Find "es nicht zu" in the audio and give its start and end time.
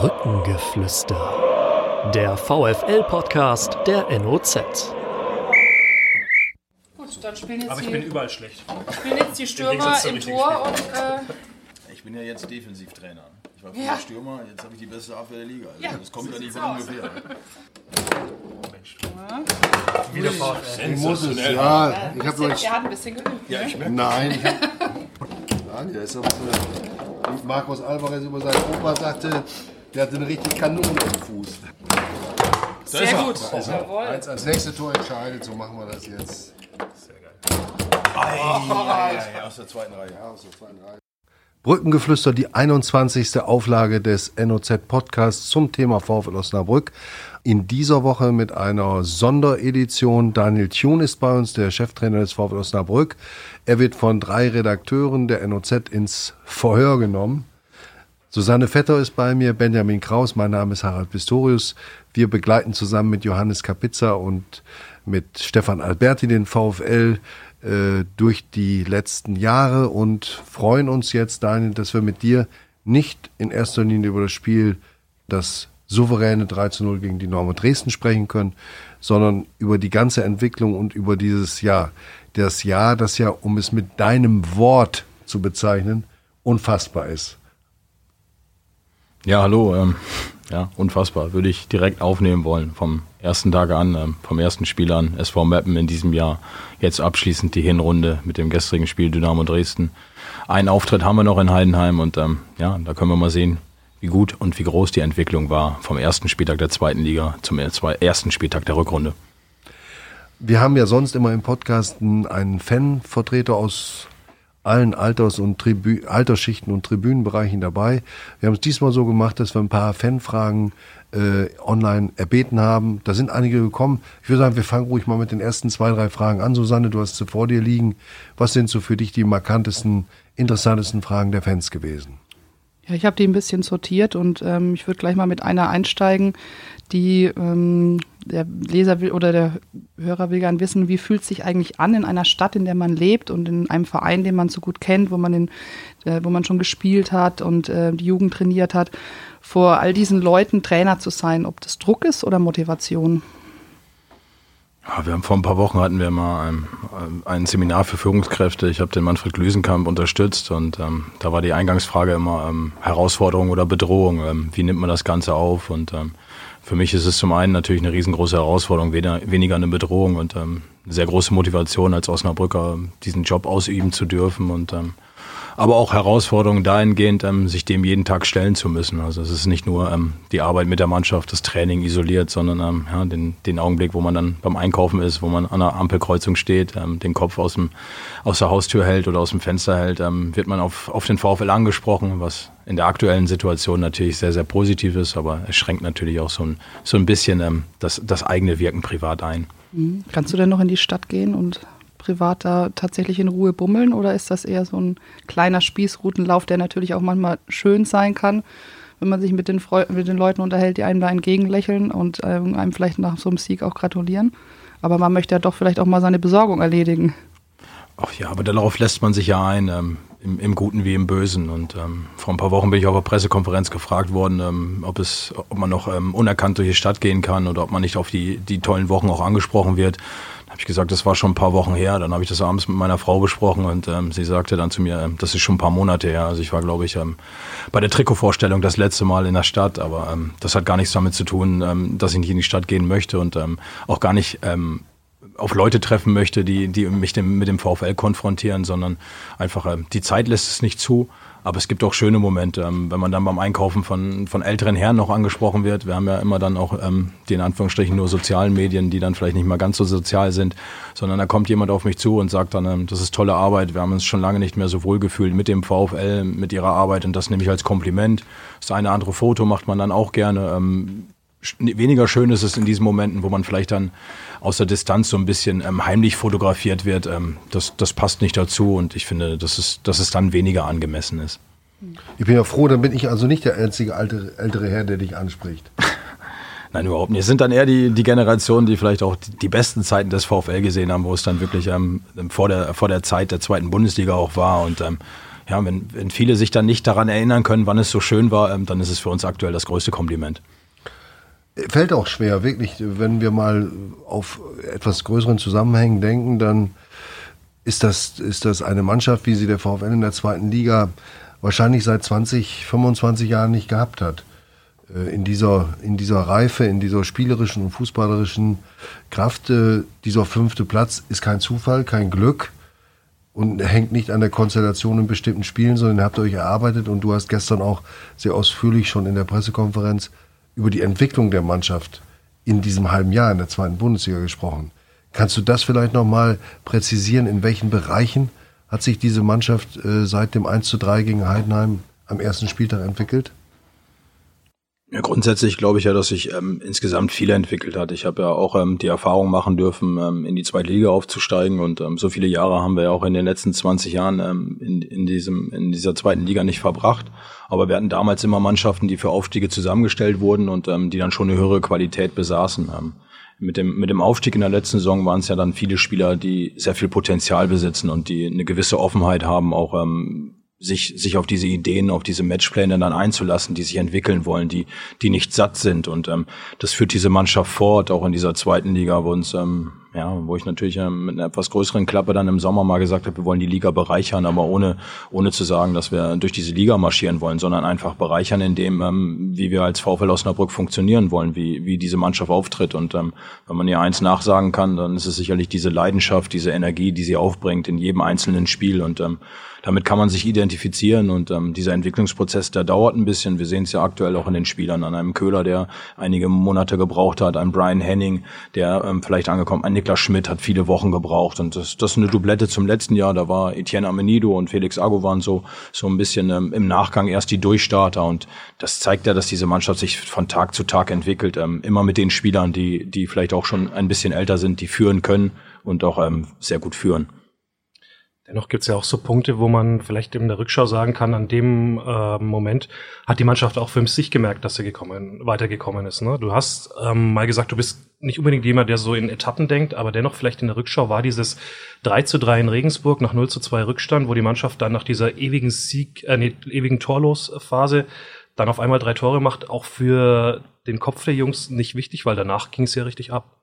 250.48-251.08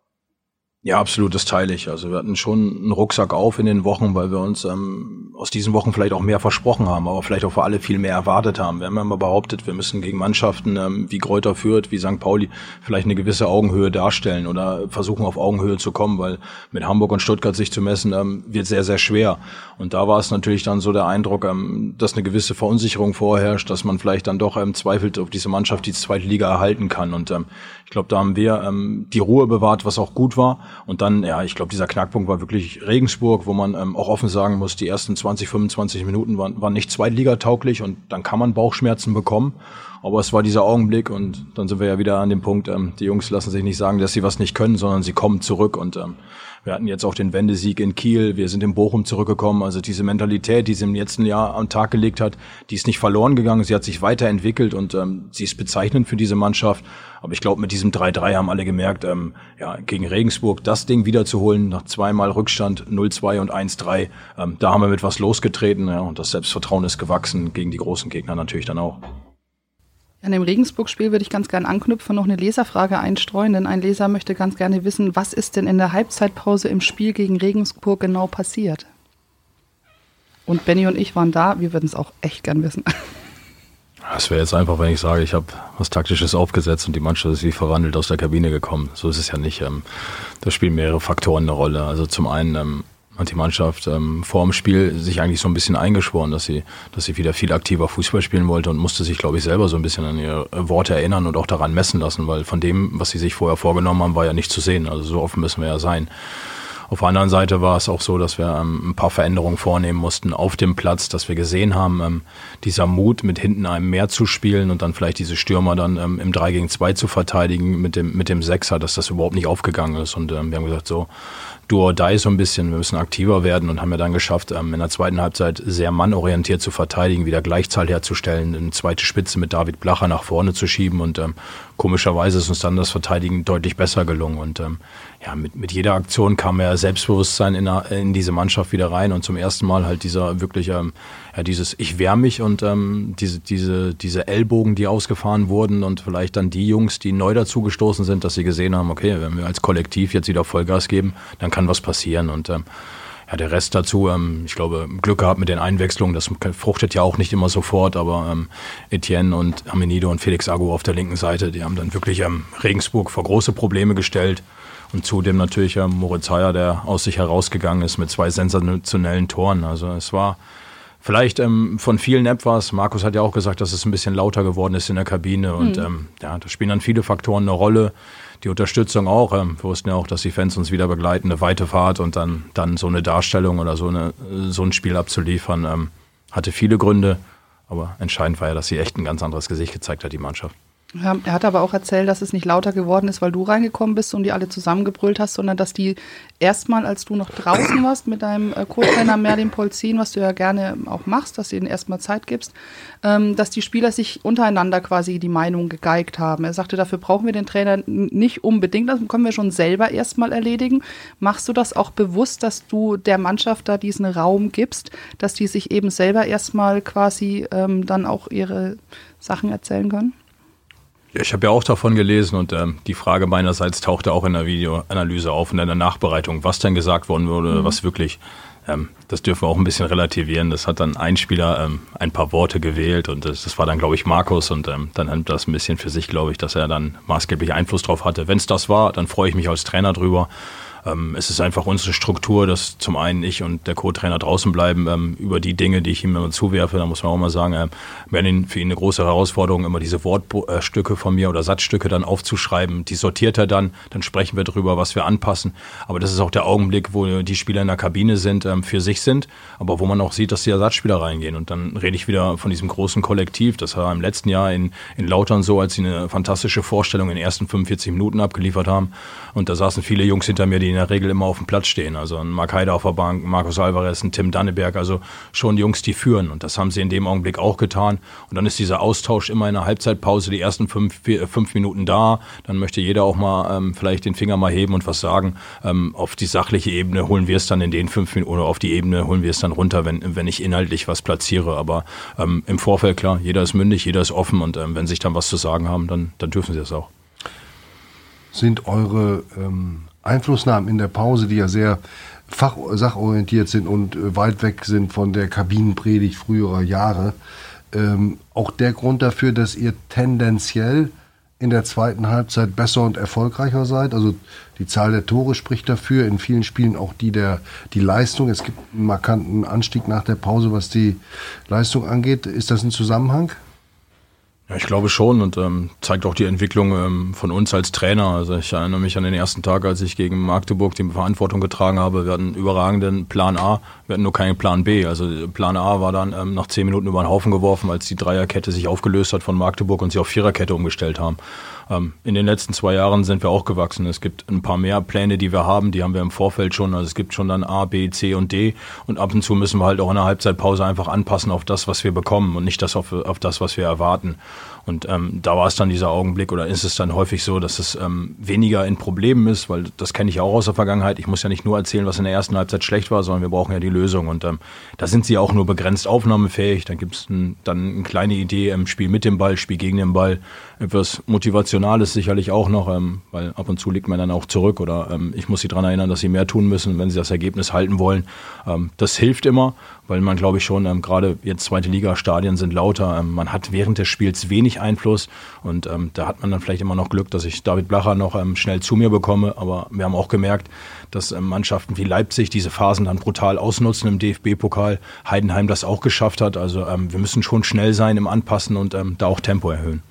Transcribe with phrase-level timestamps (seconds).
[0.85, 1.89] Ja, absolut, das teile ich.
[1.89, 5.49] Also wir hatten schon einen Rucksack auf in den Wochen, weil wir uns ähm, aus
[5.49, 8.59] diesen Wochen vielleicht auch mehr versprochen haben, aber vielleicht auch für alle viel mehr erwartet
[8.59, 8.81] haben.
[8.81, 12.19] Wir haben ja immer behauptet, wir müssen gegen Mannschaften ähm, wie Kräuter führt, wie St.
[12.19, 12.49] Pauli
[12.81, 16.37] vielleicht eine gewisse Augenhöhe darstellen oder versuchen auf Augenhöhe zu kommen, weil
[16.73, 19.37] mit Hamburg und Stuttgart sich zu messen ähm, wird sehr, sehr schwer.
[19.77, 23.69] Und da war es natürlich dann so der Eindruck, ähm, dass eine gewisse Verunsicherung vorherrscht,
[23.69, 27.13] dass man vielleicht dann doch ähm, zweifelt, ob diese Mannschaft die zweite Liga erhalten kann.
[27.13, 27.45] Und ähm,
[27.85, 30.59] ich glaube, da haben wir ähm, die Ruhe bewahrt, was auch gut war.
[30.85, 34.29] Und dann, ja, ich glaube, dieser Knackpunkt war wirklich Regensburg, wo man ähm, auch offen
[34.29, 38.53] sagen muss, die ersten 20, 25 Minuten waren, waren nicht zweitligatauglich und dann kann man
[38.53, 39.53] Bauchschmerzen bekommen.
[40.01, 42.93] Aber es war dieser Augenblick und dann sind wir ja wieder an dem Punkt, ähm,
[42.99, 45.77] die Jungs lassen sich nicht sagen, dass sie was nicht können, sondern sie kommen zurück
[45.77, 46.15] und ähm,
[46.63, 49.63] wir hatten jetzt auch den Wendesieg in Kiel, wir sind in Bochum zurückgekommen.
[49.63, 52.37] Also diese Mentalität, die sie im letzten Jahr am Tag gelegt hat,
[52.69, 56.15] die ist nicht verloren gegangen, sie hat sich weiterentwickelt und ähm, sie ist bezeichnend für
[56.15, 56.85] diese Mannschaft.
[57.21, 61.05] Aber ich glaube, mit diesem 3-3 haben alle gemerkt, ähm, ja, gegen Regensburg das Ding
[61.05, 65.99] wiederzuholen, nach zweimal Rückstand 0-2 und 1-3, ähm, da haben wir mit was losgetreten ja,
[65.99, 68.99] und das Selbstvertrauen ist gewachsen gegen die großen Gegner natürlich dann auch.
[70.23, 74.07] An dem Regensburg-Spiel würde ich ganz gerne anknüpfen, noch eine Leserfrage einstreuen, denn ein Leser
[74.07, 78.27] möchte ganz gerne wissen, was ist denn in der Halbzeitpause im Spiel gegen Regensburg genau
[78.27, 78.85] passiert?
[80.45, 82.85] Und Benny und ich waren da, wir würden es auch echt gern wissen.
[84.11, 85.45] Das wäre jetzt einfach, wenn ich sage, ich habe
[85.77, 88.89] was Taktisches aufgesetzt und die Mannschaft ist wie verwandelt aus der Kabine gekommen.
[88.93, 89.61] So ist es ja nicht.
[89.61, 89.81] Ähm,
[90.41, 91.85] da spielen mehrere Faktoren eine Rolle.
[91.85, 92.83] Also zum einen ähm,
[93.17, 96.63] hat die Mannschaft ähm, vor dem Spiel sich eigentlich so ein bisschen eingeschworen, dass sie,
[96.93, 99.75] dass sie wieder viel aktiver Fußball spielen wollte und musste sich, glaube ich, selber so
[99.75, 103.11] ein bisschen an ihre Worte erinnern und auch daran messen lassen, weil von dem, was
[103.11, 104.89] sie sich vorher vorgenommen haben, war ja nicht zu sehen.
[104.89, 106.09] Also so offen müssen wir ja sein.
[106.89, 109.97] Auf der anderen Seite war es auch so, dass wir ähm, ein paar Veränderungen vornehmen
[109.97, 112.21] mussten auf dem Platz, dass wir gesehen haben, ähm,
[112.63, 116.19] dieser Mut, mit hinten einem mehr zu spielen und dann vielleicht diese Stürmer dann ähm,
[116.19, 119.47] im 3 gegen 2 zu verteidigen mit dem, mit dem Sechser, dass das überhaupt nicht
[119.47, 120.15] aufgegangen ist.
[120.15, 121.07] Und wir haben gesagt, so,
[121.67, 122.71] do or die so ein bisschen.
[122.71, 125.91] Wir müssen aktiver werden und haben ja dann geschafft, ähm, in der zweiten Halbzeit sehr
[125.91, 130.67] mannorientiert zu verteidigen, wieder Gleichzahl herzustellen, eine zweite Spitze mit David Blacher nach vorne zu
[130.67, 131.35] schieben und ähm,
[131.77, 134.37] komischerweise ist uns dann das Verteidigen deutlich besser gelungen.
[134.37, 134.77] Und ähm,
[135.25, 139.23] ja, mit, mit jeder Aktion kam mehr Selbstbewusstsein in, in diese Mannschaft wieder rein und
[139.23, 140.91] zum ersten Mal halt dieser wirklich, ähm,
[141.35, 146.01] ja, dieses Ich wehr mich und ähm, diese, diese, diese Ellbogen, die ausgefahren wurden und
[146.01, 149.45] vielleicht dann die Jungs, die neu dazugestoßen sind, dass sie gesehen haben, okay, wenn wir
[149.45, 152.29] als Kollektiv jetzt wieder Vollgas geben, dann kann was passieren.
[152.29, 152.65] Und ähm,
[153.33, 157.01] ja, der Rest dazu, ähm, ich glaube, Glück gehabt mit den Einwechslungen, das fruchtet ja
[157.01, 158.47] auch nicht immer sofort, aber ähm,
[158.91, 162.45] Etienne und Amenido und Felix Agu auf der linken Seite, die haben dann wirklich ähm,
[162.63, 164.43] Regensburg vor große Probleme gestellt.
[164.93, 169.63] Und zudem natürlich ähm, Moritz Heyer, der aus sich herausgegangen ist mit zwei sensationellen Toren.
[169.63, 170.37] Also es war
[170.99, 172.71] vielleicht ähm, von vielen etwas.
[172.71, 175.55] Markus hat ja auch gesagt, dass es ein bisschen lauter geworden ist in der Kabine.
[175.55, 175.83] Und mhm.
[175.83, 177.93] ähm, ja, da spielen dann viele Faktoren eine Rolle
[178.43, 179.33] die Unterstützung auch.
[179.33, 182.15] Ähm, wir wussten ja auch, dass die Fans uns wieder begleiten, eine weite Fahrt und
[182.15, 184.13] dann, dann so eine Darstellung oder so, eine,
[184.49, 185.91] so ein Spiel abzuliefern, ähm,
[186.31, 187.17] hatte viele Gründe.
[187.67, 190.55] Aber entscheidend war ja, dass sie echt ein ganz anderes Gesicht gezeigt hat, die Mannschaft.
[190.95, 193.95] Ja, er hat aber auch erzählt, dass es nicht lauter geworden ist, weil du reingekommen
[193.95, 195.95] bist und die alle zusammengebrüllt hast, sondern dass die
[196.39, 200.33] erstmal, als du noch draußen warst mit deinem äh, Co-Trainer Merlin Polzin, was du ja
[200.33, 202.53] gerne auch machst, dass du ihnen erstmal Zeit gibst,
[203.01, 206.43] ähm, dass die Spieler sich untereinander quasi die Meinung gegeigt haben.
[206.43, 210.31] Er sagte, dafür brauchen wir den Trainer nicht unbedingt, das können wir schon selber erstmal
[210.31, 210.83] erledigen.
[211.19, 215.47] Machst du das auch bewusst, dass du der Mannschaft da diesen Raum gibst, dass die
[215.47, 218.77] sich eben selber erstmal quasi ähm, dann auch ihre
[219.19, 220.13] Sachen erzählen können?
[221.13, 224.33] Ja, ich habe ja auch davon gelesen und ähm, die Frage meinerseits tauchte auch in
[224.33, 227.63] der Videoanalyse auf und in der Nachbereitung, was denn gesagt worden wurde, mhm.
[227.63, 228.19] was wirklich.
[228.67, 230.49] Ähm, das dürfen wir auch ein bisschen relativieren.
[230.49, 233.77] Das hat dann ein Spieler ähm, ein paar Worte gewählt und das, das war dann,
[233.77, 236.55] glaube ich, Markus und ähm, dann nimmt das ein bisschen für sich, glaube ich, dass
[236.55, 238.27] er dann maßgeblich Einfluss drauf hatte.
[238.27, 240.29] Wenn es das war, dann freue ich mich als Trainer drüber.
[240.85, 244.87] Ähm, es ist einfach unsere Struktur, dass zum einen ich und der Co-Trainer draußen bleiben
[244.87, 246.77] ähm, über die Dinge, die ich ihm immer zuwerfe.
[246.77, 247.67] Da muss man auch mal sagen, äh,
[248.09, 252.85] werden für ihn eine große Herausforderung, immer diese Wortstücke von mir oder Satzstücke dann aufzuschreiben.
[252.85, 255.53] Die sortiert er dann, dann sprechen wir darüber, was wir anpassen.
[255.87, 258.81] Aber das ist auch der Augenblick, wo die Spieler in der Kabine sind, ähm, für
[258.81, 259.27] sich sind,
[259.59, 261.35] aber wo man auch sieht, dass die Ersatzspieler reingehen.
[261.35, 263.57] Und dann rede ich wieder von diesem großen Kollektiv.
[263.57, 267.15] Das war im letzten Jahr in, in Lautern so, als sie eine fantastische Vorstellung in
[267.15, 268.91] den ersten 45 Minuten abgeliefert haben.
[269.33, 271.67] Und da saßen viele Jungs hinter mir, die in der Regel immer auf dem Platz
[271.67, 271.95] stehen.
[271.95, 275.01] Also ein Mark Heide auf der Bank, Markus Alvarez, ein Tim Danneberg, also
[275.31, 276.31] schon Jungs, die führen.
[276.31, 277.99] Und das haben sie in dem Augenblick auch getan.
[278.29, 281.85] Und dann ist dieser Austausch immer in der Halbzeitpause, die ersten fünf, vier, fünf Minuten
[281.85, 282.19] da.
[282.45, 285.35] Dann möchte jeder auch mal ähm, vielleicht den Finger mal heben und was sagen.
[285.63, 288.59] Ähm, auf die sachliche Ebene holen wir es dann in den fünf Minuten oder auf
[288.59, 291.55] die Ebene holen wir es dann runter, wenn, wenn ich inhaltlich was platziere.
[291.55, 291.85] Aber
[292.17, 295.13] ähm, im Vorfeld, klar, jeder ist mündig, jeder ist offen und ähm, wenn sich dann
[295.13, 296.89] was zu sagen haben, dann, dann dürfen sie es auch.
[298.31, 301.79] Sind eure ähm, Einflussnahmen in der Pause, die ja sehr
[302.27, 307.13] fachsachorientiert sind und äh, weit weg sind von der Kabinenpredigt früherer Jahre,
[307.73, 310.89] ähm, auch der Grund dafür, dass ihr tendenziell
[311.39, 313.93] in der zweiten Halbzeit besser und erfolgreicher seid.
[313.93, 314.15] Also
[314.59, 317.41] die Zahl der Tore spricht dafür, in vielen Spielen auch die der
[317.73, 318.29] die Leistung.
[318.29, 320.95] Es gibt einen markanten Anstieg nach der Pause, was die
[321.49, 322.27] Leistung angeht.
[322.27, 323.31] Ist das ein Zusammenhang?
[324.55, 328.07] Ich glaube schon und ähm, zeigt auch die Entwicklung ähm, von uns als Trainer.
[328.07, 331.79] Also ich erinnere mich an den ersten Tag, als ich gegen Magdeburg die Verantwortung getragen
[331.79, 332.05] habe.
[332.05, 334.85] Wir hatten einen überragenden Plan A, wir hatten nur keinen Plan B.
[334.85, 337.95] Also Plan A war dann ähm, nach zehn Minuten über den Haufen geworfen, als die
[337.95, 341.17] Dreierkette sich aufgelöst hat von Magdeburg und sie auf Viererkette umgestellt haben.
[341.69, 343.85] Ähm, in den letzten zwei Jahren sind wir auch gewachsen.
[343.85, 346.73] Es gibt ein paar mehr Pläne, die wir haben, die haben wir im Vorfeld schon.
[346.73, 348.55] Also es gibt schon dann A, B, C und D.
[348.87, 351.67] Und ab und zu müssen wir halt auch in der Halbzeitpause einfach anpassen auf das,
[351.67, 354.15] was wir bekommen und nicht das auf, auf das, was wir erwarten.
[354.65, 357.59] Und ähm, da war es dann dieser Augenblick oder ist es dann häufig so, dass
[357.59, 360.99] es ähm, weniger in Problemen ist, weil das kenne ich auch aus der Vergangenheit.
[360.99, 363.29] Ich muss ja nicht nur erzählen, was in der ersten Halbzeit schlecht war, sondern wir
[363.29, 364.07] brauchen ja die Lösung.
[364.07, 364.39] Und ähm,
[364.77, 366.63] da sind sie auch nur begrenzt aufnahmefähig.
[366.63, 369.75] Dann gibt es ein, dann eine kleine Idee im Spiel mit dem Ball, Spiel gegen
[369.75, 370.19] den Ball.
[370.59, 374.61] Etwas Motivationales sicherlich auch noch, ähm, weil ab und zu liegt man dann auch zurück
[374.61, 377.11] oder ähm, ich muss sie daran erinnern, dass sie mehr tun müssen, wenn sie das
[377.11, 378.05] Ergebnis halten wollen.
[378.47, 379.55] Ähm, das hilft immer
[379.87, 383.51] weil man, glaube ich, schon, ähm, gerade jetzt zweite Liga-Stadien sind lauter, ähm, man hat
[383.51, 385.09] während des Spiels wenig Einfluss
[385.43, 388.15] und ähm, da hat man dann vielleicht immer noch Glück, dass ich David Blacher noch
[388.15, 390.49] ähm, schnell zu mir bekomme, aber wir haben auch gemerkt,
[390.91, 395.81] dass ähm, Mannschaften wie Leipzig diese Phasen dann brutal ausnutzen im DFB-Pokal, Heidenheim das auch
[395.81, 399.51] geschafft hat, also ähm, wir müssen schon schnell sein im Anpassen und da auch Tempo
[399.51, 399.81] erhöhen.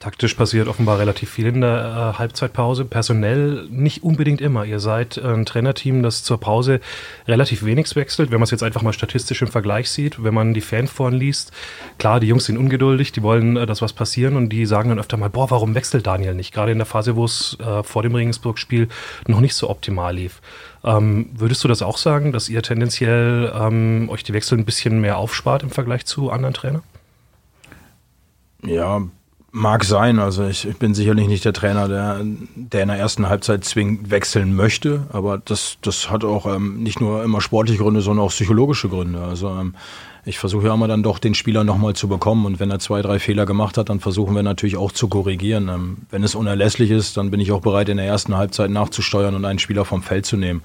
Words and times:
Taktisch 0.00 0.32
passiert 0.32 0.66
offenbar 0.66 0.98
relativ 0.98 1.28
viel 1.28 1.48
in 1.48 1.60
der 1.60 2.14
äh, 2.14 2.18
Halbzeitpause. 2.18 2.86
Personell 2.86 3.66
nicht 3.68 4.02
unbedingt 4.02 4.40
immer. 4.40 4.64
Ihr 4.64 4.80
seid 4.80 5.18
ein 5.18 5.44
Trainerteam, 5.44 6.02
das 6.02 6.24
zur 6.24 6.40
Pause 6.40 6.80
relativ 7.28 7.66
wenig 7.66 7.94
wechselt. 7.94 8.30
Wenn 8.30 8.38
man 8.38 8.44
es 8.44 8.50
jetzt 8.50 8.62
einfach 8.62 8.80
mal 8.80 8.94
statistisch 8.94 9.42
im 9.42 9.48
Vergleich 9.48 9.90
sieht, 9.90 10.24
wenn 10.24 10.32
man 10.32 10.54
die 10.54 10.62
Fanforen 10.62 11.12
liest, 11.12 11.52
klar, 11.98 12.18
die 12.18 12.28
Jungs 12.28 12.46
sind 12.46 12.56
ungeduldig, 12.56 13.12
die 13.12 13.22
wollen, 13.22 13.58
äh, 13.58 13.66
dass 13.66 13.82
was 13.82 13.92
passieren 13.92 14.36
und 14.36 14.48
die 14.48 14.64
sagen 14.64 14.88
dann 14.88 14.98
öfter 14.98 15.18
mal, 15.18 15.28
boah, 15.28 15.50
warum 15.50 15.74
wechselt 15.74 16.06
Daniel 16.06 16.34
nicht? 16.34 16.54
Gerade 16.54 16.72
in 16.72 16.78
der 16.78 16.86
Phase, 16.86 17.14
wo 17.14 17.26
es 17.26 17.58
äh, 17.60 17.82
vor 17.82 18.02
dem 18.02 18.14
Regensburg-Spiel 18.14 18.88
noch 19.26 19.40
nicht 19.40 19.54
so 19.54 19.68
optimal 19.68 20.14
lief. 20.14 20.40
Ähm, 20.82 21.28
würdest 21.34 21.62
du 21.62 21.68
das 21.68 21.82
auch 21.82 21.98
sagen, 21.98 22.32
dass 22.32 22.48
ihr 22.48 22.62
tendenziell 22.62 23.52
ähm, 23.54 24.08
euch 24.08 24.24
die 24.24 24.32
Wechsel 24.32 24.56
ein 24.56 24.64
bisschen 24.64 25.02
mehr 25.02 25.18
aufspart 25.18 25.62
im 25.62 25.68
Vergleich 25.68 26.06
zu 26.06 26.30
anderen 26.30 26.54
Trainern? 26.54 26.82
Ja, 28.64 29.02
Mag 29.52 29.84
sein, 29.84 30.20
also 30.20 30.46
ich, 30.46 30.66
ich, 30.68 30.76
bin 30.76 30.94
sicherlich 30.94 31.26
nicht 31.26 31.44
der 31.44 31.52
Trainer, 31.52 31.88
der, 31.88 32.20
der 32.54 32.82
in 32.82 32.88
der 32.88 32.98
ersten 32.98 33.28
Halbzeit 33.28 33.64
zwingend 33.64 34.10
wechseln 34.10 34.54
möchte, 34.54 35.08
aber 35.12 35.38
das, 35.38 35.78
das 35.82 36.08
hat 36.08 36.22
auch 36.22 36.46
ähm, 36.46 36.84
nicht 36.84 37.00
nur 37.00 37.24
immer 37.24 37.40
sportliche 37.40 37.82
Gründe, 37.82 38.00
sondern 38.00 38.26
auch 38.26 38.30
psychologische 38.30 38.88
Gründe. 38.88 39.20
Also 39.20 39.48
ähm, 39.48 39.74
ich 40.24 40.38
versuche 40.38 40.66
ja 40.66 40.74
immer 40.74 40.86
dann 40.86 41.02
doch 41.02 41.18
den 41.18 41.34
Spieler 41.34 41.64
nochmal 41.64 41.94
zu 41.94 42.06
bekommen 42.06 42.46
und 42.46 42.60
wenn 42.60 42.70
er 42.70 42.78
zwei, 42.78 43.02
drei 43.02 43.18
Fehler 43.18 43.44
gemacht 43.44 43.76
hat, 43.76 43.88
dann 43.88 43.98
versuchen 43.98 44.36
wir 44.36 44.44
natürlich 44.44 44.76
auch 44.76 44.92
zu 44.92 45.08
korrigieren. 45.08 45.68
Ähm, 45.68 45.96
wenn 46.10 46.22
es 46.22 46.36
unerlässlich 46.36 46.92
ist, 46.92 47.16
dann 47.16 47.32
bin 47.32 47.40
ich 47.40 47.50
auch 47.50 47.60
bereit, 47.60 47.88
in 47.88 47.96
der 47.96 48.06
ersten 48.06 48.36
Halbzeit 48.36 48.70
nachzusteuern 48.70 49.34
und 49.34 49.44
einen 49.44 49.58
Spieler 49.58 49.84
vom 49.84 50.02
Feld 50.02 50.26
zu 50.26 50.36
nehmen. 50.36 50.62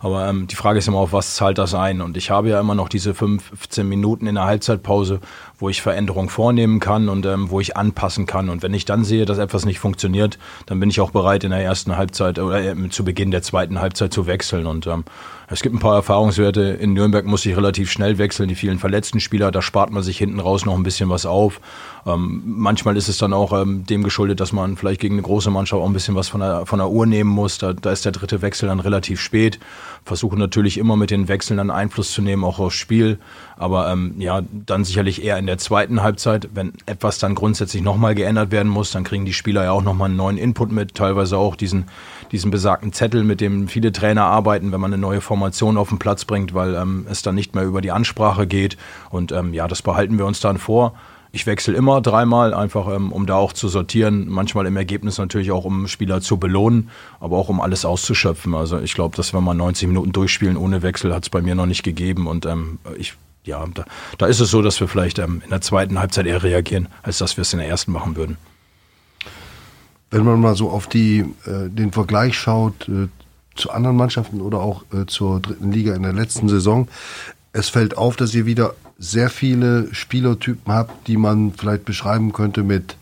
Aber 0.00 0.28
ähm, 0.28 0.46
die 0.46 0.54
Frage 0.54 0.78
ist 0.78 0.88
immer, 0.88 0.98
auf 0.98 1.12
was 1.12 1.34
zahlt 1.34 1.58
das 1.58 1.74
ein? 1.74 2.00
Und 2.00 2.16
ich 2.16 2.30
habe 2.30 2.48
ja 2.48 2.60
immer 2.60 2.74
noch 2.74 2.88
diese 2.88 3.14
15 3.14 3.88
Minuten 3.88 4.26
in 4.26 4.36
der 4.36 4.44
Halbzeitpause, 4.44 5.20
wo 5.58 5.68
ich 5.68 5.82
Veränderungen 5.82 6.28
vornehmen 6.28 6.80
kann 6.80 7.08
und 7.08 7.26
ähm, 7.26 7.50
wo 7.50 7.60
ich 7.60 7.76
anpassen 7.76 8.26
kann. 8.26 8.48
Und 8.48 8.62
wenn 8.62 8.74
ich 8.74 8.84
dann 8.84 9.04
sehe, 9.04 9.26
dass 9.26 9.38
etwas 9.38 9.64
nicht 9.64 9.80
funktioniert, 9.80 10.38
dann 10.66 10.78
bin 10.80 10.90
ich 10.90 11.00
auch 11.00 11.10
bereit, 11.10 11.44
in 11.44 11.50
der 11.50 11.62
ersten 11.62 11.96
Halbzeit 11.96 12.38
oder 12.38 12.62
äh, 12.62 12.88
zu 12.90 13.04
Beginn 13.04 13.30
der 13.30 13.42
zweiten 13.42 13.80
Halbzeit 13.80 14.12
zu 14.12 14.26
wechseln. 14.26 14.66
Und 14.66 14.86
ähm, 14.86 15.04
es 15.50 15.62
gibt 15.62 15.74
ein 15.74 15.78
paar 15.78 15.94
Erfahrungswerte. 15.94 16.60
In 16.60 16.92
Nürnberg 16.92 17.24
muss 17.24 17.46
ich 17.46 17.56
relativ 17.56 17.90
schnell 17.90 18.18
wechseln. 18.18 18.48
Die 18.48 18.54
vielen 18.54 18.78
verletzten 18.78 19.18
Spieler, 19.18 19.50
da 19.50 19.62
spart 19.62 19.90
man 19.90 20.02
sich 20.02 20.18
hinten 20.18 20.40
raus 20.40 20.66
noch 20.66 20.76
ein 20.76 20.82
bisschen 20.82 21.08
was 21.08 21.24
auf. 21.24 21.60
Ähm, 22.06 22.42
manchmal 22.44 22.98
ist 22.98 23.08
es 23.08 23.16
dann 23.16 23.32
auch 23.32 23.52
ähm, 23.58 23.84
dem 23.86 24.02
geschuldet, 24.02 24.40
dass 24.40 24.52
man 24.52 24.76
vielleicht 24.76 25.00
gegen 25.00 25.14
eine 25.14 25.22
große 25.22 25.50
Mannschaft 25.50 25.80
auch 25.80 25.86
ein 25.86 25.94
bisschen 25.94 26.14
was 26.14 26.28
von 26.28 26.40
der, 26.40 26.66
von 26.66 26.78
der 26.78 26.90
Uhr 26.90 27.06
nehmen 27.06 27.30
muss. 27.30 27.56
Da, 27.56 27.72
da 27.72 27.90
ist 27.90 28.04
der 28.04 28.12
dritte 28.12 28.42
Wechsel 28.42 28.68
dann 28.68 28.80
relativ 28.80 29.20
spät. 29.20 29.58
Versuchen 30.04 30.38
natürlich 30.38 30.76
immer 30.76 30.96
mit 30.96 31.10
den 31.10 31.28
Wechseln 31.28 31.56
dann 31.56 31.70
Einfluss 31.70 32.12
zu 32.12 32.20
nehmen, 32.20 32.44
auch 32.44 32.58
aufs 32.58 32.76
Spiel. 32.76 33.18
Aber 33.56 33.90
ähm, 33.90 34.16
ja, 34.18 34.42
dann 34.52 34.84
sicherlich 34.84 35.24
eher 35.24 35.38
in 35.38 35.46
der 35.46 35.58
zweiten 35.58 36.02
Halbzeit. 36.02 36.50
Wenn 36.52 36.74
etwas 36.84 37.18
dann 37.18 37.34
grundsätzlich 37.34 37.82
nochmal 37.82 38.14
geändert 38.14 38.50
werden 38.50 38.68
muss, 38.68 38.90
dann 38.90 39.04
kriegen 39.04 39.24
die 39.24 39.32
Spieler 39.32 39.64
ja 39.64 39.72
auch 39.72 39.82
nochmal 39.82 40.08
einen 40.08 40.16
neuen 40.16 40.36
Input 40.36 40.72
mit. 40.72 40.94
Teilweise 40.94 41.38
auch 41.38 41.56
diesen, 41.56 41.86
diesen 42.32 42.50
besagten 42.50 42.92
Zettel, 42.92 43.24
mit 43.24 43.40
dem 43.40 43.68
viele 43.68 43.92
Trainer 43.92 44.24
arbeiten, 44.24 44.72
wenn 44.72 44.80
man 44.80 44.92
eine 44.92 45.00
neue 45.00 45.20
Formation 45.20 45.76
auf 45.76 45.88
den 45.88 45.98
Platz 45.98 46.24
bringt, 46.24 46.54
weil 46.54 46.74
ähm, 46.74 47.06
es 47.10 47.22
dann 47.22 47.34
nicht 47.34 47.54
mehr 47.54 47.64
über 47.64 47.80
die 47.80 47.90
Ansprache 47.90 48.46
geht. 48.46 48.76
Und 49.10 49.32
ähm, 49.32 49.54
ja, 49.54 49.68
das 49.68 49.82
behalten 49.82 50.18
wir 50.18 50.26
uns 50.26 50.40
dann 50.40 50.58
vor. 50.58 50.94
Ich 51.30 51.46
wechsle 51.46 51.74
immer 51.74 52.00
dreimal, 52.00 52.54
einfach 52.54 52.88
ähm, 52.88 53.12
um 53.12 53.26
da 53.26 53.34
auch 53.34 53.52
zu 53.52 53.68
sortieren. 53.68 54.28
Manchmal 54.28 54.66
im 54.66 54.76
Ergebnis 54.76 55.18
natürlich 55.18 55.52
auch, 55.52 55.64
um 55.64 55.86
Spieler 55.86 56.20
zu 56.20 56.38
belohnen, 56.38 56.90
aber 57.20 57.36
auch 57.36 57.50
um 57.50 57.60
alles 57.60 57.84
auszuschöpfen. 57.84 58.54
Also 58.54 58.80
ich 58.80 58.94
glaube, 58.94 59.16
dass 59.16 59.34
wenn 59.34 59.44
wir 59.44 59.54
90 59.54 59.88
Minuten 59.88 60.12
durchspielen 60.12 60.56
ohne 60.56 60.82
Wechsel, 60.82 61.14
hat 61.14 61.24
es 61.24 61.30
bei 61.30 61.42
mir 61.42 61.54
noch 61.54 61.66
nicht 61.66 61.82
gegeben. 61.82 62.26
Und 62.26 62.46
ähm, 62.46 62.78
ich, 62.96 63.14
ja, 63.44 63.64
da, 63.74 63.84
da, 64.16 64.26
ist 64.26 64.40
es 64.40 64.50
so, 64.50 64.62
dass 64.62 64.80
wir 64.80 64.88
vielleicht 64.88 65.18
ähm, 65.18 65.42
in 65.44 65.50
der 65.50 65.60
zweiten 65.60 65.98
Halbzeit 65.98 66.26
eher 66.26 66.42
reagieren, 66.42 66.88
als 67.02 67.18
dass 67.18 67.36
wir 67.36 67.42
es 67.42 67.52
in 67.52 67.58
der 67.58 67.68
ersten 67.68 67.92
machen 67.92 68.16
würden. 68.16 68.38
Wenn 70.10 70.24
man 70.24 70.40
mal 70.40 70.56
so 70.56 70.70
auf 70.70 70.86
die, 70.86 71.20
äh, 71.46 71.68
den 71.68 71.92
Vergleich 71.92 72.36
schaut 72.38 72.88
äh, 72.88 73.08
zu 73.54 73.70
anderen 73.70 73.96
Mannschaften 73.96 74.40
oder 74.40 74.60
auch 74.60 74.84
äh, 74.92 75.06
zur 75.06 75.40
dritten 75.40 75.72
Liga 75.72 75.94
in 75.94 76.02
der 76.02 76.12
letzten 76.12 76.48
Saison, 76.48 76.88
es 77.52 77.68
fällt 77.68 77.96
auf, 77.96 78.16
dass 78.16 78.34
ihr 78.34 78.46
wieder 78.46 78.74
sehr 78.98 79.30
viele 79.30 79.92
Spielertypen 79.92 80.72
habt, 80.72 81.08
die 81.08 81.16
man 81.16 81.52
vielleicht 81.52 81.84
beschreiben 81.84 82.32
könnte 82.32 82.62
mit 82.62 82.96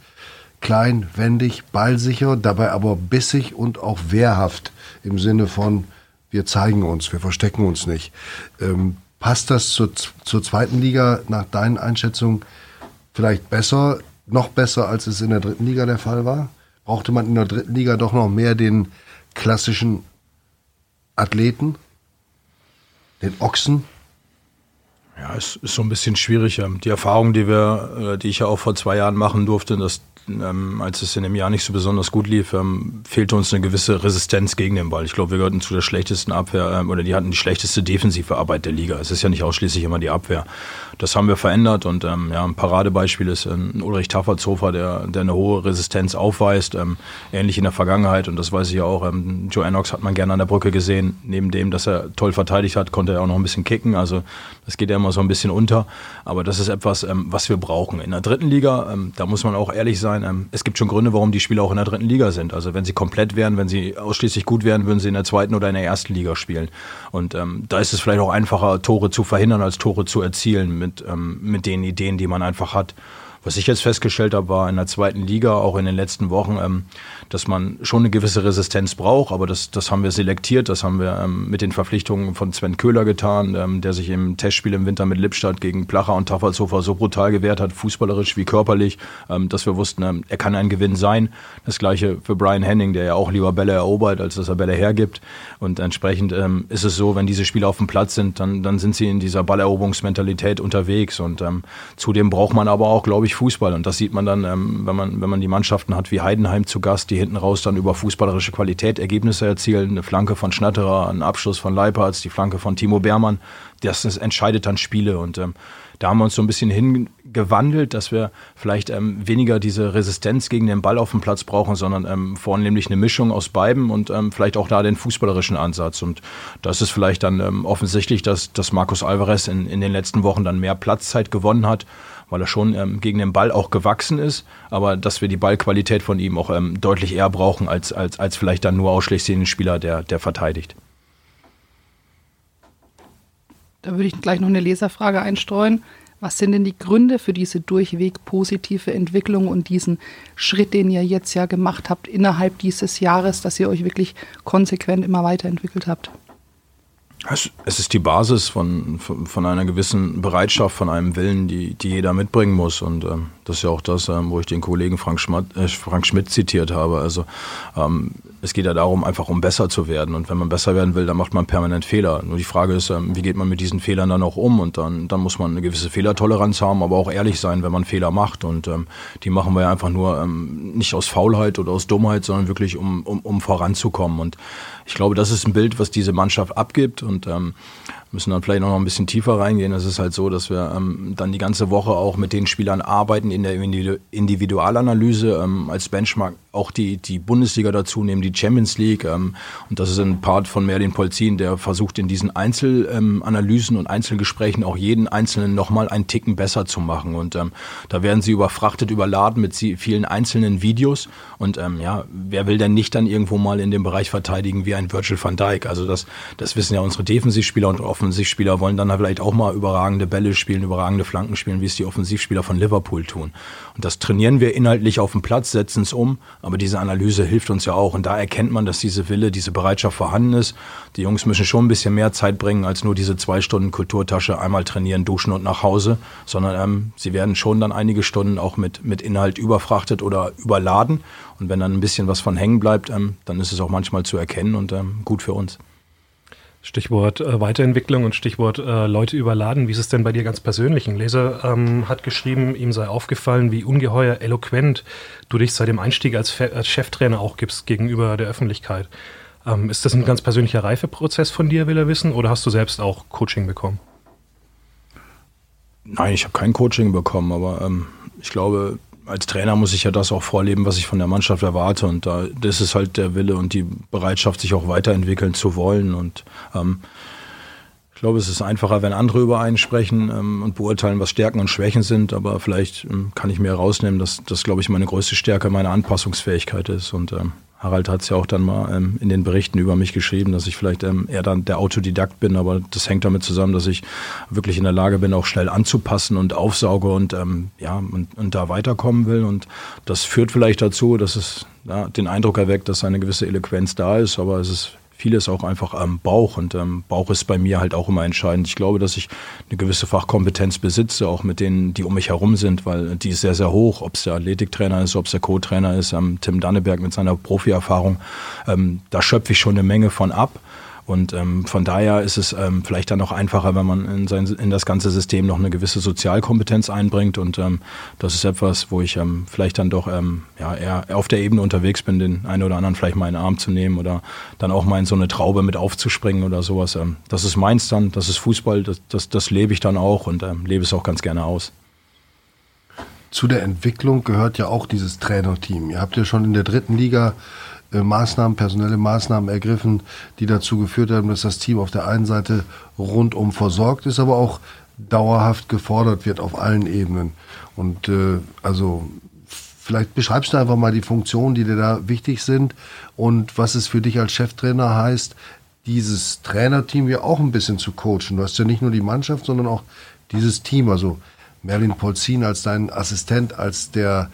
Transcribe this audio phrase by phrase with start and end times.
[0.60, 4.72] klein, wendig, ballsicher, dabei aber bissig und auch wehrhaft
[5.02, 5.84] im Sinne von
[6.30, 8.12] wir zeigen uns, wir verstecken uns nicht.
[8.60, 12.42] Ähm, passt das zur, zur zweiten Liga nach deinen Einschätzungen
[13.14, 16.50] vielleicht besser, noch besser, als es in der dritten Liga der Fall war?
[16.86, 18.92] Brauchte man in der dritten Liga doch noch mehr den
[19.34, 20.04] klassischen
[21.16, 21.74] Athleten,
[23.22, 23.84] den Ochsen?
[25.18, 26.62] Ja, es ist so ein bisschen schwierig.
[26.84, 30.00] Die Erfahrung, die wir, äh, die ich ja auch vor zwei Jahren machen durfte, dass
[30.28, 33.60] ähm, als es in dem Jahr nicht so besonders gut lief, ähm, fehlte uns eine
[33.60, 35.04] gewisse Resistenz gegen den Ball.
[35.04, 38.36] Ich glaube, wir gehörten zu der schlechtesten Abwehr ähm, oder die hatten die schlechteste defensive
[38.36, 38.98] Arbeit der Liga.
[38.98, 40.44] Es ist ja nicht ausschließlich immer die Abwehr.
[40.98, 45.22] Das haben wir verändert und ähm, ja, ein Paradebeispiel ist ein Ulrich Taffertshofer, der, der
[45.22, 46.96] eine hohe Resistenz aufweist, ähm,
[47.32, 49.06] ähnlich in der Vergangenheit und das weiß ich ja auch.
[49.06, 51.18] Ähm, Joe Enox hat man gerne an der Brücke gesehen.
[51.22, 53.94] Neben dem, dass er toll verteidigt hat, konnte er auch noch ein bisschen kicken.
[53.94, 54.22] Also
[54.64, 55.86] das geht ja immer so ein bisschen unter.
[56.24, 58.00] Aber das ist etwas, ähm, was wir brauchen.
[58.00, 60.88] In der dritten Liga, ähm, da muss man auch ehrlich sein, ähm, es gibt schon
[60.88, 62.54] Gründe, warum die Spieler auch in der dritten Liga sind.
[62.54, 65.54] Also wenn sie komplett wären, wenn sie ausschließlich gut wären, würden sie in der zweiten
[65.54, 66.68] oder in der ersten Liga spielen.
[67.10, 70.78] Und ähm, da ist es vielleicht auch einfacher, Tore zu verhindern, als Tore zu erzielen
[70.78, 72.94] mit, ähm, mit den Ideen, die man einfach hat.
[73.46, 76.58] Was ich jetzt festgestellt habe, war in der zweiten Liga, auch in den letzten Wochen,
[76.60, 76.82] ähm,
[77.28, 80.98] dass man schon eine gewisse Resistenz braucht, aber das, das haben wir selektiert, das haben
[80.98, 84.84] wir ähm, mit den Verpflichtungen von Sven Köhler getan, ähm, der sich im Testspiel im
[84.84, 88.98] Winter mit Lippstadt gegen Placher und Tafelshofer so brutal gewehrt hat, fußballerisch wie körperlich,
[89.30, 91.28] ähm, dass wir wussten, ähm, er kann ein Gewinn sein.
[91.64, 94.72] Das gleiche für Brian Henning, der ja auch lieber Bälle erobert, als dass er Bälle
[94.72, 95.20] hergibt.
[95.60, 98.80] Und entsprechend ähm, ist es so, wenn diese Spieler auf dem Platz sind, dann, dann
[98.80, 101.20] sind sie in dieser Balleroberungsmentalität unterwegs.
[101.20, 101.44] Und
[101.96, 103.72] zudem braucht man aber auch, glaube ich, Fußball.
[103.72, 106.66] Und das sieht man dann, ähm, wenn, man, wenn man die Mannschaften hat wie Heidenheim
[106.66, 109.90] zu Gast, die hinten raus dann über fußballerische Qualität Ergebnisse erzielen.
[109.90, 113.38] Eine Flanke von Schnatterer, ein Abschluss von Leipertz, die Flanke von Timo Beermann.
[113.80, 115.18] Das, das entscheidet dann Spiele.
[115.18, 115.54] Und ähm,
[115.98, 120.48] da haben wir uns so ein bisschen hingewandelt, dass wir vielleicht ähm, weniger diese Resistenz
[120.48, 124.10] gegen den Ball auf dem Platz brauchen, sondern ähm, vornehmlich eine Mischung aus beiden und
[124.10, 126.02] ähm, vielleicht auch da den fußballerischen Ansatz.
[126.02, 126.20] Und
[126.62, 130.44] das ist vielleicht dann ähm, offensichtlich, dass, dass Markus Alvarez in, in den letzten Wochen
[130.44, 131.86] dann mehr Platzzeit gewonnen hat
[132.30, 136.02] weil er schon ähm, gegen den Ball auch gewachsen ist, aber dass wir die Ballqualität
[136.02, 139.46] von ihm auch ähm, deutlich eher brauchen, als, als, als vielleicht dann nur ausschließlich den
[139.46, 140.74] Spieler, der, der verteidigt.
[143.82, 145.82] Da würde ich gleich noch eine Leserfrage einstreuen.
[146.18, 149.98] Was sind denn die Gründe für diese durchweg positive Entwicklung und diesen
[150.34, 155.04] Schritt, den ihr jetzt ja gemacht habt innerhalb dieses Jahres, dass ihr euch wirklich konsequent
[155.04, 156.10] immer weiterentwickelt habt?
[157.28, 162.12] Es, ist die Basis von, von, einer gewissen Bereitschaft, von einem Willen, die, die jeder
[162.12, 162.82] mitbringen muss.
[162.82, 165.66] Und ähm, das ist ja auch das, ähm, wo ich den Kollegen Frank, Schmatt, äh,
[165.66, 166.98] Frank Schmidt zitiert habe.
[166.98, 167.24] Also
[167.76, 168.12] ähm,
[168.42, 170.14] es geht ja darum, einfach um besser zu werden.
[170.14, 172.22] Und wenn man besser werden will, dann macht man permanent Fehler.
[172.22, 174.60] Nur die Frage ist, ähm, wie geht man mit diesen Fehlern dann auch um?
[174.60, 177.84] Und dann, dann muss man eine gewisse Fehlertoleranz haben, aber auch ehrlich sein, wenn man
[177.84, 178.44] Fehler macht.
[178.44, 178.86] Und ähm,
[179.24, 182.76] die machen wir ja einfach nur ähm, nicht aus Faulheit oder aus Dummheit, sondern wirklich,
[182.76, 184.20] um, um, um voranzukommen.
[184.20, 184.36] Und
[184.86, 187.02] ich glaube, das ist ein Bild, was diese Mannschaft abgibt.
[187.02, 187.54] Und ähm,
[188.12, 189.72] müssen dann vielleicht noch ein bisschen tiefer reingehen.
[189.72, 192.80] Es ist halt so, dass wir ähm, dann die ganze Woche auch mit den Spielern
[192.80, 193.54] arbeiten in der
[194.10, 199.04] Individualanalyse, ähm, als Benchmark auch die, die Bundesliga dazu nehmen, die Champions League.
[199.04, 199.36] Ähm,
[199.70, 204.64] und das ist ein Part von Merlin Polzin, der versucht in diesen Einzelanalysen und Einzelgesprächen
[204.64, 207.14] auch jeden Einzelnen nochmal einen Ticken besser zu machen.
[207.14, 207.52] Und ähm,
[207.88, 211.08] da werden sie überfrachtet, überladen mit vielen einzelnen Videos.
[211.38, 214.74] Und ähm, ja, wer will denn nicht dann irgendwo mal in dem Bereich verteidigen wie
[214.74, 215.66] ein Virgil van Dijk?
[215.66, 220.06] Also das, das wissen ja unsere Defensivspieler und Offensivspieler wollen dann vielleicht auch mal überragende
[220.06, 223.32] Bälle spielen, überragende Flanken spielen, wie es die Offensivspieler von Liverpool tun.
[223.78, 227.64] Das trainieren wir inhaltlich auf dem Platz, setzen es um, aber diese Analyse hilft uns
[227.66, 227.94] ja auch.
[227.94, 230.54] Und da erkennt man, dass diese Wille, diese Bereitschaft vorhanden ist.
[230.96, 234.38] Die Jungs müssen schon ein bisschen mehr Zeit bringen, als nur diese zwei Stunden Kulturtasche,
[234.38, 238.56] einmal trainieren, duschen und nach Hause, sondern ähm, sie werden schon dann einige Stunden auch
[238.56, 241.02] mit, mit Inhalt überfrachtet oder überladen.
[241.38, 244.04] Und wenn dann ein bisschen was von hängen bleibt, ähm, dann ist es auch manchmal
[244.04, 245.58] zu erkennen und ähm, gut für uns.
[246.66, 249.68] Stichwort äh, Weiterentwicklung und Stichwort äh, Leute überladen.
[249.68, 250.88] Wie ist es denn bei dir ganz persönlich?
[250.88, 254.82] Ein Leser ähm, hat geschrieben, ihm sei aufgefallen, wie ungeheuer eloquent
[255.28, 258.88] du dich seit dem Einstieg als, Fe als Cheftrainer auch gibst gegenüber der Öffentlichkeit.
[259.46, 262.50] Ähm, ist das ein ganz persönlicher Reifeprozess von dir, will er wissen, oder hast du
[262.50, 263.78] selbst auch Coaching bekommen?
[265.84, 267.86] Nein, ich habe kein Coaching bekommen, aber ähm,
[268.20, 271.42] ich glaube, als Trainer muss ich ja das auch vorleben, was ich von der Mannschaft
[271.42, 271.86] erwarte.
[271.86, 275.94] Und da das ist halt der Wille und die Bereitschaft, sich auch weiterentwickeln zu wollen.
[275.94, 276.80] Und ähm,
[277.94, 281.40] ich glaube, es ist einfacher, wenn andere über einen sprechen ähm, und beurteilen, was Stärken
[281.40, 282.12] und Schwächen sind.
[282.12, 285.70] Aber vielleicht ähm, kann ich mir herausnehmen, dass das, glaube ich, meine größte Stärke meine
[285.70, 286.92] Anpassungsfähigkeit ist.
[286.92, 289.92] Und ähm, Harald hat es ja auch dann mal ähm, in den Berichten über mich
[289.92, 293.52] geschrieben, dass ich vielleicht ähm, eher dann der Autodidakt bin, aber das hängt damit zusammen,
[293.52, 293.82] dass ich
[294.28, 298.34] wirklich in der Lage bin, auch schnell anzupassen und aufsauge und ähm, ja und, und
[298.34, 299.24] da weiterkommen will.
[299.24, 299.48] Und
[299.86, 303.98] das führt vielleicht dazu, dass es ja, den Eindruck erweckt, dass eine gewisse Eloquenz da
[303.98, 307.60] ist, aber es ist vieles auch einfach am Bauch und ähm, Bauch ist bei mir
[307.60, 308.48] halt auch immer entscheidend.
[308.48, 309.08] Ich glaube, dass ich
[309.48, 313.20] eine gewisse Fachkompetenz besitze, auch mit denen, die um mich herum sind, weil die ist
[313.20, 316.40] sehr, sehr hoch, ob es der Athletiktrainer ist, ob es der Co-Trainer ist, ähm, Tim
[316.40, 317.98] Danneberg mit seiner Profi-Erfahrung,
[318.46, 320.40] ähm, da schöpfe ich schon eine Menge von ab.
[320.86, 324.26] Und ähm, von daher ist es ähm, vielleicht dann auch einfacher, wenn man in, sein,
[324.26, 327.18] in das ganze System noch eine gewisse Sozialkompetenz einbringt.
[327.18, 327.60] Und ähm,
[327.98, 331.42] das ist etwas, wo ich ähm, vielleicht dann doch ähm, ja, eher auf der Ebene
[331.42, 334.00] unterwegs bin, den einen oder anderen vielleicht mal in den Arm zu nehmen oder
[334.38, 336.76] dann auch mal in so eine Traube mit aufzuspringen oder sowas.
[336.76, 340.06] Ähm, das ist meins dann, das ist Fußball, das, das, das lebe ich dann auch
[340.06, 341.52] und ähm, lebe es auch ganz gerne aus.
[343.10, 345.70] Zu der Entwicklung gehört ja auch dieses Trainerteam.
[345.70, 347.14] Ihr habt ja schon in der dritten Liga
[347.70, 349.82] Maßnahmen, personelle Maßnahmen ergriffen,
[350.18, 352.44] die dazu geführt haben, dass das Team auf der einen Seite
[352.78, 354.40] rundum versorgt ist, aber auch
[354.78, 357.12] dauerhaft gefordert wird auf allen Ebenen.
[357.56, 358.88] Und äh, also
[359.26, 362.54] vielleicht beschreibst du einfach mal die Funktionen, die dir da wichtig sind
[362.96, 365.16] und was es für dich als Cheftrainer heißt,
[365.66, 368.16] dieses Trainerteam ja auch ein bisschen zu coachen.
[368.16, 369.62] Du hast ja nicht nur die Mannschaft, sondern auch
[370.12, 370.68] dieses Team.
[370.68, 370.98] Also
[371.42, 374.10] Merlin Polzin als dein Assistent, als der,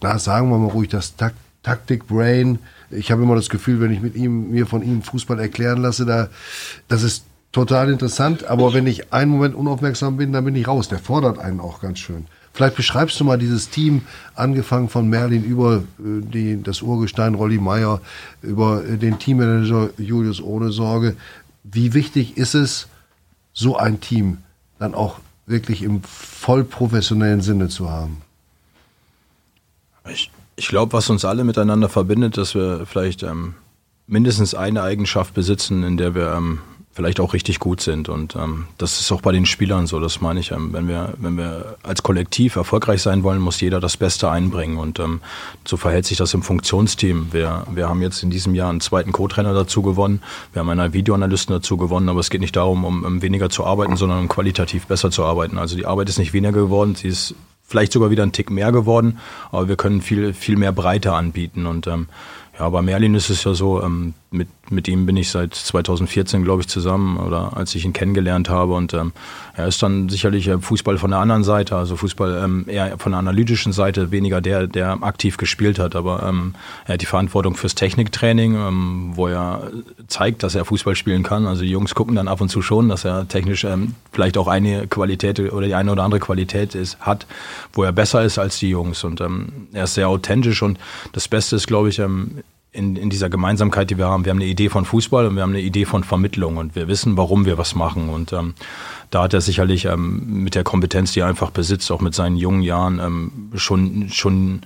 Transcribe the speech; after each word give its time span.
na 0.00 0.18
sagen 0.18 0.50
wir 0.50 0.58
mal 0.58 0.70
ruhig, 0.70 0.88
das 0.88 1.16
Tak 1.16 1.34
Taktik-Brain, 1.64 2.58
ich 2.92 3.10
habe 3.10 3.22
immer 3.22 3.34
das 3.34 3.50
Gefühl, 3.50 3.80
wenn 3.80 3.90
ich 3.90 4.00
mit 4.00 4.14
ihm, 4.14 4.50
mir 4.50 4.66
von 4.66 4.82
ihm 4.82 5.02
Fußball 5.02 5.38
erklären 5.38 5.82
lasse, 5.82 6.06
da, 6.06 6.28
das 6.88 7.02
ist 7.02 7.24
total 7.52 7.90
interessant. 7.90 8.44
Aber 8.44 8.74
wenn 8.74 8.86
ich 8.86 9.12
einen 9.12 9.30
Moment 9.30 9.54
unaufmerksam 9.54 10.16
bin, 10.16 10.32
dann 10.32 10.44
bin 10.44 10.56
ich 10.56 10.66
raus. 10.68 10.88
Der 10.88 10.98
fordert 10.98 11.38
einen 11.38 11.60
auch 11.60 11.80
ganz 11.80 11.98
schön. 11.98 12.26
Vielleicht 12.54 12.76
beschreibst 12.76 13.18
du 13.18 13.24
mal 13.24 13.38
dieses 13.38 13.70
Team, 13.70 14.02
angefangen 14.34 14.90
von 14.90 15.08
Merlin 15.08 15.42
über 15.42 15.76
äh, 15.76 15.82
die, 15.98 16.62
das 16.62 16.82
Urgestein 16.82 17.34
Rolli 17.34 17.58
Meier, 17.58 18.00
über 18.42 18.84
äh, 18.84 18.98
den 18.98 19.18
Teammanager 19.18 19.90
Julius 19.96 20.42
Ohne 20.42 20.70
Sorge. 20.70 21.16
Wie 21.64 21.94
wichtig 21.94 22.36
ist 22.36 22.54
es, 22.54 22.88
so 23.54 23.76
ein 23.76 24.00
Team 24.00 24.38
dann 24.78 24.94
auch 24.94 25.20
wirklich 25.46 25.82
im 25.82 26.02
voll 26.02 26.64
professionellen 26.64 27.40
Sinne 27.40 27.68
zu 27.68 27.90
haben? 27.90 28.22
Ich, 30.10 30.30
ich 30.56 30.68
glaube, 30.68 30.92
was 30.92 31.10
uns 31.10 31.24
alle 31.24 31.44
miteinander 31.44 31.88
verbindet, 31.88 32.36
dass 32.36 32.54
wir 32.54 32.86
vielleicht 32.86 33.22
ähm, 33.22 33.54
mindestens 34.06 34.54
eine 34.54 34.82
Eigenschaft 34.82 35.34
besitzen, 35.34 35.82
in 35.82 35.96
der 35.96 36.14
wir 36.14 36.32
ähm, 36.32 36.60
vielleicht 36.92 37.20
auch 37.20 37.32
richtig 37.32 37.58
gut 37.58 37.80
sind. 37.80 38.08
Und 38.08 38.36
ähm, 38.36 38.66
das 38.76 39.00
ist 39.00 39.10
auch 39.12 39.22
bei 39.22 39.32
den 39.32 39.46
Spielern 39.46 39.86
so. 39.86 39.98
Das 39.98 40.20
meine 40.20 40.40
ich. 40.40 40.50
Ähm, 40.50 40.72
wenn 40.72 40.88
wir, 40.88 41.14
wenn 41.18 41.36
wir 41.38 41.76
als 41.82 42.02
Kollektiv 42.02 42.56
erfolgreich 42.56 43.00
sein 43.00 43.22
wollen, 43.22 43.40
muss 43.40 43.60
jeder 43.60 43.80
das 43.80 43.96
Beste 43.96 44.30
einbringen. 44.30 44.76
Und 44.76 44.98
ähm, 44.98 45.20
so 45.64 45.76
verhält 45.76 46.04
sich 46.04 46.18
das 46.18 46.34
im 46.34 46.42
Funktionsteam. 46.42 47.28
Wir, 47.32 47.66
wir 47.72 47.88
haben 47.88 48.02
jetzt 48.02 48.22
in 48.22 48.30
diesem 48.30 48.54
Jahr 48.54 48.68
einen 48.68 48.82
zweiten 48.82 49.12
Co-Trainer 49.12 49.54
dazu 49.54 49.80
gewonnen. 49.80 50.20
Wir 50.52 50.60
haben 50.60 50.68
einen 50.68 50.92
Videoanalysten 50.92 51.54
dazu 51.54 51.78
gewonnen. 51.78 52.10
Aber 52.10 52.20
es 52.20 52.28
geht 52.28 52.42
nicht 52.42 52.56
darum, 52.56 52.84
um, 52.84 53.04
um 53.04 53.22
weniger 53.22 53.48
zu 53.48 53.64
arbeiten, 53.64 53.96
sondern 53.96 54.18
um 54.18 54.28
qualitativ 54.28 54.86
besser 54.86 55.10
zu 55.10 55.24
arbeiten. 55.24 55.56
Also 55.56 55.76
die 55.76 55.86
Arbeit 55.86 56.10
ist 56.10 56.18
nicht 56.18 56.34
weniger 56.34 56.52
geworden. 56.52 56.94
Sie 56.94 57.08
ist 57.08 57.34
vielleicht 57.72 57.92
sogar 57.92 58.10
wieder 58.10 58.22
ein 58.22 58.32
Tick 58.32 58.50
mehr 58.50 58.70
geworden, 58.70 59.18
aber 59.50 59.66
wir 59.66 59.76
können 59.76 60.02
viel, 60.02 60.34
viel 60.34 60.56
mehr 60.56 60.72
Breite 60.72 61.12
anbieten. 61.14 61.64
Und 61.64 61.86
ähm, 61.86 62.08
ja, 62.58 62.68
bei 62.68 62.82
Merlin 62.82 63.14
ist 63.14 63.30
es 63.30 63.44
ja 63.44 63.54
so, 63.54 63.82
ähm, 63.82 64.12
mit, 64.32 64.48
mit 64.70 64.88
ihm 64.88 65.06
bin 65.06 65.16
ich 65.16 65.30
seit 65.30 65.54
2014, 65.54 66.44
glaube 66.44 66.62
ich, 66.62 66.68
zusammen 66.68 67.18
oder 67.18 67.56
als 67.56 67.74
ich 67.74 67.84
ihn 67.84 67.92
kennengelernt 67.92 68.48
habe. 68.48 68.74
Und 68.74 68.94
ähm, 68.94 69.12
er 69.54 69.68
ist 69.68 69.82
dann 69.82 70.08
sicherlich 70.08 70.48
äh, 70.48 70.58
Fußball 70.58 70.98
von 70.98 71.10
der 71.10 71.20
anderen 71.20 71.44
Seite, 71.44 71.76
also 71.76 71.96
Fußball 71.96 72.42
ähm, 72.44 72.64
eher 72.68 72.98
von 72.98 73.12
der 73.12 73.18
analytischen 73.18 73.72
Seite, 73.72 74.10
weniger 74.10 74.40
der, 74.40 74.66
der 74.66 75.02
aktiv 75.02 75.36
gespielt 75.36 75.78
hat. 75.78 75.94
Aber 75.94 76.22
ähm, 76.22 76.54
er 76.86 76.94
hat 76.94 77.02
die 77.02 77.06
Verantwortung 77.06 77.54
fürs 77.54 77.74
Techniktraining, 77.74 78.54
ähm, 78.54 79.12
wo 79.14 79.28
er 79.28 79.70
zeigt, 80.08 80.42
dass 80.42 80.54
er 80.54 80.64
Fußball 80.64 80.96
spielen 80.96 81.22
kann. 81.22 81.46
Also 81.46 81.62
die 81.62 81.70
Jungs 81.70 81.94
gucken 81.94 82.16
dann 82.16 82.28
ab 82.28 82.40
und 82.40 82.48
zu 82.48 82.62
schon, 82.62 82.88
dass 82.88 83.04
er 83.04 83.28
technisch 83.28 83.64
ähm, 83.64 83.94
vielleicht 84.12 84.38
auch 84.38 84.48
eine 84.48 84.86
Qualität 84.86 85.38
oder 85.40 85.66
die 85.66 85.74
eine 85.74 85.92
oder 85.92 86.02
andere 86.02 86.20
Qualität 86.20 86.74
ist, 86.74 86.98
hat, 87.00 87.26
wo 87.72 87.84
er 87.84 87.92
besser 87.92 88.22
ist 88.22 88.38
als 88.38 88.58
die 88.58 88.70
Jungs. 88.70 89.04
Und 89.04 89.20
ähm, 89.20 89.68
er 89.72 89.84
ist 89.84 89.94
sehr 89.94 90.08
authentisch 90.08 90.62
und 90.62 90.78
das 91.12 91.28
Beste 91.28 91.56
ist, 91.56 91.66
glaube 91.66 91.88
ich, 91.88 91.98
ähm, 91.98 92.42
in, 92.72 92.96
in 92.96 93.10
dieser 93.10 93.28
Gemeinsamkeit, 93.28 93.90
die 93.90 93.98
wir 93.98 94.06
haben. 94.06 94.24
Wir 94.24 94.30
haben 94.30 94.38
eine 94.38 94.48
Idee 94.48 94.70
von 94.70 94.86
Fußball 94.86 95.26
und 95.26 95.36
wir 95.36 95.42
haben 95.42 95.50
eine 95.50 95.60
Idee 95.60 95.84
von 95.84 96.04
Vermittlung 96.04 96.56
und 96.56 96.74
wir 96.74 96.88
wissen, 96.88 97.18
warum 97.18 97.44
wir 97.44 97.58
was 97.58 97.74
machen. 97.74 98.08
Und 98.08 98.32
ähm, 98.32 98.54
da 99.10 99.24
hat 99.24 99.34
er 99.34 99.42
sicherlich 99.42 99.84
ähm, 99.84 100.42
mit 100.42 100.54
der 100.54 100.64
Kompetenz, 100.64 101.12
die 101.12 101.20
er 101.20 101.26
einfach 101.26 101.50
besitzt, 101.50 101.92
auch 101.92 102.00
mit 102.00 102.14
seinen 102.14 102.36
jungen 102.36 102.62
Jahren, 102.62 102.98
ähm, 102.98 103.50
schon, 103.54 104.08
schon 104.08 104.62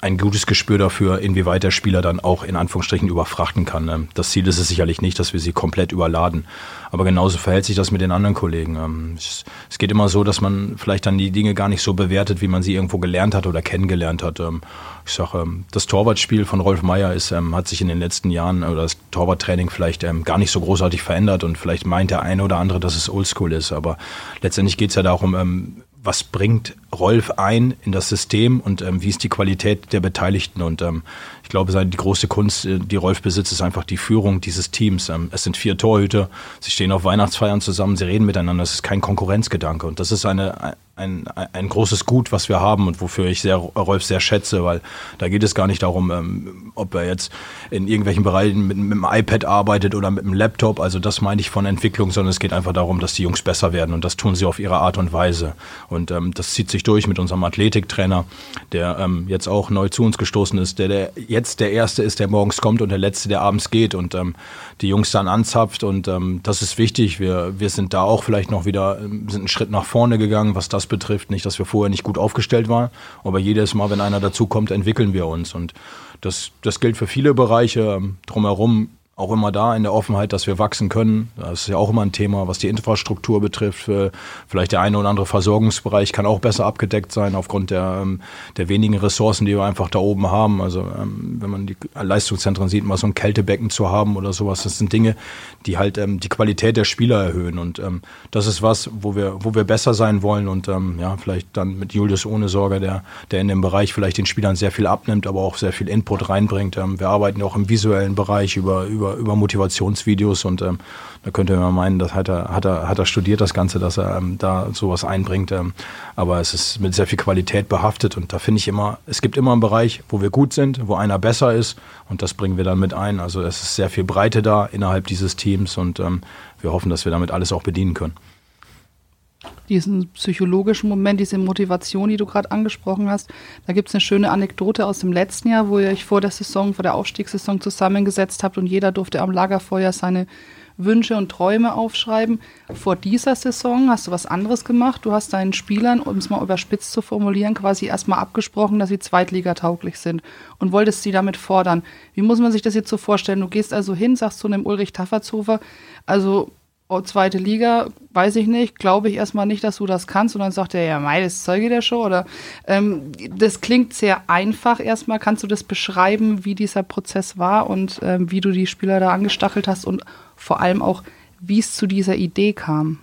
ein 0.00 0.16
gutes 0.16 0.46
Gespür 0.46 0.78
dafür, 0.78 1.18
inwieweit 1.18 1.62
der 1.62 1.70
Spieler 1.70 2.00
dann 2.00 2.18
auch 2.18 2.42
in 2.42 2.56
Anführungsstrichen 2.56 3.08
überfrachten 3.08 3.66
kann. 3.66 3.88
Ähm, 3.88 4.08
das 4.14 4.30
Ziel 4.30 4.46
ist 4.48 4.58
es 4.58 4.68
sicherlich 4.68 5.02
nicht, 5.02 5.18
dass 5.18 5.32
wir 5.32 5.40
sie 5.40 5.52
komplett 5.52 5.92
überladen. 5.92 6.46
Aber 6.90 7.04
genauso 7.04 7.38
verhält 7.38 7.66
sich 7.66 7.76
das 7.76 7.90
mit 7.90 8.00
den 8.00 8.10
anderen 8.10 8.34
Kollegen. 8.34 8.76
Ähm, 8.76 9.14
es, 9.16 9.44
geht 9.78 9.90
immer 9.90 10.08
so, 10.08 10.24
dass 10.24 10.40
man 10.40 10.76
vielleicht 10.78 11.04
dann 11.04 11.18
die 11.18 11.30
Dinge 11.30 11.54
gar 11.54 11.68
nicht 11.68 11.82
so 11.82 11.92
bewertet, 11.92 12.40
wie 12.40 12.48
man 12.48 12.62
sie 12.62 12.74
irgendwo 12.74 12.98
gelernt 12.98 13.34
hat 13.34 13.46
oder 13.46 13.60
kennengelernt 13.60 14.22
hat. 14.22 14.40
Ähm, 14.40 14.62
ich 15.04 15.12
sage, 15.12 15.46
das 15.70 15.86
Torwartspiel 15.86 16.46
von 16.46 16.60
Rolf 16.60 16.82
Meier 16.82 17.12
ist, 17.12 17.30
hat 17.30 17.68
sich 17.68 17.82
in 17.82 17.88
den 17.88 17.98
letzten 17.98 18.30
Jahren 18.30 18.64
oder 18.64 18.82
das 18.82 18.96
Torwarttraining 19.10 19.68
vielleicht 19.68 20.06
gar 20.24 20.38
nicht 20.38 20.50
so 20.50 20.60
großartig 20.60 21.02
verändert 21.02 21.44
und 21.44 21.58
vielleicht 21.58 21.84
meint 21.84 22.10
der 22.10 22.22
eine 22.22 22.42
oder 22.42 22.56
andere, 22.56 22.80
dass 22.80 22.96
es 22.96 23.10
Oldschool 23.10 23.52
ist. 23.52 23.70
Aber 23.70 23.98
letztendlich 24.40 24.78
geht 24.78 24.90
es 24.90 24.96
ja 24.96 25.02
darum, 25.02 25.83
was 26.04 26.22
bringt 26.22 26.76
Rolf 26.94 27.32
ein 27.32 27.74
in 27.82 27.90
das 27.90 28.08
System 28.08 28.60
und 28.60 28.82
ähm, 28.82 29.02
wie 29.02 29.08
ist 29.08 29.24
die 29.24 29.30
Qualität 29.30 29.92
der 29.92 30.00
Beteiligten. 30.00 30.62
Und 30.62 30.82
ähm, 30.82 31.02
ich 31.42 31.48
glaube, 31.48 31.72
die 31.86 31.96
große 31.96 32.28
Kunst, 32.28 32.66
äh, 32.66 32.78
die 32.78 32.96
Rolf 32.96 33.22
besitzt, 33.22 33.52
ist 33.52 33.62
einfach 33.62 33.84
die 33.84 33.96
Führung 33.96 34.40
dieses 34.40 34.70
Teams. 34.70 35.08
Ähm, 35.08 35.30
es 35.32 35.44
sind 35.44 35.56
vier 35.56 35.78
Torhüter, 35.78 36.28
sie 36.60 36.70
stehen 36.70 36.92
auf 36.92 37.04
Weihnachtsfeiern 37.04 37.62
zusammen, 37.62 37.96
sie 37.96 38.04
reden 38.04 38.26
miteinander, 38.26 38.62
es 38.62 38.74
ist 38.74 38.82
kein 38.82 39.00
Konkurrenzgedanke. 39.00 39.86
Und 39.86 39.98
das 39.98 40.12
ist 40.12 40.26
eine, 40.26 40.76
ein, 40.96 41.24
ein 41.52 41.68
großes 41.68 42.06
Gut, 42.06 42.30
was 42.30 42.48
wir 42.48 42.60
haben 42.60 42.86
und 42.86 43.00
wofür 43.00 43.26
ich 43.26 43.40
sehr, 43.40 43.56
Rolf 43.56 44.04
sehr 44.04 44.20
schätze, 44.20 44.64
weil 44.64 44.80
da 45.18 45.28
geht 45.28 45.42
es 45.42 45.54
gar 45.54 45.66
nicht 45.66 45.82
darum, 45.82 46.10
ähm, 46.12 46.72
ob 46.76 46.94
er 46.94 47.04
jetzt 47.06 47.32
in 47.70 47.88
irgendwelchen 47.88 48.22
Bereichen 48.22 48.66
mit, 48.66 48.76
mit 48.76 48.92
dem 48.92 49.06
iPad 49.08 49.44
arbeitet 49.44 49.96
oder 49.96 50.12
mit 50.12 50.24
dem 50.24 50.34
Laptop. 50.34 50.78
Also 50.78 51.00
das 51.00 51.20
meine 51.20 51.40
ich 51.40 51.50
von 51.50 51.66
Entwicklung, 51.66 52.12
sondern 52.12 52.30
es 52.30 52.38
geht 52.38 52.52
einfach 52.52 52.72
darum, 52.72 53.00
dass 53.00 53.14
die 53.14 53.22
Jungs 53.22 53.42
besser 53.42 53.72
werden 53.72 53.92
und 53.92 54.04
das 54.04 54.16
tun 54.16 54.36
sie 54.36 54.44
auf 54.44 54.60
ihre 54.60 54.76
Art 54.76 54.96
und 54.96 55.12
Weise. 55.12 55.54
Und 55.88 56.12
ähm, 56.12 56.32
das 56.32 56.52
zieht 56.52 56.70
sich 56.70 56.84
durch 56.84 57.08
mit 57.08 57.18
unserem 57.18 57.42
Athletiktrainer, 57.42 58.24
der 58.70 58.96
ähm, 59.00 59.26
jetzt 59.28 59.48
auch 59.48 59.70
neu 59.70 59.88
zu 59.88 60.04
uns 60.04 60.16
gestoßen 60.16 60.58
ist, 60.60 60.78
der, 60.78 60.88
der 60.88 61.12
jetzt 61.16 61.58
der 61.58 61.72
Erste 61.72 62.04
ist, 62.04 62.20
der 62.20 62.28
morgens 62.28 62.60
kommt 62.60 62.80
und 62.80 62.90
der 62.90 62.98
Letzte, 62.98 63.28
der 63.28 63.40
abends 63.40 63.70
geht 63.70 63.96
und 63.96 64.14
ähm, 64.14 64.36
die 64.80 64.88
Jungs 64.88 65.10
dann 65.10 65.26
anzapft 65.26 65.82
und 65.82 66.06
ähm, 66.06 66.40
das 66.44 66.62
ist 66.62 66.78
wichtig. 66.78 67.18
Wir, 67.18 67.58
wir 67.58 67.70
sind 67.70 67.94
da 67.94 68.02
auch 68.02 68.22
vielleicht 68.22 68.52
noch 68.52 68.64
wieder, 68.64 68.98
ähm, 69.00 69.28
sind 69.28 69.42
einen 69.42 69.48
Schritt 69.48 69.70
nach 69.70 69.84
vorne 69.84 70.18
gegangen, 70.18 70.54
was 70.54 70.68
das 70.68 70.83
betrifft. 70.86 71.30
Nicht, 71.30 71.46
dass 71.46 71.58
wir 71.58 71.66
vorher 71.66 71.90
nicht 71.90 72.02
gut 72.02 72.18
aufgestellt 72.18 72.68
waren, 72.68 72.90
aber 73.22 73.38
jedes 73.38 73.74
Mal, 73.74 73.90
wenn 73.90 74.00
einer 74.00 74.20
dazukommt, 74.20 74.70
entwickeln 74.70 75.12
wir 75.12 75.26
uns 75.26 75.54
und 75.54 75.74
das, 76.20 76.50
das 76.62 76.80
gilt 76.80 76.96
für 76.96 77.06
viele 77.06 77.34
Bereiche. 77.34 77.80
Ähm, 77.96 78.16
drumherum 78.26 78.88
auch 79.16 79.30
immer 79.30 79.52
da 79.52 79.76
in 79.76 79.84
der 79.84 79.92
Offenheit, 79.92 80.32
dass 80.32 80.48
wir 80.48 80.58
wachsen 80.58 80.88
können. 80.88 81.30
Das 81.36 81.62
ist 81.62 81.68
ja 81.68 81.76
auch 81.76 81.88
immer 81.88 82.02
ein 82.02 82.10
Thema, 82.10 82.48
was 82.48 82.58
die 82.58 82.66
Infrastruktur 82.66 83.40
betrifft. 83.40 83.88
Vielleicht 84.48 84.72
der 84.72 84.80
eine 84.80 84.98
oder 84.98 85.08
andere 85.08 85.26
Versorgungsbereich 85.26 86.12
kann 86.12 86.26
auch 86.26 86.40
besser 86.40 86.66
abgedeckt 86.66 87.12
sein 87.12 87.36
aufgrund 87.36 87.70
der, 87.70 88.00
ähm, 88.02 88.20
der 88.56 88.68
wenigen 88.68 88.96
Ressourcen, 88.96 89.46
die 89.46 89.52
wir 89.52 89.62
einfach 89.62 89.88
da 89.88 90.00
oben 90.00 90.32
haben. 90.32 90.60
Also 90.60 90.80
ähm, 90.80 91.36
wenn 91.38 91.48
man 91.48 91.66
die 91.66 91.76
Leistungszentren 91.94 92.68
sieht, 92.68 92.84
mal 92.84 92.96
so 92.96 93.06
ein 93.06 93.14
Kältebecken 93.14 93.70
zu 93.70 93.88
haben 93.88 94.16
oder 94.16 94.32
sowas, 94.32 94.64
das 94.64 94.78
sind 94.78 94.92
Dinge, 94.92 95.14
die 95.66 95.78
halt 95.78 95.96
ähm, 95.96 96.18
die 96.18 96.28
Qualität 96.28 96.76
der 96.76 96.84
Spieler 96.84 97.22
erhöhen. 97.22 97.58
Und 97.58 97.80
das 98.30 98.46
ist 98.46 98.62
was, 98.62 98.90
wo 98.92 99.14
wir, 99.14 99.36
wo 99.44 99.54
wir 99.54 99.64
besser 99.64 99.94
sein 99.94 100.22
wollen 100.22 100.48
und 100.48 100.66
ja, 100.66 101.16
vielleicht 101.16 101.48
dann 101.52 101.78
mit 101.78 101.92
Julius 101.92 102.26
ohne 102.26 102.48
Sorge, 102.48 102.80
der, 102.80 103.04
der 103.30 103.40
in 103.40 103.48
dem 103.48 103.60
Bereich 103.60 103.92
vielleicht 103.92 104.18
den 104.18 104.26
Spielern 104.26 104.56
sehr 104.56 104.70
viel 104.70 104.86
abnimmt, 104.86 105.26
aber 105.26 105.40
auch 105.40 105.56
sehr 105.56 105.72
viel 105.72 105.88
Input 105.88 106.28
reinbringt. 106.28 106.76
wir 106.76 107.08
arbeiten 107.08 107.42
auch 107.42 107.56
im 107.56 107.68
visuellen 107.68 108.14
Bereich 108.14 108.56
über, 108.56 108.84
über 108.84 109.03
über, 109.04 109.14
über 109.14 109.36
Motivationsvideos 109.36 110.44
und 110.44 110.62
ähm, 110.62 110.78
da 111.22 111.30
könnte 111.30 111.56
man 111.56 111.74
meinen, 111.74 111.98
das 111.98 112.14
hat 112.14 112.28
er, 112.28 112.48
hat 112.48 112.64
er, 112.64 112.88
hat 112.88 112.98
er 112.98 113.06
studiert, 113.06 113.40
das 113.40 113.54
Ganze, 113.54 113.78
dass 113.78 113.96
er 113.96 114.16
ähm, 114.16 114.38
da 114.38 114.68
sowas 114.72 115.04
einbringt. 115.04 115.52
Ähm, 115.52 115.72
aber 116.16 116.40
es 116.40 116.54
ist 116.54 116.80
mit 116.80 116.94
sehr 116.94 117.06
viel 117.06 117.18
Qualität 117.18 117.68
behaftet 117.68 118.16
und 118.16 118.32
da 118.32 118.38
finde 118.38 118.58
ich 118.58 118.68
immer, 118.68 118.98
es 119.06 119.20
gibt 119.20 119.36
immer 119.36 119.52
einen 119.52 119.60
Bereich, 119.60 120.02
wo 120.08 120.20
wir 120.20 120.30
gut 120.30 120.52
sind, 120.52 120.86
wo 120.86 120.94
einer 120.94 121.18
besser 121.18 121.54
ist 121.54 121.78
und 122.08 122.22
das 122.22 122.34
bringen 122.34 122.56
wir 122.56 122.64
dann 122.64 122.78
mit 122.78 122.94
ein. 122.94 123.20
Also 123.20 123.42
es 123.42 123.62
ist 123.62 123.76
sehr 123.76 123.90
viel 123.90 124.04
Breite 124.04 124.42
da 124.42 124.66
innerhalb 124.66 125.06
dieses 125.06 125.36
Teams 125.36 125.76
und 125.76 126.00
ähm, 126.00 126.22
wir 126.60 126.72
hoffen, 126.72 126.90
dass 126.90 127.04
wir 127.04 127.12
damit 127.12 127.30
alles 127.30 127.52
auch 127.52 127.62
bedienen 127.62 127.94
können 127.94 128.14
diesen 129.68 130.08
psychologischen 130.10 130.88
Moment, 130.88 131.20
diese 131.20 131.38
Motivation, 131.38 132.08
die 132.08 132.16
du 132.16 132.26
gerade 132.26 132.50
angesprochen 132.50 133.08
hast. 133.10 133.30
Da 133.66 133.72
gibt 133.72 133.88
es 133.88 133.94
eine 133.94 134.00
schöne 134.00 134.30
Anekdote 134.30 134.86
aus 134.86 134.98
dem 134.98 135.12
letzten 135.12 135.48
Jahr, 135.50 135.68
wo 135.68 135.78
ihr 135.78 135.88
euch 135.88 136.04
vor 136.04 136.20
der 136.20 136.30
Saison, 136.30 136.74
vor 136.74 136.82
der 136.82 136.94
Aufstiegssaison 136.94 137.60
zusammengesetzt 137.60 138.42
habt 138.42 138.58
und 138.58 138.66
jeder 138.66 138.92
durfte 138.92 139.20
am 139.20 139.30
Lagerfeuer 139.30 139.92
seine 139.92 140.26
Wünsche 140.76 141.16
und 141.16 141.30
Träume 141.30 141.74
aufschreiben. 141.74 142.40
Vor 142.72 142.96
dieser 142.96 143.36
Saison 143.36 143.90
hast 143.90 144.06
du 144.06 144.10
was 144.10 144.26
anderes 144.26 144.64
gemacht. 144.64 145.04
Du 145.04 145.12
hast 145.12 145.32
deinen 145.32 145.52
Spielern, 145.52 146.00
um 146.00 146.18
es 146.18 146.30
mal 146.30 146.42
überspitzt 146.42 146.92
zu 146.92 147.00
formulieren, 147.00 147.54
quasi 147.54 147.86
erstmal 147.86 148.18
abgesprochen, 148.18 148.78
dass 148.78 148.88
sie 148.88 148.98
zweitligatauglich 148.98 149.98
sind 149.98 150.22
und 150.58 150.72
wolltest 150.72 151.02
sie 151.02 151.12
damit 151.12 151.36
fordern. 151.36 151.84
Wie 152.14 152.22
muss 152.22 152.40
man 152.40 152.50
sich 152.50 152.62
das 152.62 152.74
jetzt 152.74 152.88
so 152.88 152.96
vorstellen? 152.96 153.40
Du 153.40 153.48
gehst 153.48 153.72
also 153.72 153.94
hin, 153.94 154.16
sagst 154.16 154.40
zu 154.40 154.48
einem 154.48 154.66
Ulrich 154.66 154.92
Taffertshofer, 154.92 155.60
also 156.06 156.50
oh, 156.94 157.00
zweite 157.00 157.38
Liga, 157.38 157.88
weiß 158.12 158.36
ich 158.36 158.46
nicht, 158.46 158.78
glaube 158.78 159.08
ich 159.08 159.16
erstmal 159.16 159.46
nicht, 159.46 159.64
dass 159.64 159.76
du 159.76 159.86
das 159.86 160.06
kannst. 160.06 160.34
Und 160.34 160.40
dann 160.40 160.52
sagt 160.52 160.74
er, 160.74 160.84
ja, 160.84 161.00
mei, 161.00 161.20
das 161.20 161.44
Zeuge 161.44 161.68
der 161.68 161.82
Show. 161.82 162.04
Oder 162.04 162.26
ähm, 162.66 163.12
das 163.36 163.60
klingt 163.60 163.94
sehr 163.94 164.22
einfach 164.28 164.80
erstmal. 164.80 165.18
Kannst 165.18 165.42
du 165.42 165.46
das 165.46 165.64
beschreiben, 165.64 166.44
wie 166.44 166.54
dieser 166.54 166.82
Prozess 166.82 167.38
war 167.38 167.68
und 167.68 168.00
ähm, 168.02 168.30
wie 168.30 168.40
du 168.40 168.50
die 168.50 168.66
Spieler 168.66 169.00
da 169.00 169.10
angestachelt 169.10 169.68
hast 169.68 169.84
und 169.84 170.02
vor 170.36 170.60
allem 170.60 170.82
auch, 170.82 171.02
wie 171.40 171.58
es 171.58 171.74
zu 171.74 171.86
dieser 171.86 172.16
Idee 172.16 172.52
kam? 172.52 172.98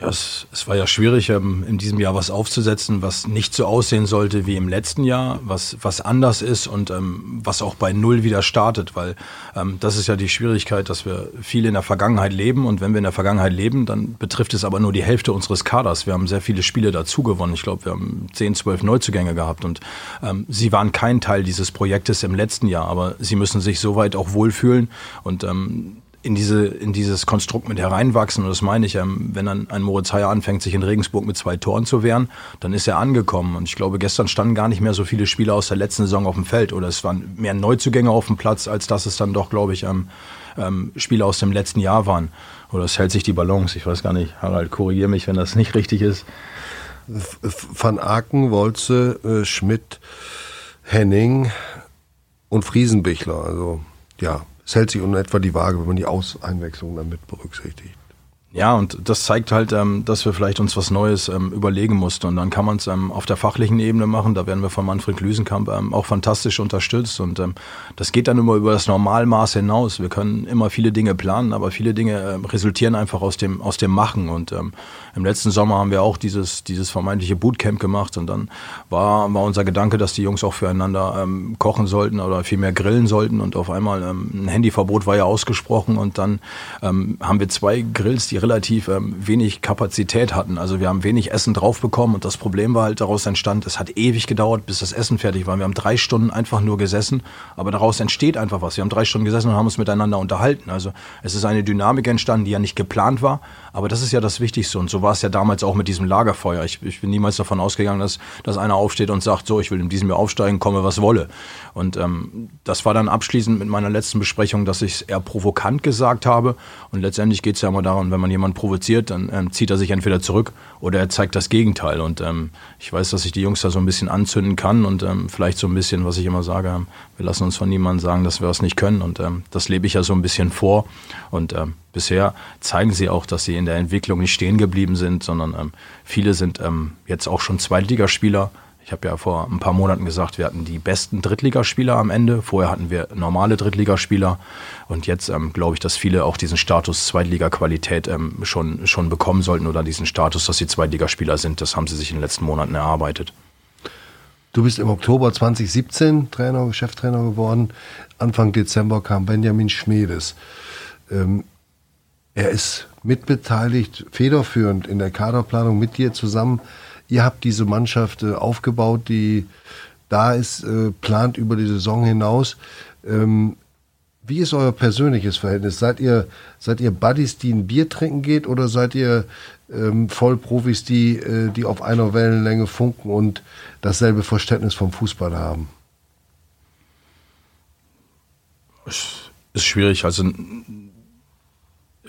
Ja, 0.00 0.08
es, 0.08 0.48
es 0.52 0.66
war 0.66 0.74
ja 0.74 0.88
schwierig, 0.88 1.30
ähm, 1.30 1.64
in 1.68 1.78
diesem 1.78 2.00
Jahr 2.00 2.16
was 2.16 2.28
aufzusetzen, 2.28 3.00
was 3.00 3.28
nicht 3.28 3.54
so 3.54 3.64
aussehen 3.64 4.06
sollte 4.06 4.44
wie 4.44 4.56
im 4.56 4.68
letzten 4.68 5.04
Jahr, 5.04 5.38
was, 5.44 5.76
was 5.82 6.00
anders 6.00 6.42
ist 6.42 6.66
und 6.66 6.90
ähm, 6.90 7.40
was 7.44 7.62
auch 7.62 7.76
bei 7.76 7.92
Null 7.92 8.24
wieder 8.24 8.42
startet, 8.42 8.96
weil 8.96 9.14
ähm, 9.54 9.76
das 9.78 9.96
ist 9.96 10.08
ja 10.08 10.16
die 10.16 10.28
Schwierigkeit, 10.28 10.90
dass 10.90 11.06
wir 11.06 11.28
viel 11.40 11.64
in 11.64 11.74
der 11.74 11.84
Vergangenheit 11.84 12.32
leben 12.32 12.66
und 12.66 12.80
wenn 12.80 12.92
wir 12.92 12.98
in 12.98 13.04
der 13.04 13.12
Vergangenheit 13.12 13.52
leben, 13.52 13.86
dann 13.86 14.16
betrifft 14.18 14.52
es 14.54 14.64
aber 14.64 14.80
nur 14.80 14.92
die 14.92 15.04
Hälfte 15.04 15.32
unseres 15.32 15.64
Kaders. 15.64 16.06
Wir 16.06 16.14
haben 16.14 16.26
sehr 16.26 16.40
viele 16.40 16.64
Spiele 16.64 16.90
dazu 16.90 17.22
gewonnen. 17.22 17.54
Ich 17.54 17.62
glaube, 17.62 17.84
wir 17.84 17.92
haben 17.92 18.26
10, 18.32 18.56
12 18.56 18.82
Neuzugänge 18.82 19.36
gehabt 19.36 19.64
und 19.64 19.78
ähm, 20.24 20.44
sie 20.48 20.72
waren 20.72 20.90
kein 20.90 21.20
Teil 21.20 21.44
dieses 21.44 21.70
Projektes 21.70 22.24
im 22.24 22.34
letzten 22.34 22.66
Jahr, 22.66 22.88
aber 22.88 23.14
sie 23.20 23.36
müssen 23.36 23.60
sich 23.60 23.78
soweit 23.78 24.16
auch 24.16 24.32
wohlfühlen 24.32 24.90
und 25.22 25.44
ähm, 25.44 25.98
in, 26.24 26.34
diese, 26.34 26.66
in 26.66 26.94
dieses 26.94 27.26
Konstrukt 27.26 27.68
mit 27.68 27.78
hereinwachsen. 27.78 28.44
Und 28.44 28.48
das 28.48 28.62
meine 28.62 28.86
ich, 28.86 28.94
wenn 28.96 29.46
dann 29.46 29.68
ein 29.70 29.82
Moritz 29.82 30.12
Heyer 30.12 30.30
anfängt, 30.30 30.62
sich 30.62 30.72
in 30.72 30.82
Regensburg 30.82 31.26
mit 31.26 31.36
zwei 31.36 31.58
Toren 31.58 31.84
zu 31.84 32.02
wehren, 32.02 32.30
dann 32.60 32.72
ist 32.72 32.88
er 32.88 32.98
angekommen. 32.98 33.56
Und 33.56 33.68
ich 33.68 33.76
glaube, 33.76 33.98
gestern 33.98 34.26
standen 34.26 34.54
gar 34.54 34.68
nicht 34.68 34.80
mehr 34.80 34.94
so 34.94 35.04
viele 35.04 35.26
Spieler 35.26 35.54
aus 35.54 35.68
der 35.68 35.76
letzten 35.76 36.04
Saison 36.04 36.26
auf 36.26 36.34
dem 36.34 36.46
Feld. 36.46 36.72
Oder 36.72 36.88
es 36.88 37.04
waren 37.04 37.34
mehr 37.36 37.52
Neuzugänge 37.52 38.10
auf 38.10 38.26
dem 38.28 38.38
Platz, 38.38 38.68
als 38.68 38.86
dass 38.86 39.04
es 39.04 39.18
dann 39.18 39.34
doch, 39.34 39.50
glaube 39.50 39.74
ich, 39.74 39.82
ähm, 39.82 40.08
ähm, 40.56 40.92
Spieler 40.96 41.26
aus 41.26 41.38
dem 41.38 41.52
letzten 41.52 41.80
Jahr 41.80 42.06
waren. 42.06 42.28
Oder 42.72 42.84
es 42.84 42.98
hält 42.98 43.12
sich 43.12 43.22
die 43.22 43.34
Balance. 43.34 43.76
Ich 43.76 43.86
weiß 43.86 44.02
gar 44.02 44.14
nicht, 44.14 44.34
Harald, 44.40 44.70
korrigiere 44.70 45.08
mich, 45.08 45.26
wenn 45.26 45.36
das 45.36 45.56
nicht 45.56 45.74
richtig 45.74 46.00
ist. 46.00 46.24
Van 47.06 47.98
Aken, 47.98 48.50
Wolze, 48.50 49.20
äh, 49.24 49.44
Schmidt, 49.44 50.00
Henning 50.82 51.50
und 52.48 52.64
Friesenbichler. 52.64 53.44
Also 53.44 53.80
ja, 54.20 54.46
es 54.66 54.74
hält 54.74 54.90
sich 54.90 55.02
in 55.02 55.14
etwa 55.14 55.38
die 55.38 55.54
Waage, 55.54 55.78
wenn 55.78 55.86
man 55.86 55.96
die 55.96 56.06
Auseinwechslung 56.06 56.96
dann 56.96 57.08
mit 57.08 57.26
berücksichtigt. 57.26 57.94
Ja, 58.56 58.76
und 58.76 58.98
das 59.02 59.24
zeigt 59.24 59.50
halt, 59.50 59.72
ähm, 59.72 60.04
dass 60.04 60.24
wir 60.24 60.32
vielleicht 60.32 60.60
uns 60.60 60.76
was 60.76 60.92
Neues 60.92 61.28
ähm, 61.28 61.50
überlegen 61.50 61.96
mussten. 61.96 62.28
Und 62.28 62.36
dann 62.36 62.50
kann 62.50 62.64
man 62.64 62.76
es 62.76 62.86
ähm, 62.86 63.10
auf 63.10 63.26
der 63.26 63.36
fachlichen 63.36 63.80
Ebene 63.80 64.06
machen. 64.06 64.36
Da 64.36 64.46
werden 64.46 64.62
wir 64.62 64.70
von 64.70 64.86
Manfred 64.86 65.20
Lüsenkamp 65.20 65.68
ähm, 65.68 65.92
auch 65.92 66.06
fantastisch 66.06 66.60
unterstützt. 66.60 67.18
Und 67.18 67.40
ähm, 67.40 67.56
das 67.96 68.12
geht 68.12 68.28
dann 68.28 68.38
immer 68.38 68.54
über 68.54 68.70
das 68.70 68.86
Normalmaß 68.86 69.54
hinaus. 69.54 69.98
Wir 69.98 70.08
können 70.08 70.46
immer 70.46 70.70
viele 70.70 70.92
Dinge 70.92 71.16
planen, 71.16 71.52
aber 71.52 71.72
viele 71.72 71.94
Dinge 71.94 72.34
ähm, 72.34 72.44
resultieren 72.44 72.94
einfach 72.94 73.22
aus 73.22 73.36
dem, 73.36 73.60
aus 73.60 73.76
dem 73.76 73.90
Machen. 73.90 74.28
Und 74.28 74.52
ähm, 74.52 74.72
im 75.16 75.24
letzten 75.24 75.50
Sommer 75.50 75.78
haben 75.78 75.90
wir 75.90 76.02
auch 76.02 76.16
dieses, 76.16 76.62
dieses 76.62 76.90
vermeintliche 76.90 77.34
Bootcamp 77.34 77.80
gemacht. 77.80 78.16
Und 78.16 78.28
dann 78.28 78.50
war, 78.88 79.34
war 79.34 79.42
unser 79.42 79.64
Gedanke, 79.64 79.98
dass 79.98 80.12
die 80.12 80.22
Jungs 80.22 80.44
auch 80.44 80.54
füreinander 80.54 81.26
kochen 81.58 81.86
sollten 81.86 82.20
oder 82.20 82.44
vielmehr 82.44 82.72
grillen 82.72 83.08
sollten. 83.08 83.40
Und 83.40 83.56
auf 83.56 83.68
einmal 83.68 84.02
ein 84.02 84.46
Handyverbot 84.46 85.06
war 85.06 85.16
ja 85.16 85.24
ausgesprochen. 85.24 85.96
Und 85.96 86.18
dann 86.18 86.40
haben 86.82 87.40
wir 87.40 87.48
zwei 87.48 87.80
Grills, 87.80 88.28
die 88.28 88.43
relativ 88.44 88.88
ähm, 88.88 89.14
wenig 89.18 89.62
Kapazität 89.62 90.34
hatten. 90.34 90.58
Also 90.58 90.78
wir 90.78 90.88
haben 90.88 91.02
wenig 91.02 91.32
Essen 91.32 91.54
drauf 91.54 91.80
bekommen 91.80 92.14
und 92.14 92.26
das 92.26 92.36
Problem 92.36 92.74
war 92.74 92.84
halt 92.84 93.00
daraus 93.00 93.24
entstand, 93.24 93.64
es 93.64 93.78
hat 93.78 93.96
ewig 93.96 94.26
gedauert, 94.26 94.66
bis 94.66 94.80
das 94.80 94.92
Essen 94.92 95.16
fertig 95.16 95.46
war. 95.46 95.56
Wir 95.56 95.64
haben 95.64 95.72
drei 95.72 95.96
Stunden 95.96 96.30
einfach 96.30 96.60
nur 96.60 96.76
gesessen, 96.76 97.22
aber 97.56 97.70
daraus 97.70 98.00
entsteht 98.00 98.36
einfach 98.36 98.60
was. 98.60 98.76
Wir 98.76 98.82
haben 98.82 98.90
drei 98.90 99.06
Stunden 99.06 99.24
gesessen 99.24 99.48
und 99.48 99.54
haben 99.54 99.64
uns 99.64 99.78
miteinander 99.78 100.18
unterhalten. 100.18 100.68
Also 100.68 100.92
es 101.22 101.34
ist 101.34 101.46
eine 101.46 101.64
Dynamik 101.64 102.06
entstanden, 102.06 102.44
die 102.44 102.50
ja 102.50 102.58
nicht 102.58 102.76
geplant 102.76 103.22
war, 103.22 103.40
aber 103.72 103.88
das 103.88 104.02
ist 104.02 104.12
ja 104.12 104.20
das 104.20 104.40
Wichtigste 104.40 104.78
und 104.78 104.90
so 104.90 105.00
war 105.00 105.12
es 105.12 105.22
ja 105.22 105.30
damals 105.30 105.64
auch 105.64 105.74
mit 105.74 105.88
diesem 105.88 106.04
Lagerfeuer. 106.04 106.64
Ich, 106.64 106.82
ich 106.82 107.00
bin 107.00 107.08
niemals 107.08 107.36
davon 107.36 107.60
ausgegangen, 107.60 108.00
dass, 108.00 108.18
dass 108.42 108.58
einer 108.58 108.74
aufsteht 108.74 109.08
und 109.08 109.22
sagt, 109.22 109.46
so, 109.46 109.58
ich 109.58 109.70
will 109.70 109.80
in 109.80 109.88
diesem 109.88 110.10
Jahr 110.10 110.18
aufsteigen, 110.18 110.58
komme 110.58 110.84
was 110.84 111.00
wolle. 111.00 111.28
Und 111.72 111.96
ähm, 111.96 112.50
das 112.62 112.84
war 112.84 112.92
dann 112.92 113.08
abschließend 113.08 113.58
mit 113.58 113.68
meiner 113.68 113.88
letzten 113.88 114.18
Besprechung, 114.18 114.66
dass 114.66 114.82
ich 114.82 114.96
es 114.96 115.02
eher 115.02 115.20
provokant 115.20 115.82
gesagt 115.82 116.26
habe 116.26 116.56
und 116.92 117.00
letztendlich 117.00 117.40
geht 117.40 117.56
es 117.56 117.62
ja 117.62 117.70
immer 117.70 117.82
darum, 117.82 118.10
wenn 118.10 118.20
man 118.20 118.33
jemand 118.34 118.54
provoziert, 118.54 119.10
dann 119.10 119.30
ähm, 119.32 119.52
zieht 119.52 119.70
er 119.70 119.76
sich 119.76 119.90
entweder 119.90 120.20
zurück 120.20 120.52
oder 120.80 120.98
er 120.98 121.08
zeigt 121.08 121.34
das 121.34 121.48
Gegenteil. 121.48 122.00
Und 122.00 122.20
ähm, 122.20 122.50
ich 122.78 122.92
weiß, 122.92 123.10
dass 123.10 123.24
ich 123.24 123.32
die 123.32 123.40
Jungs 123.40 123.60
da 123.62 123.70
so 123.70 123.78
ein 123.78 123.86
bisschen 123.86 124.08
anzünden 124.08 124.56
kann 124.56 124.84
und 124.84 125.02
ähm, 125.02 125.28
vielleicht 125.28 125.58
so 125.58 125.66
ein 125.66 125.74
bisschen, 125.74 126.04
was 126.04 126.18
ich 126.18 126.26
immer 126.26 126.42
sage, 126.42 126.68
ähm, 126.68 126.86
wir 127.16 127.24
lassen 127.24 127.44
uns 127.44 127.56
von 127.56 127.68
niemandem 127.68 128.00
sagen, 128.00 128.24
dass 128.24 128.40
wir 128.40 128.48
es 128.48 128.60
nicht 128.60 128.76
können. 128.76 129.02
Und 129.02 129.20
ähm, 129.20 129.44
das 129.50 129.68
lebe 129.68 129.86
ich 129.86 129.94
ja 129.94 130.02
so 130.02 130.12
ein 130.12 130.22
bisschen 130.22 130.50
vor. 130.50 130.86
Und 131.30 131.52
ähm, 131.52 131.74
bisher 131.92 132.34
zeigen 132.60 132.92
sie 132.92 133.08
auch, 133.08 133.26
dass 133.26 133.44
sie 133.44 133.56
in 133.56 133.66
der 133.66 133.76
Entwicklung 133.76 134.18
nicht 134.18 134.34
stehen 134.34 134.58
geblieben 134.58 134.96
sind, 134.96 135.22
sondern 135.22 135.72
viele 136.04 136.34
sind 136.34 136.60
jetzt 137.06 137.28
auch 137.28 137.40
schon 137.40 137.60
Zweitligaspieler. 137.60 138.50
Ich 138.84 138.92
habe 138.92 139.08
ja 139.08 139.16
vor 139.16 139.48
ein 139.50 139.60
paar 139.60 139.72
Monaten 139.72 140.04
gesagt, 140.04 140.36
wir 140.36 140.44
hatten 140.44 140.66
die 140.66 140.78
besten 140.78 141.22
Drittligaspieler 141.22 141.96
am 141.96 142.10
Ende. 142.10 142.42
Vorher 142.42 142.70
hatten 142.70 142.90
wir 142.90 143.08
normale 143.14 143.56
Drittligaspieler. 143.56 144.38
Und 144.88 145.06
jetzt 145.06 145.30
ähm, 145.30 145.54
glaube 145.54 145.74
ich, 145.74 145.80
dass 145.80 145.96
viele 145.96 146.24
auch 146.24 146.36
diesen 146.36 146.58
Status 146.58 147.06
Zweitliga-Qualität 147.06 148.08
ähm, 148.08 148.40
schon, 148.42 148.86
schon 148.86 149.08
bekommen 149.08 149.40
sollten 149.40 149.66
oder 149.66 149.82
diesen 149.82 150.04
Status, 150.04 150.44
dass 150.44 150.58
sie 150.58 150.66
Zweitligaspieler 150.66 151.38
sind. 151.38 151.62
Das 151.62 151.76
haben 151.76 151.86
sie 151.86 151.96
sich 151.96 152.10
in 152.10 152.18
den 152.18 152.22
letzten 152.22 152.44
Monaten 152.44 152.74
erarbeitet. 152.74 153.32
Du 154.52 154.64
bist 154.64 154.78
im 154.78 154.90
Oktober 154.90 155.32
2017 155.32 156.30
Trainer, 156.30 156.70
Cheftrainer 156.74 157.22
geworden. 157.22 157.70
Anfang 158.18 158.52
Dezember 158.52 159.02
kam 159.02 159.24
Benjamin 159.24 159.70
Schmedes. 159.70 160.34
Ähm, 161.10 161.44
er 162.34 162.50
ist 162.50 162.86
mitbeteiligt, 163.02 164.04
federführend 164.12 164.86
in 164.86 164.98
der 164.98 165.10
Kaderplanung 165.10 165.78
mit 165.78 165.96
dir 165.96 166.12
zusammen. 166.12 166.60
Ihr 167.08 167.24
habt 167.24 167.44
diese 167.44 167.64
Mannschaft 167.64 168.22
äh, 168.22 168.32
aufgebaut, 168.32 169.08
die 169.08 169.46
da 170.08 170.32
ist, 170.32 170.64
äh, 170.64 170.90
plant 171.00 171.36
über 171.36 171.56
die 171.56 171.66
Saison 171.66 172.04
hinaus. 172.04 172.56
Ähm, 173.06 173.56
wie 174.26 174.38
ist 174.38 174.54
euer 174.54 174.72
persönliches 174.72 175.36
Verhältnis? 175.36 175.78
Seid 175.78 176.00
ihr, 176.00 176.26
seid 176.58 176.80
ihr 176.80 176.90
Buddies, 176.90 177.36
die 177.36 177.52
ein 177.52 177.66
Bier 177.66 177.88
trinken 177.88 178.22
geht 178.22 178.46
oder 178.46 178.68
seid 178.68 178.94
ihr 178.94 179.24
ähm, 179.70 180.08
Vollprofis, 180.08 180.84
die, 180.84 181.18
äh, 181.18 181.50
die 181.50 181.64
auf 181.64 181.82
einer 181.82 182.14
Wellenlänge 182.14 182.66
funken 182.66 183.10
und 183.10 183.42
dasselbe 183.82 184.22
Verständnis 184.22 184.72
vom 184.72 184.92
Fußball 184.92 185.36
haben? 185.36 185.68
Ist 188.86 189.30
schwierig. 189.64 190.04
Also 190.04 190.24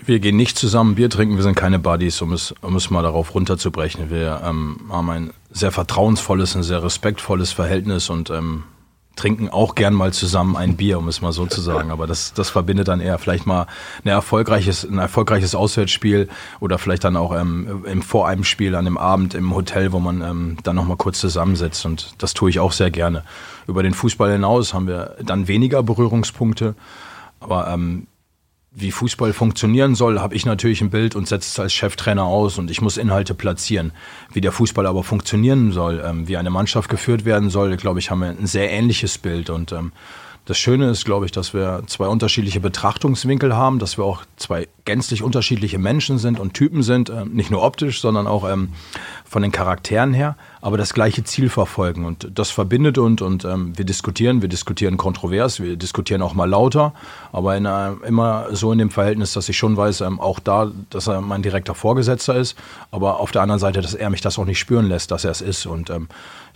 wir 0.06 0.20
gehen 0.20 0.36
nicht 0.36 0.58
zusammen 0.58 0.94
Bier 0.94 1.10
trinken, 1.10 1.36
wir 1.36 1.42
sind 1.42 1.56
keine 1.56 1.78
Buddies, 1.78 2.22
um 2.22 2.32
es, 2.32 2.54
um 2.62 2.76
es 2.76 2.90
mal 2.90 3.02
darauf 3.02 3.34
runterzubrechen. 3.34 4.10
Wir 4.10 4.40
ähm, 4.44 4.80
haben 4.88 5.10
ein 5.10 5.32
sehr 5.50 5.72
vertrauensvolles, 5.72 6.54
ein 6.54 6.62
sehr 6.62 6.82
respektvolles 6.82 7.52
Verhältnis 7.52 8.08
und 8.08 8.30
ähm, 8.30 8.64
trinken 9.16 9.48
auch 9.48 9.74
gern 9.74 9.94
mal 9.94 10.12
zusammen 10.12 10.56
ein 10.56 10.76
Bier, 10.76 10.98
um 10.98 11.08
es 11.08 11.22
mal 11.22 11.32
so 11.32 11.46
zu 11.46 11.60
sagen. 11.60 11.90
Aber 11.90 12.06
das, 12.06 12.34
das 12.34 12.50
verbindet 12.50 12.88
dann 12.88 13.00
eher 13.00 13.18
vielleicht 13.18 13.46
mal 13.46 13.66
ein 14.04 14.08
erfolgreiches, 14.08 14.84
ein 14.84 14.98
erfolgreiches 14.98 15.54
Auswärtsspiel 15.54 16.28
oder 16.60 16.78
vielleicht 16.78 17.02
dann 17.02 17.16
auch 17.16 17.34
ähm, 17.34 17.84
im 17.86 18.02
vor 18.02 18.28
einem 18.28 18.44
Spiel 18.44 18.74
an 18.74 18.84
dem 18.84 18.98
Abend 18.98 19.34
im 19.34 19.54
Hotel, 19.54 19.92
wo 19.92 19.98
man 19.98 20.20
ähm, 20.20 20.58
dann 20.62 20.76
nochmal 20.76 20.98
kurz 20.98 21.18
zusammensitzt. 21.18 21.84
Und 21.86 22.14
das 22.18 22.34
tue 22.34 22.50
ich 22.50 22.60
auch 22.60 22.72
sehr 22.72 22.90
gerne. 22.90 23.24
Über 23.66 23.82
den 23.82 23.94
Fußball 23.94 24.30
hinaus 24.30 24.74
haben 24.74 24.86
wir 24.86 25.16
dann 25.24 25.48
weniger 25.48 25.82
Berührungspunkte. 25.82 26.74
Aber 27.40 27.68
ähm, 27.68 28.06
wie 28.78 28.90
Fußball 28.90 29.32
funktionieren 29.32 29.94
soll, 29.94 30.20
habe 30.20 30.34
ich 30.34 30.44
natürlich 30.44 30.82
ein 30.82 30.90
Bild 30.90 31.16
und 31.16 31.26
setze 31.26 31.48
es 31.48 31.58
als 31.58 31.72
Cheftrainer 31.72 32.24
aus 32.24 32.58
und 32.58 32.70
ich 32.70 32.82
muss 32.82 32.98
Inhalte 32.98 33.32
platzieren. 33.32 33.92
Wie 34.34 34.42
der 34.42 34.52
Fußball 34.52 34.86
aber 34.86 35.02
funktionieren 35.02 35.72
soll, 35.72 36.02
ähm, 36.04 36.28
wie 36.28 36.36
eine 36.36 36.50
Mannschaft 36.50 36.90
geführt 36.90 37.24
werden 37.24 37.48
soll, 37.48 37.74
glaube 37.78 38.00
ich, 38.00 38.10
haben 38.10 38.20
wir 38.20 38.28
ein 38.28 38.46
sehr 38.46 38.70
ähnliches 38.70 39.16
Bild 39.16 39.48
und 39.48 39.72
ähm, 39.72 39.92
das 40.46 40.58
Schöne 40.58 40.90
ist, 40.90 41.04
glaube 41.04 41.26
ich, 41.26 41.32
dass 41.32 41.54
wir 41.54 41.82
zwei 41.88 42.06
unterschiedliche 42.06 42.60
Betrachtungswinkel 42.60 43.56
haben, 43.56 43.80
dass 43.80 43.98
wir 43.98 44.04
auch 44.04 44.22
zwei 44.36 44.68
gänzlich 44.84 45.24
unterschiedliche 45.24 45.78
Menschen 45.78 46.18
sind 46.18 46.38
und 46.38 46.54
Typen 46.54 46.84
sind, 46.84 47.10
äh, 47.10 47.24
nicht 47.24 47.50
nur 47.50 47.64
optisch, 47.64 48.00
sondern 48.00 48.28
auch 48.28 48.48
ähm, 48.48 48.68
von 49.24 49.42
den 49.42 49.50
Charakteren 49.50 50.14
her, 50.14 50.36
aber 50.60 50.78
das 50.78 50.94
gleiche 50.94 51.24
Ziel 51.24 51.48
verfolgen. 51.48 52.04
Und 52.04 52.30
das 52.32 52.50
verbindet 52.50 52.96
uns 52.96 53.20
und 53.22 53.44
ähm, 53.44 53.76
wir 53.76 53.84
diskutieren, 53.84 54.40
wir 54.40 54.48
diskutieren 54.48 54.96
kontrovers, 54.96 55.58
wir 55.58 55.76
diskutieren 55.76 56.22
auch 56.22 56.34
mal 56.34 56.48
lauter, 56.48 56.94
aber 57.32 57.56
in, 57.56 57.66
äh, 57.66 57.90
immer 58.06 58.46
so 58.52 58.70
in 58.70 58.78
dem 58.78 58.90
Verhältnis, 58.90 59.32
dass 59.32 59.48
ich 59.48 59.58
schon 59.58 59.76
weiß, 59.76 60.02
ähm, 60.02 60.20
auch 60.20 60.38
da, 60.38 60.70
dass 60.90 61.08
er 61.08 61.22
mein 61.22 61.42
direkter 61.42 61.74
Vorgesetzter 61.74 62.36
ist, 62.36 62.56
aber 62.92 63.18
auf 63.18 63.32
der 63.32 63.42
anderen 63.42 63.58
Seite, 63.58 63.80
dass 63.80 63.94
er 63.94 64.10
mich 64.10 64.20
das 64.20 64.38
auch 64.38 64.44
nicht 64.44 64.60
spüren 64.60 64.86
lässt, 64.86 65.10
dass 65.10 65.24
er 65.24 65.32
es 65.32 65.40
ist. 65.40 65.66
Und 65.66 65.90
ähm, 65.90 66.06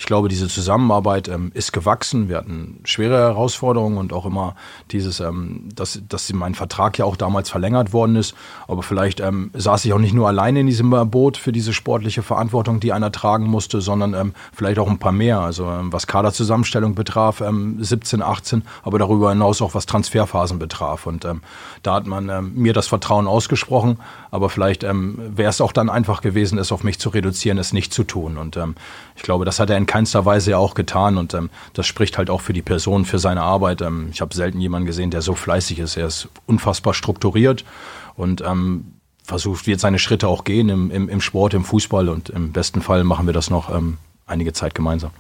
ich 0.01 0.07
glaube, 0.07 0.29
diese 0.31 0.49
Zusammenarbeit 0.49 1.29
ähm, 1.29 1.53
ist 1.53 1.75
gewachsen. 1.75 2.31
Wir 2.31 2.39
hatten 2.39 2.81
schwere 2.85 3.19
Herausforderungen 3.19 3.99
und 3.99 4.15
auch 4.15 4.25
immer 4.25 4.57
dieses, 4.93 5.21
ähm, 5.21 5.69
dass, 5.75 6.01
dass 6.09 6.33
mein 6.33 6.55
Vertrag 6.55 6.97
ja 6.97 7.05
auch 7.05 7.17
damals 7.17 7.51
verlängert 7.51 7.93
worden 7.93 8.17
ist. 8.17 8.35
Aber 8.67 8.83
vielleicht 8.83 9.21
ähm, 9.21 9.51
saß 9.53 9.85
ich 9.85 9.93
auch 9.93 9.99
nicht 9.99 10.15
nur 10.15 10.27
alleine 10.27 10.61
in 10.61 10.67
diesem 10.67 10.89
Boot 11.11 11.37
für 11.37 11.53
diese 11.53 11.75
sportliche 11.75 12.23
Verantwortung, 12.23 12.81
die 12.81 12.95
einer 12.95 13.13
tragen 13.13 13.45
musste, 13.45 13.83
sondern 13.83 14.15
ähm, 14.15 14.33
vielleicht 14.55 14.79
auch 14.79 14.89
ein 14.89 14.97
paar 14.97 15.13
mehr. 15.13 15.41
Also 15.41 15.67
ähm, 15.67 15.93
was 15.93 16.07
Kaderzusammenstellung 16.07 16.95
betraf, 16.95 17.43
ähm, 17.43 17.77
17, 17.79 18.23
18, 18.23 18.63
aber 18.83 18.99
darüber 18.99 19.29
hinaus 19.29 19.61
auch 19.61 19.75
was 19.75 19.85
Transferphasen 19.85 20.59
betraf. 20.59 21.07
Und 21.07 21.27
ähm, 21.27 21.43
da 21.83 21.97
hat 21.97 22.07
man 22.07 22.31
ähm, 22.31 22.53
mir 22.55 22.73
das 22.73 22.87
Vertrauen 22.87 23.27
ausgesprochen, 23.27 23.99
aber 24.31 24.49
vielleicht 24.49 24.83
ähm, 24.83 25.19
wäre 25.37 25.51
es 25.51 25.61
auch 25.61 25.73
dann 25.73 25.91
einfach 25.91 26.23
gewesen, 26.23 26.57
es 26.57 26.73
auf 26.73 26.85
mich 26.85 26.99
zu 26.99 27.11
reduzieren, 27.11 27.59
es 27.59 27.75
nicht 27.75 27.93
zu 27.93 28.03
tun. 28.03 28.39
Und 28.39 28.57
ähm, 28.57 28.77
ich 29.15 29.23
glaube, 29.23 29.45
das 29.45 29.61
hat 29.61 29.69
er 29.69 29.77
in 29.77 29.90
keinster 29.91 30.25
Weise 30.25 30.53
ja 30.53 30.59
auch 30.59 30.75
getan 30.75 31.19
und 31.19 31.35
ähm, 31.35 31.51
das 31.73 31.85
spricht 31.85 32.17
halt 32.17 32.31
auch 32.31 32.41
für 32.41 32.53
die 32.53 32.63
Person, 32.63 33.05
für 33.05 33.19
seine 33.19 33.43
Arbeit. 33.43 33.83
Ähm, 33.83 34.11
ich 34.13 34.21
habe 34.21 34.33
selten 34.33 34.61
jemanden 34.61 34.87
gesehen, 34.87 35.11
der 35.11 35.21
so 35.21 35.35
fleißig 35.35 35.81
ist. 35.81 35.97
Er 35.97 36.07
ist 36.07 36.29
unfassbar 36.47 36.95
strukturiert 36.95 37.65
und 38.15 38.41
ähm, 38.41 38.95
versucht, 39.25 39.67
wird 39.67 39.81
seine 39.81 39.99
Schritte 39.99 40.29
auch 40.29 40.45
gehen 40.45 40.69
im, 40.69 40.93
im, 40.93 41.09
im 41.09 41.21
Sport, 41.21 41.55
im 41.55 41.65
Fußball 41.65 42.09
und 42.09 42.29
im 42.29 42.53
besten 42.53 42.83
Fall 42.83 43.03
machen 43.03 43.27
wir 43.27 43.33
das 43.33 43.51
noch 43.51 43.75
ähm, 43.75 43.99
einige 44.27 44.53
Zeit 44.53 44.77
gemeinsam. 44.77 45.11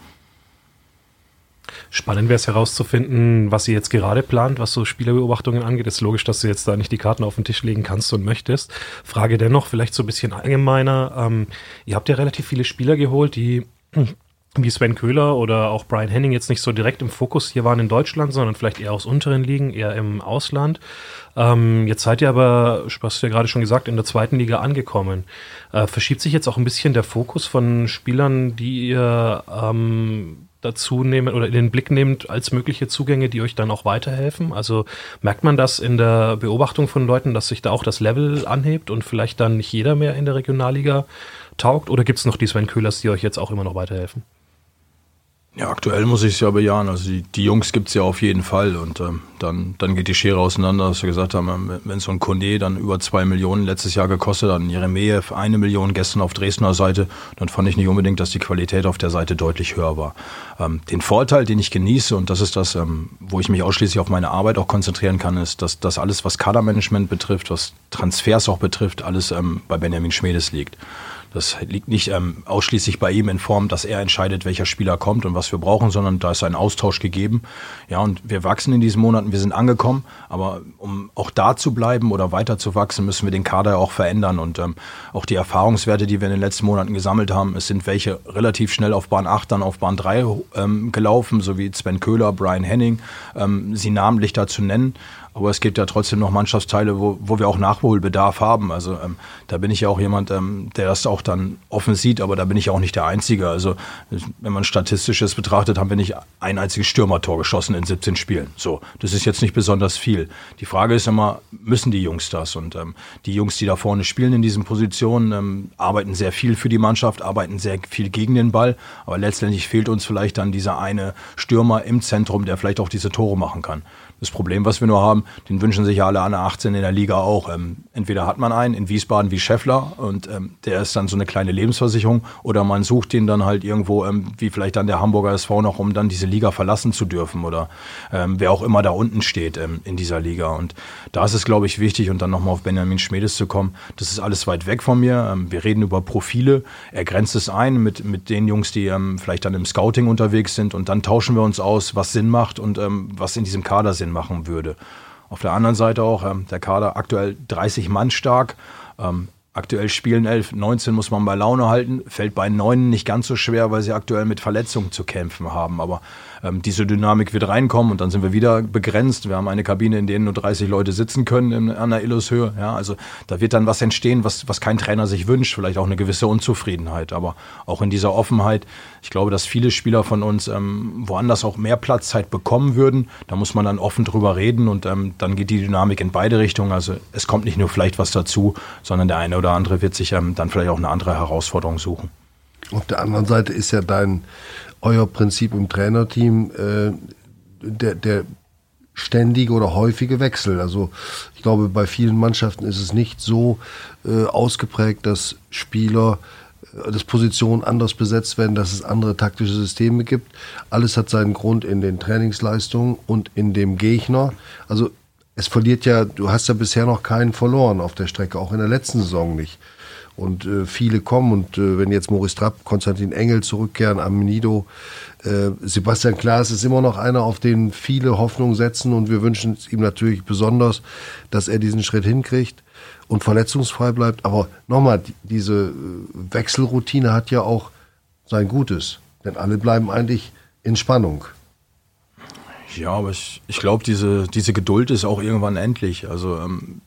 Spannend 1.90 2.28
wäre 2.28 2.36
es 2.36 2.46
herauszufinden, 2.46 3.50
was 3.50 3.64
sie 3.64 3.72
jetzt 3.72 3.90
gerade 3.90 4.22
plant, 4.22 4.60
was 4.60 4.72
so 4.72 4.84
Spielerbeobachtungen 4.84 5.64
angeht. 5.64 5.88
Ist 5.88 6.00
logisch, 6.00 6.22
dass 6.22 6.42
du 6.42 6.46
jetzt 6.46 6.68
da 6.68 6.76
nicht 6.76 6.92
die 6.92 6.98
Karten 6.98 7.24
auf 7.24 7.34
den 7.34 7.42
Tisch 7.42 7.64
legen 7.64 7.82
kannst 7.82 8.12
und 8.12 8.24
möchtest. 8.24 8.72
Frage 9.02 9.36
dennoch 9.36 9.66
vielleicht 9.66 9.94
so 9.94 10.04
ein 10.04 10.06
bisschen 10.06 10.32
allgemeiner. 10.32 11.12
Ähm, 11.16 11.48
ihr 11.86 11.96
habt 11.96 12.08
ja 12.08 12.14
relativ 12.14 12.46
viele 12.46 12.62
Spieler 12.62 12.96
geholt, 12.96 13.34
die 13.34 13.66
wie 14.56 14.70
Sven 14.70 14.96
Köhler 14.96 15.36
oder 15.36 15.70
auch 15.70 15.84
Brian 15.84 16.08
Henning 16.08 16.32
jetzt 16.32 16.50
nicht 16.50 16.60
so 16.60 16.72
direkt 16.72 17.02
im 17.02 17.08
Fokus 17.08 17.50
hier 17.50 17.64
waren 17.64 17.78
in 17.78 17.88
Deutschland, 17.88 18.32
sondern 18.32 18.56
vielleicht 18.56 18.80
eher 18.80 18.92
aus 18.92 19.06
unteren 19.06 19.44
Ligen, 19.44 19.72
eher 19.72 19.94
im 19.94 20.20
Ausland. 20.20 20.80
Ähm, 21.36 21.86
jetzt 21.86 22.02
seid 22.02 22.20
ihr 22.20 22.28
aber, 22.28 22.86
hast 23.00 23.22
du 23.22 23.26
ja 23.26 23.32
gerade 23.32 23.46
schon 23.46 23.60
gesagt, 23.60 23.86
in 23.86 23.94
der 23.94 24.04
zweiten 24.04 24.38
Liga 24.38 24.58
angekommen. 24.58 25.24
Äh, 25.72 25.86
verschiebt 25.86 26.20
sich 26.20 26.32
jetzt 26.32 26.48
auch 26.48 26.56
ein 26.56 26.64
bisschen 26.64 26.94
der 26.94 27.04
Fokus 27.04 27.46
von 27.46 27.86
Spielern, 27.86 28.56
die 28.56 28.88
ihr 28.88 29.44
ähm, 29.48 30.48
dazu 30.62 31.04
nehmen 31.04 31.32
oder 31.32 31.46
in 31.46 31.52
den 31.52 31.70
Blick 31.70 31.92
nehmt 31.92 32.28
als 32.28 32.50
mögliche 32.50 32.88
Zugänge, 32.88 33.28
die 33.28 33.42
euch 33.42 33.54
dann 33.54 33.70
auch 33.70 33.84
weiterhelfen? 33.84 34.52
Also 34.52 34.84
merkt 35.22 35.44
man 35.44 35.56
das 35.56 35.78
in 35.78 35.96
der 35.96 36.36
Beobachtung 36.36 36.88
von 36.88 37.06
Leuten, 37.06 37.34
dass 37.34 37.46
sich 37.46 37.62
da 37.62 37.70
auch 37.70 37.84
das 37.84 38.00
Level 38.00 38.46
anhebt 38.48 38.90
und 38.90 39.04
vielleicht 39.04 39.38
dann 39.38 39.58
nicht 39.58 39.72
jeder 39.72 39.94
mehr 39.94 40.16
in 40.16 40.24
der 40.24 40.34
Regionalliga 40.34 41.06
taugt? 41.56 41.88
Oder 41.88 42.02
gibt 42.02 42.18
es 42.18 42.24
noch 42.24 42.36
die 42.36 42.48
Sven 42.48 42.66
Köhlers, 42.66 43.00
die 43.00 43.10
euch 43.10 43.22
jetzt 43.22 43.38
auch 43.38 43.52
immer 43.52 43.64
noch 43.64 43.76
weiterhelfen? 43.76 44.24
Ja, 45.56 45.68
aktuell 45.68 46.06
muss 46.06 46.22
ich 46.22 46.34
es 46.34 46.40
ja 46.40 46.50
bejahen. 46.50 46.88
Also 46.88 47.10
die, 47.10 47.22
die 47.22 47.42
Jungs 47.42 47.72
gibt 47.72 47.88
es 47.88 47.94
ja 47.94 48.02
auf 48.02 48.22
jeden 48.22 48.44
Fall. 48.44 48.76
Und 48.76 49.00
ähm, 49.00 49.20
dann, 49.40 49.74
dann 49.78 49.96
geht 49.96 50.06
die 50.06 50.14
Schere 50.14 50.38
auseinander, 50.38 50.88
dass 50.88 51.02
wir 51.02 51.08
gesagt 51.08 51.34
haben, 51.34 51.80
wenn 51.84 51.98
so 51.98 52.12
ein 52.12 52.20
Kone 52.20 52.60
dann 52.60 52.76
über 52.76 53.00
zwei 53.00 53.24
Millionen 53.24 53.64
letztes 53.64 53.96
Jahr 53.96 54.06
gekostet 54.06 54.48
hat, 54.48 54.62
Jeremejew 54.62 55.34
eine 55.34 55.58
Million 55.58 55.92
gestern 55.92 56.22
auf 56.22 56.34
Dresdner 56.34 56.72
Seite, 56.72 57.08
dann 57.36 57.48
fand 57.48 57.68
ich 57.68 57.76
nicht 57.76 57.88
unbedingt, 57.88 58.20
dass 58.20 58.30
die 58.30 58.38
Qualität 58.38 58.86
auf 58.86 58.96
der 58.96 59.10
Seite 59.10 59.34
deutlich 59.34 59.74
höher 59.74 59.96
war. 59.96 60.14
Ähm, 60.60 60.82
den 60.88 61.00
Vorteil, 61.00 61.44
den 61.44 61.58
ich 61.58 61.72
genieße, 61.72 62.16
und 62.16 62.30
das 62.30 62.40
ist 62.40 62.54
das, 62.54 62.76
ähm, 62.76 63.10
wo 63.18 63.40
ich 63.40 63.48
mich 63.48 63.64
ausschließlich 63.64 63.98
auf 63.98 64.08
meine 64.08 64.30
Arbeit 64.30 64.56
auch 64.56 64.68
konzentrieren 64.68 65.18
kann, 65.18 65.36
ist, 65.36 65.62
dass 65.62 65.80
das 65.80 65.98
alles, 65.98 66.24
was 66.24 66.38
Kadermanagement 66.38 67.10
betrifft, 67.10 67.50
was 67.50 67.72
Transfers 67.90 68.48
auch 68.48 68.58
betrifft, 68.58 69.02
alles 69.02 69.32
ähm, 69.32 69.62
bei 69.66 69.78
Benjamin 69.78 70.12
Schmedes 70.12 70.52
liegt. 70.52 70.76
Das 71.32 71.56
liegt 71.60 71.88
nicht 71.88 72.08
ähm, 72.08 72.42
ausschließlich 72.44 72.98
bei 72.98 73.12
ihm 73.12 73.28
in 73.28 73.38
Form, 73.38 73.68
dass 73.68 73.84
er 73.84 74.00
entscheidet, 74.00 74.44
welcher 74.44 74.66
Spieler 74.66 74.96
kommt 74.96 75.24
und 75.24 75.34
was 75.34 75.52
wir 75.52 75.58
brauchen, 75.58 75.90
sondern 75.90 76.18
da 76.18 76.32
ist 76.32 76.42
ein 76.42 76.54
Austausch 76.54 76.98
gegeben. 76.98 77.42
Ja, 77.88 78.00
und 78.00 78.20
wir 78.24 78.42
wachsen 78.42 78.72
in 78.74 78.80
diesen 78.80 79.00
Monaten, 79.00 79.30
wir 79.30 79.38
sind 79.38 79.52
angekommen, 79.52 80.04
aber 80.28 80.62
um 80.78 81.10
auch 81.14 81.30
da 81.30 81.56
zu 81.56 81.72
bleiben 81.72 82.10
oder 82.10 82.32
weiter 82.32 82.58
zu 82.58 82.74
wachsen, 82.74 83.06
müssen 83.06 83.26
wir 83.26 83.30
den 83.30 83.44
Kader 83.44 83.78
auch 83.78 83.92
verändern 83.92 84.38
und 84.38 84.58
ähm, 84.58 84.74
auch 85.12 85.24
die 85.24 85.36
Erfahrungswerte, 85.36 86.06
die 86.06 86.20
wir 86.20 86.26
in 86.26 86.34
den 86.34 86.40
letzten 86.40 86.66
Monaten 86.66 86.94
gesammelt 86.94 87.30
haben, 87.30 87.54
es 87.56 87.68
sind 87.68 87.86
welche 87.86 88.18
relativ 88.26 88.72
schnell 88.72 88.92
auf 88.92 89.08
Bahn 89.08 89.26
8, 89.26 89.52
dann 89.52 89.62
auf 89.62 89.78
Bahn 89.78 89.96
3 89.96 90.24
ähm, 90.56 90.90
gelaufen, 90.90 91.40
so 91.40 91.56
wie 91.58 91.70
Sven 91.72 92.00
Köhler, 92.00 92.32
Brian 92.32 92.64
Henning, 92.64 92.98
ähm, 93.36 93.76
sie 93.76 93.90
namentlich 93.90 94.32
da 94.32 94.46
zu 94.46 94.62
nennen. 94.62 94.94
Aber 95.32 95.50
es 95.50 95.60
gibt 95.60 95.78
ja 95.78 95.86
trotzdem 95.86 96.18
noch 96.18 96.30
Mannschaftsteile, 96.30 96.98
wo, 96.98 97.18
wo 97.20 97.38
wir 97.38 97.48
auch 97.48 97.58
Nachholbedarf 97.58 98.40
haben. 98.40 98.72
Also 98.72 98.98
ähm, 99.02 99.16
da 99.46 99.58
bin 99.58 99.70
ich 99.70 99.80
ja 99.80 99.88
auch 99.88 100.00
jemand, 100.00 100.30
ähm, 100.30 100.70
der 100.76 100.86
das 100.86 101.06
auch 101.06 101.22
dann 101.22 101.58
offen 101.68 101.94
sieht, 101.94 102.20
aber 102.20 102.34
da 102.34 102.44
bin 102.44 102.56
ich 102.56 102.70
auch 102.70 102.80
nicht 102.80 102.96
der 102.96 103.06
Einzige. 103.06 103.48
Also 103.48 103.76
wenn 104.10 104.52
man 104.52 104.64
statistisches 104.64 105.34
betrachtet, 105.34 105.78
haben 105.78 105.88
wir 105.88 105.96
nicht 105.96 106.14
ein 106.40 106.58
einziges 106.58 106.88
Stürmertor 106.88 107.38
geschossen 107.38 107.74
in 107.74 107.84
17 107.84 108.16
Spielen. 108.16 108.48
So, 108.56 108.80
das 108.98 109.12
ist 109.12 109.24
jetzt 109.24 109.40
nicht 109.40 109.54
besonders 109.54 109.96
viel. 109.96 110.28
Die 110.58 110.66
Frage 110.66 110.94
ist 110.94 111.06
immer, 111.06 111.40
müssen 111.50 111.92
die 111.92 112.02
Jungs 112.02 112.30
das? 112.30 112.56
Und 112.56 112.74
ähm, 112.74 112.94
die 113.24 113.34
Jungs, 113.34 113.56
die 113.56 113.66
da 113.66 113.76
vorne 113.76 114.02
spielen 114.02 114.32
in 114.32 114.42
diesen 114.42 114.64
Positionen, 114.64 115.32
ähm, 115.32 115.70
arbeiten 115.76 116.14
sehr 116.14 116.32
viel 116.32 116.56
für 116.56 116.68
die 116.68 116.78
Mannschaft, 116.78 117.22
arbeiten 117.22 117.58
sehr 117.58 117.78
viel 117.88 118.10
gegen 118.10 118.34
den 118.34 118.50
Ball, 118.50 118.76
aber 119.06 119.18
letztendlich 119.18 119.68
fehlt 119.68 119.88
uns 119.88 120.04
vielleicht 120.04 120.38
dann 120.38 120.50
dieser 120.50 120.78
eine 120.78 121.14
Stürmer 121.36 121.84
im 121.84 122.02
Zentrum, 122.02 122.44
der 122.44 122.56
vielleicht 122.56 122.80
auch 122.80 122.88
diese 122.88 123.10
Tore 123.10 123.36
machen 123.36 123.62
kann. 123.62 123.82
Das 124.20 124.30
Problem, 124.30 124.66
was 124.66 124.80
wir 124.80 124.86
nur 124.86 125.00
haben, 125.00 125.24
den 125.48 125.62
wünschen 125.62 125.86
sich 125.86 125.96
ja 125.96 126.06
alle 126.06 126.20
an 126.20 126.34
18 126.34 126.74
in 126.74 126.82
der 126.82 126.92
Liga 126.92 127.16
auch. 127.16 127.52
Ähm, 127.52 127.78
entweder 127.94 128.26
hat 128.26 128.36
man 128.36 128.52
einen 128.52 128.74
in 128.74 128.90
Wiesbaden 128.90 129.30
wie 129.30 129.40
Scheffler 129.40 129.94
und 129.96 130.28
ähm, 130.28 130.56
der 130.66 130.82
ist 130.82 130.94
dann 130.94 131.08
so 131.08 131.16
eine 131.16 131.24
kleine 131.24 131.52
Lebensversicherung 131.52 132.22
oder 132.42 132.62
man 132.62 132.84
sucht 132.84 133.14
den 133.14 133.26
dann 133.26 133.46
halt 133.46 133.64
irgendwo, 133.64 134.04
ähm, 134.04 134.32
wie 134.36 134.50
vielleicht 134.50 134.76
dann 134.76 134.86
der 134.86 135.00
Hamburger 135.00 135.32
SV 135.32 135.62
noch, 135.62 135.78
um 135.78 135.94
dann 135.94 136.10
diese 136.10 136.26
Liga 136.26 136.50
verlassen 136.50 136.92
zu 136.92 137.06
dürfen 137.06 137.44
oder 137.44 137.70
ähm, 138.12 138.38
wer 138.38 138.52
auch 138.52 138.62
immer 138.62 138.82
da 138.82 138.90
unten 138.90 139.22
steht 139.22 139.56
ähm, 139.56 139.80
in 139.84 139.96
dieser 139.96 140.20
Liga. 140.20 140.48
Und 140.48 140.74
da 141.12 141.24
ist 141.24 141.32
es, 141.32 141.46
glaube 141.46 141.64
ich, 141.64 141.78
wichtig 141.78 142.10
und 142.10 142.20
dann 142.20 142.30
nochmal 142.30 142.52
auf 142.52 142.62
Benjamin 142.62 142.98
Schmedes 142.98 143.36
zu 143.36 143.46
kommen. 143.46 143.74
Das 143.96 144.10
ist 144.12 144.20
alles 144.20 144.46
weit 144.46 144.66
weg 144.66 144.82
von 144.82 145.00
mir. 145.00 145.30
Ähm, 145.32 145.50
wir 145.50 145.64
reden 145.64 145.80
über 145.80 146.02
Profile. 146.02 146.62
Er 146.92 147.06
grenzt 147.06 147.36
es 147.36 147.48
ein 147.48 147.82
mit, 147.82 148.04
mit 148.04 148.28
den 148.28 148.48
Jungs, 148.48 148.70
die 148.70 148.90
vielleicht 149.18 149.44
dann 149.44 149.54
im 149.54 149.64
Scouting 149.64 150.08
unterwegs 150.08 150.54
sind 150.54 150.74
und 150.74 150.88
dann 150.88 151.02
tauschen 151.02 151.34
wir 151.36 151.42
uns 151.42 151.58
aus, 151.58 151.94
was 151.94 152.12
Sinn 152.12 152.28
macht 152.28 152.58
und 152.58 152.78
was 152.78 153.36
in 153.36 153.44
diesem 153.44 153.62
Kader 153.62 153.94
Sinn 153.94 154.09
machen 154.10 154.46
würde. 154.46 154.76
Auf 155.28 155.40
der 155.40 155.52
anderen 155.52 155.76
Seite 155.76 156.02
auch 156.02 156.24
ähm, 156.24 156.46
der 156.50 156.60
Kader 156.60 156.96
aktuell 156.96 157.36
30 157.48 157.88
Mann 157.88 158.10
stark. 158.10 158.56
Ähm, 158.98 159.28
aktuell 159.52 159.88
spielen 159.88 160.26
11, 160.26 160.52
19 160.52 160.94
muss 160.94 161.10
man 161.10 161.24
bei 161.24 161.34
Laune 161.34 161.68
halten. 161.68 162.02
Fällt 162.06 162.34
bei 162.34 162.48
9 162.48 162.90
nicht 162.90 163.06
ganz 163.06 163.26
so 163.26 163.36
schwer, 163.36 163.70
weil 163.70 163.82
sie 163.82 163.92
aktuell 163.92 164.24
mit 164.24 164.40
Verletzungen 164.40 164.90
zu 164.90 165.04
kämpfen 165.04 165.52
haben. 165.52 165.80
Aber 165.80 166.00
ähm, 166.42 166.62
diese 166.62 166.86
Dynamik 166.86 167.32
wird 167.32 167.46
reinkommen 167.48 167.92
und 167.92 168.00
dann 168.00 168.10
sind 168.10 168.22
wir 168.22 168.32
wieder 168.32 168.62
begrenzt. 168.62 169.28
Wir 169.28 169.36
haben 169.36 169.48
eine 169.48 169.62
Kabine, 169.62 169.98
in 169.98 170.06
der 170.06 170.18
nur 170.18 170.32
30 170.32 170.68
Leute 170.68 170.92
sitzen 170.92 171.24
können 171.24 171.52
in, 171.52 171.70
an 171.70 171.90
der 171.90 172.02
Illushöhe. 172.02 172.52
Ja, 172.58 172.74
also 172.74 172.96
da 173.26 173.40
wird 173.40 173.52
dann 173.52 173.66
was 173.66 173.82
entstehen, 173.82 174.24
was, 174.24 174.48
was 174.48 174.60
kein 174.60 174.78
Trainer 174.78 175.06
sich 175.06 175.26
wünscht, 175.26 175.54
vielleicht 175.54 175.78
auch 175.78 175.86
eine 175.86 175.96
gewisse 175.96 176.26
Unzufriedenheit. 176.26 177.12
Aber 177.12 177.36
auch 177.66 177.82
in 177.82 177.90
dieser 177.90 178.12
Offenheit, 178.12 178.66
ich 179.02 179.10
glaube, 179.10 179.30
dass 179.30 179.46
viele 179.46 179.70
Spieler 179.70 180.04
von 180.04 180.22
uns 180.22 180.48
ähm, 180.48 181.04
woanders 181.06 181.44
auch 181.44 181.56
mehr 181.56 181.76
Platzzeit 181.76 182.30
bekommen 182.30 182.74
würden. 182.74 183.08
Da 183.26 183.36
muss 183.36 183.54
man 183.54 183.64
dann 183.64 183.78
offen 183.78 184.04
drüber 184.04 184.36
reden 184.36 184.68
und 184.68 184.86
ähm, 184.86 185.14
dann 185.18 185.36
geht 185.36 185.50
die 185.50 185.60
Dynamik 185.60 186.00
in 186.00 186.10
beide 186.10 186.38
Richtungen. 186.38 186.72
Also 186.72 186.96
es 187.12 187.26
kommt 187.26 187.44
nicht 187.44 187.58
nur 187.58 187.68
vielleicht 187.68 187.98
was 187.98 188.10
dazu, 188.10 188.54
sondern 188.82 189.08
der 189.08 189.18
eine 189.18 189.36
oder 189.36 189.52
andere 189.52 189.82
wird 189.82 189.94
sich 189.94 190.12
ähm, 190.12 190.34
dann 190.34 190.50
vielleicht 190.50 190.70
auch 190.70 190.78
eine 190.78 190.88
andere 190.88 191.14
Herausforderung 191.14 191.78
suchen. 191.78 192.10
Auf 192.72 192.86
der 192.86 193.00
anderen 193.00 193.26
Seite 193.26 193.52
ist 193.52 193.72
ja 193.72 193.80
dein 193.80 194.22
euer 194.82 195.06
Prinzip 195.06 195.52
im 195.54 195.68
Trainerteam 195.68 196.50
äh, 196.50 196.92
der, 197.62 197.94
der 197.94 198.24
ständige 198.94 199.52
oder 199.52 199.74
häufige 199.74 200.20
Wechsel. 200.20 200.60
Also 200.60 200.90
ich 201.34 201.42
glaube, 201.42 201.68
bei 201.68 201.86
vielen 201.86 202.16
Mannschaften 202.16 202.64
ist 202.64 202.80
es 202.80 202.92
nicht 202.92 203.20
so 203.20 203.58
äh, 204.04 204.24
ausgeprägt, 204.24 205.06
dass 205.06 205.36
Spieler, 205.50 206.18
äh, 206.74 206.90
dass 206.90 207.04
Positionen 207.04 207.64
anders 207.64 207.94
besetzt 207.94 208.38
werden, 208.38 208.54
dass 208.54 208.72
es 208.72 208.82
andere 208.82 209.16
taktische 209.16 209.54
Systeme 209.54 210.04
gibt. 210.04 210.32
Alles 210.68 210.96
hat 210.96 211.08
seinen 211.08 211.34
Grund 211.34 211.64
in 211.64 211.80
den 211.80 211.98
Trainingsleistungen 211.98 212.98
und 213.06 213.30
in 213.34 213.52
dem 213.52 213.78
Gegner. 213.78 214.32
Also 214.68 214.90
es 215.40 215.48
verliert 215.48 215.86
ja, 215.86 216.04
du 216.04 216.30
hast 216.30 216.48
ja 216.48 216.54
bisher 216.54 216.84
noch 216.84 217.02
keinen 217.02 217.32
verloren 217.32 217.80
auf 217.80 217.94
der 217.94 218.06
Strecke, 218.06 218.38
auch 218.38 218.52
in 218.52 218.58
der 218.58 218.68
letzten 218.68 219.00
Saison 219.00 219.34
nicht. 219.34 219.58
Und 220.16 220.44
äh, 220.44 220.66
viele 220.66 221.00
kommen 221.00 221.32
und 221.32 221.56
äh, 221.56 221.78
wenn 221.78 221.90
jetzt 221.90 222.10
Maurice 222.10 222.36
Trapp, 222.36 222.62
Konstantin 222.64 223.12
Engel 223.12 223.42
zurückkehren, 223.42 223.98
Amenido, 224.00 224.66
äh, 225.24 225.50
Sebastian 225.62 226.18
Klaas 226.18 226.50
ist 226.50 226.62
immer 226.62 226.82
noch 226.82 226.98
einer, 226.98 227.22
auf 227.22 227.38
den 227.38 227.72
viele 227.72 228.18
Hoffnung 228.18 228.54
setzen 228.54 228.92
und 228.92 229.08
wir 229.08 229.22
wünschen 229.22 229.54
es 229.54 229.72
ihm 229.72 229.80
natürlich 229.80 230.24
besonders, 230.24 230.82
dass 231.30 231.48
er 231.48 231.58
diesen 231.58 231.82
Schritt 231.82 232.04
hinkriegt 232.04 232.62
und 233.08 233.24
verletzungsfrei 233.24 233.92
bleibt. 233.92 234.26
Aber 234.26 234.48
nochmal, 234.68 235.00
diese 235.22 235.68
äh, 235.68 235.72
Wechselroutine 236.34 237.14
hat 237.14 237.30
ja 237.30 237.40
auch 237.40 237.70
sein 238.26 238.46
Gutes, 238.46 238.98
denn 239.24 239.38
alle 239.38 239.56
bleiben 239.56 239.90
eigentlich 239.90 240.32
in 240.62 240.76
Spannung. 240.76 241.24
Ja, 242.76 242.92
aber 242.92 243.10
ich, 243.10 243.42
ich 243.46 243.58
glaube, 243.58 243.84
diese, 243.84 244.26
diese 244.28 244.52
Geduld 244.52 244.90
ist 244.90 245.04
auch 245.04 245.22
irgendwann 245.22 245.56
endlich. 245.56 246.08
Also 246.08 246.38
ähm, 246.38 246.80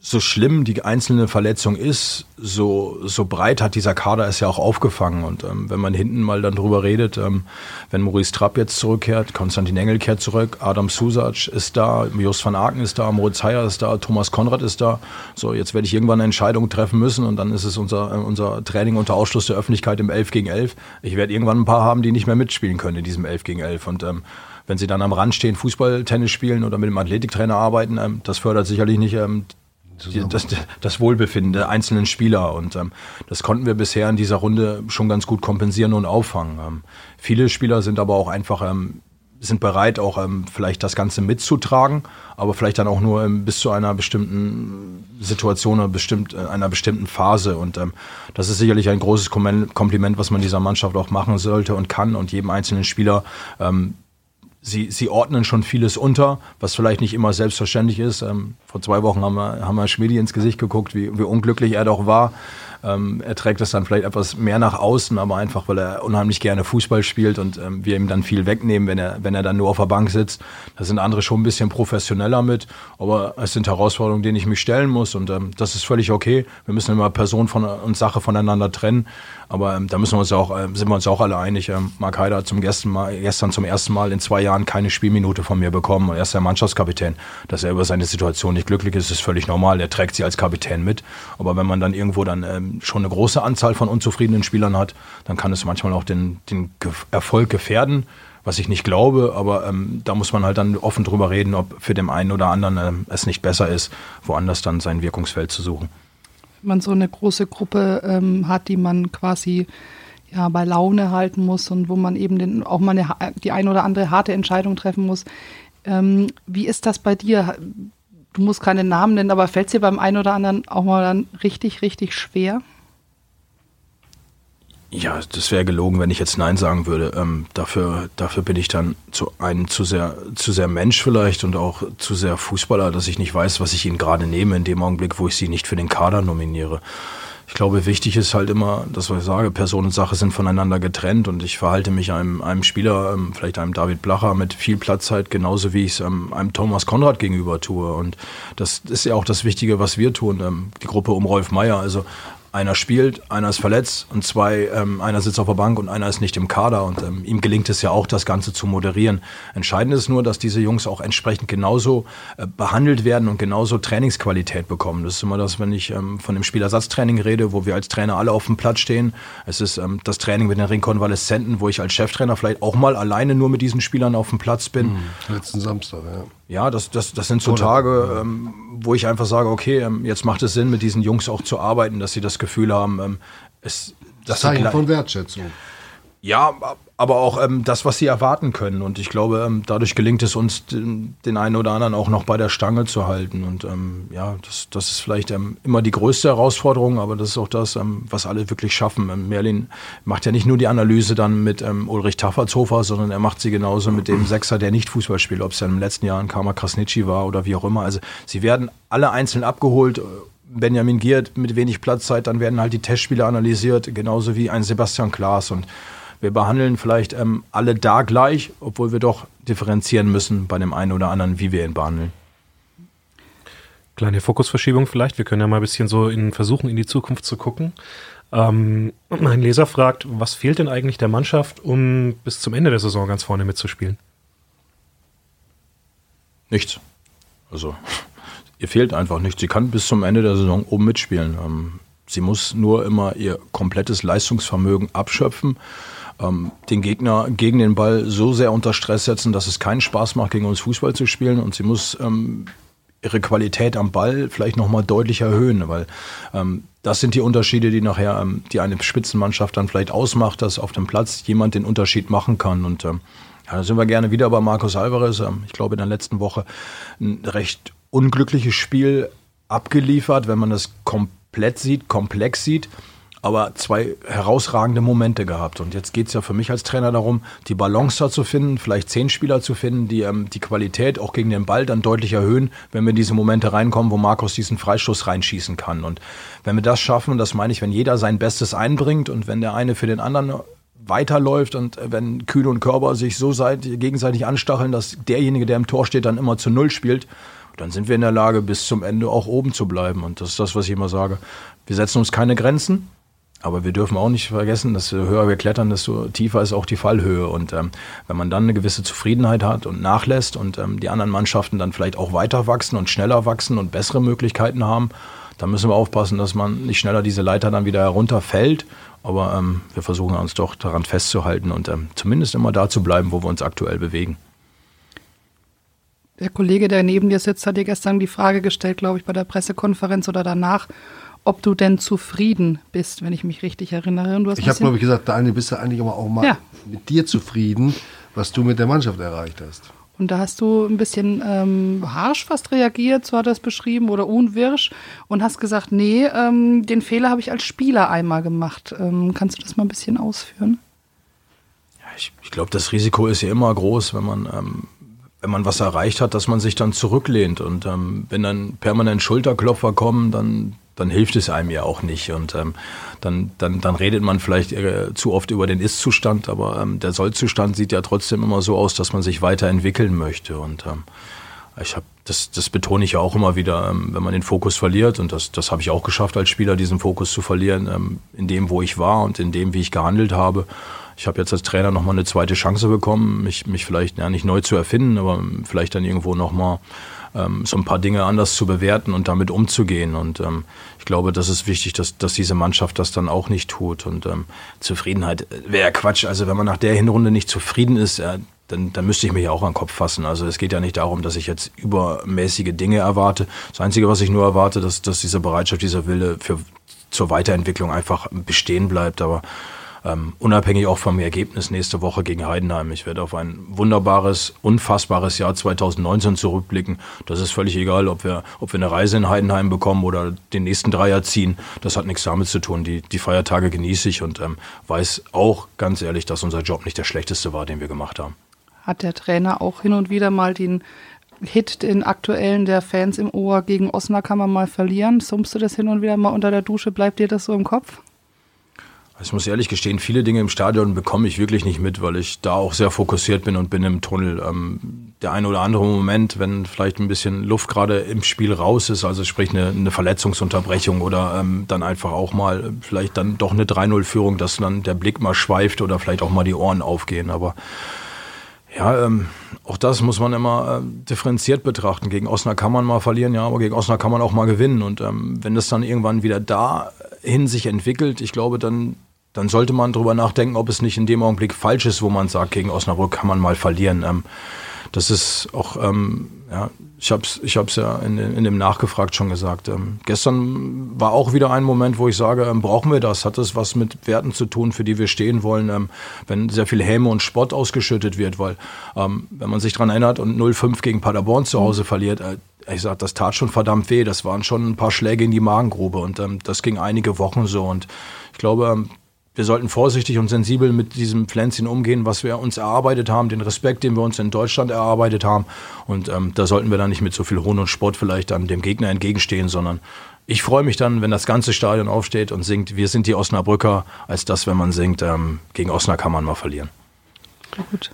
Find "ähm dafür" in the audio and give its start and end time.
127.14-128.08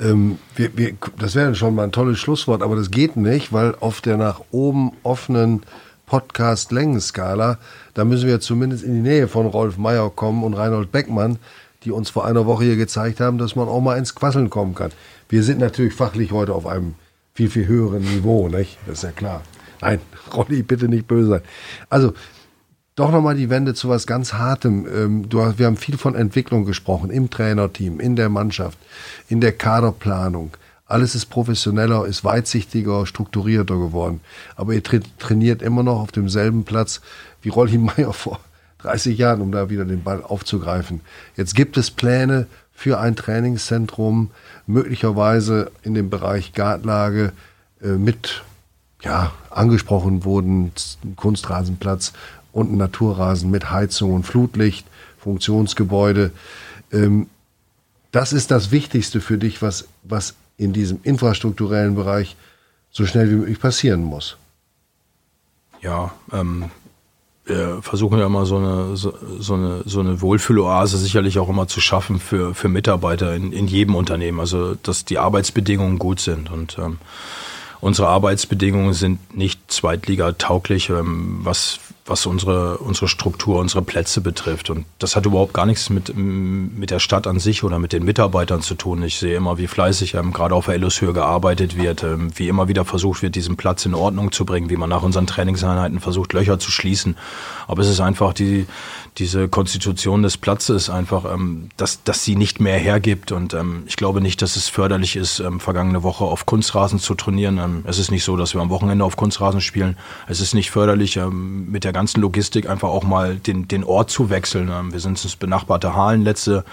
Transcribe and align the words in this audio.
Ähm, 0.00 0.40
wir, 0.56 0.76
wir, 0.76 0.94
das 1.20 1.36
wäre 1.36 1.54
schon 1.54 1.76
mal 1.76 1.84
ein 1.84 1.92
tolles 1.92 2.18
Schlusswort, 2.18 2.62
aber 2.62 2.74
das 2.74 2.90
geht 2.90 3.14
nicht, 3.14 3.52
weil 3.52 3.76
auf 3.78 4.00
der 4.00 4.16
nach 4.16 4.40
oben 4.50 4.90
offenen 5.04 5.62
Podcast-Längenskala, 6.08 7.58
da 7.94 8.04
müssen 8.04 8.26
wir 8.26 8.40
zumindest 8.40 8.82
in 8.82 8.94
die 8.94 9.08
Nähe 9.08 9.28
von 9.28 9.46
Rolf 9.46 9.76
Meyer 9.76 10.10
kommen 10.10 10.42
und 10.42 10.54
Reinhold 10.54 10.90
Beckmann, 10.90 11.38
die 11.84 11.92
uns 11.92 12.10
vor 12.10 12.24
einer 12.26 12.46
Woche 12.46 12.64
hier 12.64 12.76
gezeigt 12.76 13.20
haben, 13.20 13.38
dass 13.38 13.54
man 13.54 13.68
auch 13.68 13.80
mal 13.80 13.98
ins 13.98 14.14
Quasseln 14.14 14.50
kommen 14.50 14.74
kann. 14.74 14.90
Wir 15.28 15.42
sind 15.42 15.60
natürlich 15.60 15.94
fachlich 15.94 16.32
heute 16.32 16.54
auf 16.54 16.66
einem 16.66 16.94
viel, 17.34 17.50
viel 17.50 17.66
höheren 17.66 18.02
Niveau, 18.02 18.48
nicht? 18.48 18.78
Das 18.86 18.98
ist 18.98 19.04
ja 19.04 19.12
klar. 19.12 19.42
Nein, 19.80 20.00
Rolli, 20.34 20.62
bitte 20.62 20.88
nicht 20.88 21.06
böse 21.06 21.28
sein. 21.28 21.42
Also, 21.88 22.14
doch 22.96 23.12
nochmal 23.12 23.36
die 23.36 23.48
Wende 23.48 23.74
zu 23.74 23.88
was 23.88 24.08
ganz 24.08 24.32
Hartem. 24.32 24.86
Ähm, 24.92 25.26
wir 25.30 25.66
haben 25.66 25.76
viel 25.76 25.96
von 25.96 26.16
Entwicklung 26.16 26.64
gesprochen, 26.64 27.10
im 27.10 27.30
Trainerteam, 27.30 28.00
in 28.00 28.16
der 28.16 28.28
Mannschaft, 28.28 28.76
in 29.28 29.40
der 29.40 29.52
Kaderplanung. 29.52 30.56
Alles 30.88 31.14
ist 31.14 31.26
professioneller, 31.26 32.06
ist 32.06 32.24
weitsichtiger, 32.24 33.04
strukturierter 33.04 33.76
geworden. 33.76 34.20
Aber 34.56 34.72
ihr 34.72 34.82
tra 34.82 34.98
trainiert 35.18 35.60
immer 35.60 35.82
noch 35.82 36.00
auf 36.00 36.12
demselben 36.12 36.64
Platz 36.64 37.02
wie 37.42 37.50
Rolli 37.50 37.78
Meyer 37.78 38.14
vor 38.14 38.40
30 38.78 39.18
Jahren, 39.18 39.42
um 39.42 39.52
da 39.52 39.68
wieder 39.68 39.84
den 39.84 40.02
Ball 40.02 40.22
aufzugreifen. 40.22 41.02
Jetzt 41.36 41.54
gibt 41.54 41.76
es 41.76 41.90
Pläne 41.90 42.46
für 42.72 42.98
ein 42.98 43.16
Trainingszentrum, 43.16 44.30
möglicherweise 44.66 45.70
in 45.82 45.94
dem 45.94 46.08
Bereich 46.08 46.54
Gartlage 46.54 47.32
äh, 47.82 47.88
mit, 47.88 48.42
ja, 49.02 49.32
angesprochen 49.50 50.24
wurden, 50.24 50.72
Kunstrasenplatz 51.16 52.14
und 52.52 52.74
Naturrasen 52.74 53.50
mit 53.50 53.70
Heizung 53.70 54.14
und 54.14 54.22
Flutlicht, 54.22 54.86
Funktionsgebäude. 55.18 56.30
Ähm, 56.92 57.26
das 58.10 58.32
ist 58.32 58.50
das 58.50 58.70
Wichtigste 58.70 59.20
für 59.20 59.36
dich, 59.36 59.60
was, 59.60 59.88
was 60.02 60.34
in 60.58 60.72
diesem 60.74 61.00
infrastrukturellen 61.04 61.94
Bereich 61.94 62.36
so 62.90 63.06
schnell 63.06 63.30
wie 63.30 63.36
möglich 63.36 63.60
passieren 63.60 64.02
muss. 64.02 64.36
Ja, 65.80 66.12
ähm, 66.32 66.70
wir 67.48 67.78
versuchen 67.82 68.18
ja 68.18 68.26
immer 68.26 68.44
so 68.44 68.56
eine, 68.56 68.96
so, 68.96 69.14
so 69.38 69.54
eine, 69.54 69.82
so 69.86 70.00
eine 70.00 70.20
Wohlfühloase 70.20 70.98
sicherlich 70.98 71.38
auch 71.38 71.48
immer 71.48 71.66
zu 71.66 71.80
schaffen 71.80 72.20
für, 72.20 72.54
für 72.54 72.68
Mitarbeiter 72.68 73.34
in, 73.34 73.52
in 73.52 73.66
jedem 73.66 73.94
Unternehmen. 73.94 74.40
Also, 74.40 74.74
dass 74.74 75.04
die 75.04 75.18
Arbeitsbedingungen 75.18 75.98
gut 75.98 76.20
sind. 76.20 76.50
Und 76.50 76.76
ähm, 76.78 76.98
unsere 77.80 78.08
Arbeitsbedingungen 78.08 78.92
sind 78.92 79.34
nicht 79.34 79.60
zweitligatauglich, 79.70 80.90
ähm, 80.90 81.38
was 81.42 81.78
was 82.08 82.26
unsere, 82.26 82.78
unsere 82.78 83.08
Struktur, 83.08 83.58
unsere 83.58 83.82
Plätze 83.82 84.20
betrifft. 84.20 84.70
Und 84.70 84.86
das 84.98 85.16
hat 85.16 85.26
überhaupt 85.26 85.54
gar 85.54 85.66
nichts 85.66 85.90
mit, 85.90 86.16
mit 86.16 86.90
der 86.90 86.98
Stadt 86.98 87.26
an 87.26 87.38
sich 87.38 87.64
oder 87.64 87.78
mit 87.78 87.92
den 87.92 88.04
Mitarbeitern 88.04 88.62
zu 88.62 88.74
tun. 88.74 89.02
Ich 89.02 89.18
sehe 89.18 89.36
immer, 89.36 89.58
wie 89.58 89.66
fleißig 89.66 90.14
ähm, 90.14 90.32
gerade 90.32 90.54
auf 90.54 90.66
der 90.66 90.74
Ellushöhe 90.74 91.12
gearbeitet 91.12 91.76
wird, 91.76 92.02
ähm, 92.02 92.30
wie 92.34 92.48
immer 92.48 92.68
wieder 92.68 92.84
versucht 92.84 93.22
wird, 93.22 93.34
diesen 93.34 93.56
Platz 93.56 93.84
in 93.86 93.94
Ordnung 93.94 94.32
zu 94.32 94.44
bringen, 94.44 94.70
wie 94.70 94.76
man 94.76 94.90
nach 94.90 95.02
unseren 95.02 95.26
Trainingseinheiten 95.26 96.00
versucht, 96.00 96.32
Löcher 96.32 96.58
zu 96.58 96.70
schließen. 96.70 97.16
Aber 97.66 97.82
es 97.82 97.88
ist 97.88 98.00
einfach 98.00 98.32
die, 98.32 98.66
diese 99.18 99.48
Konstitution 99.48 100.22
des 100.22 100.36
Platzes 100.36 100.90
einfach, 100.90 101.24
ähm, 101.32 101.68
dass, 101.76 102.02
dass 102.04 102.24
sie 102.24 102.36
nicht 102.36 102.60
mehr 102.60 102.78
hergibt. 102.78 103.32
Und 103.32 103.54
ähm, 103.54 103.82
ich 103.86 103.96
glaube 103.96 104.20
nicht, 104.20 104.42
dass 104.42 104.56
es 104.56 104.68
förderlich 104.68 105.16
ist, 105.16 105.40
ähm, 105.40 105.60
vergangene 105.60 106.02
Woche 106.02 106.24
auf 106.24 106.46
Kunstrasen 106.46 106.98
zu 106.98 107.14
trainieren. 107.14 107.58
Ähm, 107.58 107.84
es 107.86 107.98
ist 107.98 108.10
nicht 108.10 108.24
so, 108.24 108.36
dass 108.36 108.54
wir 108.54 108.60
am 108.60 108.70
Wochenende 108.70 109.04
auf 109.04 109.16
Kunstrasen 109.16 109.60
spielen. 109.60 109.96
Es 110.26 110.40
ist 110.40 110.54
nicht 110.54 110.70
förderlich, 110.70 111.16
ähm, 111.16 111.70
mit 111.70 111.84
der 111.84 111.92
ganzen 111.98 112.20
Logistik 112.20 112.70
einfach 112.70 112.88
auch 112.88 113.02
mal 113.02 113.36
den, 113.36 113.66
den 113.66 113.82
Ort 113.82 114.10
zu 114.10 114.30
wechseln. 114.30 114.70
Ähm, 114.70 114.92
wir 114.92 115.00
sind 115.00 115.22
ins 115.22 115.34
benachbarte 115.34 115.96
Halen 115.96 116.22
letzte 116.22 116.64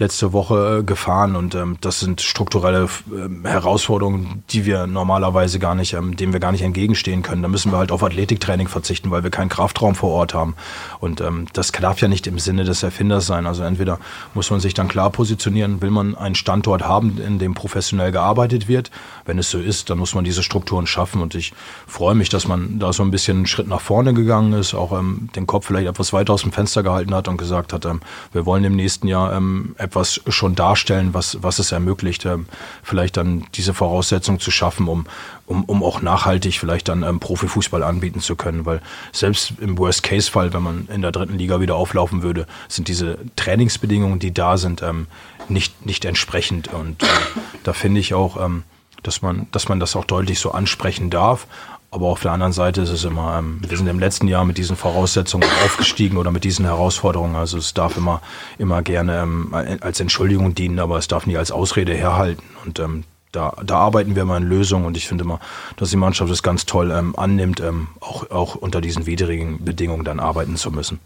letzte 0.00 0.32
Woche 0.32 0.78
äh, 0.78 0.82
gefahren 0.82 1.36
und 1.36 1.54
ähm, 1.54 1.76
das 1.82 2.00
sind 2.00 2.22
strukturelle 2.22 2.88
äh, 3.12 3.48
Herausforderungen, 3.48 4.42
die 4.48 4.64
wir 4.64 4.86
normalerweise 4.86 5.58
gar 5.58 5.74
nicht, 5.74 5.92
ähm, 5.92 6.16
denen 6.16 6.32
wir 6.32 6.40
gar 6.40 6.52
nicht 6.52 6.62
entgegenstehen 6.62 7.22
können. 7.22 7.42
Da 7.42 7.48
müssen 7.48 7.70
wir 7.70 7.76
halt 7.76 7.92
auf 7.92 8.02
Athletiktraining 8.02 8.66
verzichten, 8.66 9.10
weil 9.10 9.22
wir 9.22 9.30
keinen 9.30 9.50
Kraftraum 9.50 9.94
vor 9.94 10.10
Ort 10.10 10.32
haben. 10.32 10.54
Und 11.00 11.20
ähm, 11.20 11.46
das 11.52 11.70
darf 11.70 12.00
ja 12.00 12.08
nicht 12.08 12.26
im 12.26 12.38
Sinne 12.38 12.64
des 12.64 12.82
Erfinders 12.82 13.26
sein. 13.26 13.46
Also 13.46 13.62
entweder 13.62 13.98
muss 14.32 14.50
man 14.50 14.58
sich 14.58 14.72
dann 14.72 14.88
klar 14.88 15.10
positionieren, 15.10 15.82
will 15.82 15.90
man 15.90 16.14
einen 16.14 16.34
Standort 16.34 16.82
haben, 16.82 17.18
in 17.18 17.38
dem 17.38 17.52
professionell 17.52 18.10
gearbeitet 18.10 18.68
wird. 18.68 18.90
Wenn 19.26 19.38
es 19.38 19.50
so 19.50 19.58
ist, 19.58 19.90
dann 19.90 19.98
muss 19.98 20.14
man 20.14 20.24
diese 20.24 20.42
Strukturen 20.42 20.86
schaffen. 20.86 21.20
Und 21.20 21.34
ich 21.34 21.52
freue 21.86 22.14
mich, 22.14 22.30
dass 22.30 22.48
man 22.48 22.78
da 22.78 22.94
so 22.94 23.02
ein 23.02 23.10
bisschen 23.10 23.38
einen 23.38 23.46
Schritt 23.46 23.68
nach 23.68 23.82
vorne 23.82 24.14
gegangen 24.14 24.54
ist, 24.54 24.59
auch 24.74 24.92
ähm, 24.98 25.28
den 25.34 25.46
Kopf 25.46 25.66
vielleicht 25.66 25.88
etwas 25.88 26.12
weiter 26.12 26.32
aus 26.32 26.42
dem 26.42 26.52
Fenster 26.52 26.82
gehalten 26.82 27.14
hat 27.14 27.28
und 27.28 27.36
gesagt 27.36 27.72
hat, 27.72 27.84
ähm, 27.84 28.00
wir 28.32 28.46
wollen 28.46 28.64
im 28.64 28.76
nächsten 28.76 29.06
Jahr 29.08 29.32
ähm, 29.32 29.74
etwas 29.78 30.20
schon 30.28 30.54
darstellen, 30.54 31.14
was, 31.14 31.42
was 31.42 31.58
es 31.58 31.72
ermöglicht, 31.72 32.24
ähm, 32.26 32.46
vielleicht 32.82 33.16
dann 33.16 33.46
diese 33.54 33.74
Voraussetzung 33.74 34.40
zu 34.40 34.50
schaffen, 34.50 34.88
um, 34.88 35.06
um, 35.46 35.64
um 35.64 35.82
auch 35.82 36.02
nachhaltig 36.02 36.58
vielleicht 36.58 36.88
dann 36.88 37.02
ähm, 37.02 37.20
Profifußball 37.20 37.82
anbieten 37.82 38.20
zu 38.20 38.36
können. 38.36 38.66
Weil 38.66 38.80
selbst 39.12 39.54
im 39.60 39.78
Worst-Case-Fall, 39.78 40.52
wenn 40.52 40.62
man 40.62 40.88
in 40.92 41.02
der 41.02 41.12
dritten 41.12 41.38
Liga 41.38 41.60
wieder 41.60 41.76
auflaufen 41.76 42.22
würde, 42.22 42.46
sind 42.68 42.88
diese 42.88 43.18
Trainingsbedingungen, 43.36 44.18
die 44.18 44.32
da 44.32 44.56
sind, 44.56 44.82
ähm, 44.82 45.06
nicht, 45.48 45.84
nicht 45.84 46.04
entsprechend. 46.04 46.68
Und 46.68 47.02
äh, 47.02 47.06
da 47.64 47.72
finde 47.72 48.00
ich 48.00 48.14
auch, 48.14 48.42
ähm, 48.42 48.64
dass 49.02 49.22
man, 49.22 49.46
dass 49.52 49.68
man 49.68 49.80
das 49.80 49.96
auch 49.96 50.04
deutlich 50.04 50.38
so 50.38 50.52
ansprechen 50.52 51.10
darf. 51.10 51.46
Aber 51.92 52.06
auf 52.06 52.22
der 52.22 52.32
anderen 52.32 52.52
Seite 52.52 52.82
ist 52.82 52.90
es 52.90 53.04
immer, 53.04 53.38
ähm, 53.38 53.60
wir 53.66 53.76
sind 53.76 53.88
im 53.88 53.98
letzten 53.98 54.28
Jahr 54.28 54.44
mit 54.44 54.58
diesen 54.58 54.76
Voraussetzungen 54.76 55.48
aufgestiegen 55.64 56.18
oder 56.18 56.30
mit 56.30 56.44
diesen 56.44 56.64
Herausforderungen. 56.64 57.34
Also 57.34 57.58
es 57.58 57.74
darf 57.74 57.96
immer, 57.96 58.22
immer 58.58 58.82
gerne 58.82 59.20
ähm, 59.20 59.54
als 59.80 59.98
Entschuldigung 59.98 60.54
dienen, 60.54 60.78
aber 60.78 60.98
es 60.98 61.08
darf 61.08 61.26
nie 61.26 61.36
als 61.36 61.50
Ausrede 61.50 61.94
herhalten. 61.94 62.44
Und 62.64 62.78
ähm, 62.78 63.04
da, 63.32 63.54
da 63.64 63.76
arbeiten 63.76 64.16
wir 64.16 64.24
mal 64.24 64.36
an 64.36 64.44
Lösungen 64.44 64.86
und 64.86 64.96
ich 64.96 65.06
finde 65.08 65.24
immer, 65.24 65.40
dass 65.76 65.90
die 65.90 65.96
Mannschaft 65.96 66.30
es 66.32 66.42
ganz 66.42 66.66
toll 66.66 66.90
ähm, 66.90 67.14
annimmt, 67.16 67.60
ähm, 67.60 67.88
auch, 68.00 68.30
auch 68.30 68.54
unter 68.54 68.80
diesen 68.80 69.06
widrigen 69.06 69.64
Bedingungen 69.64 70.04
dann 70.04 70.20
arbeiten 70.20 70.56
zu 70.56 70.70
müssen. 70.70 71.00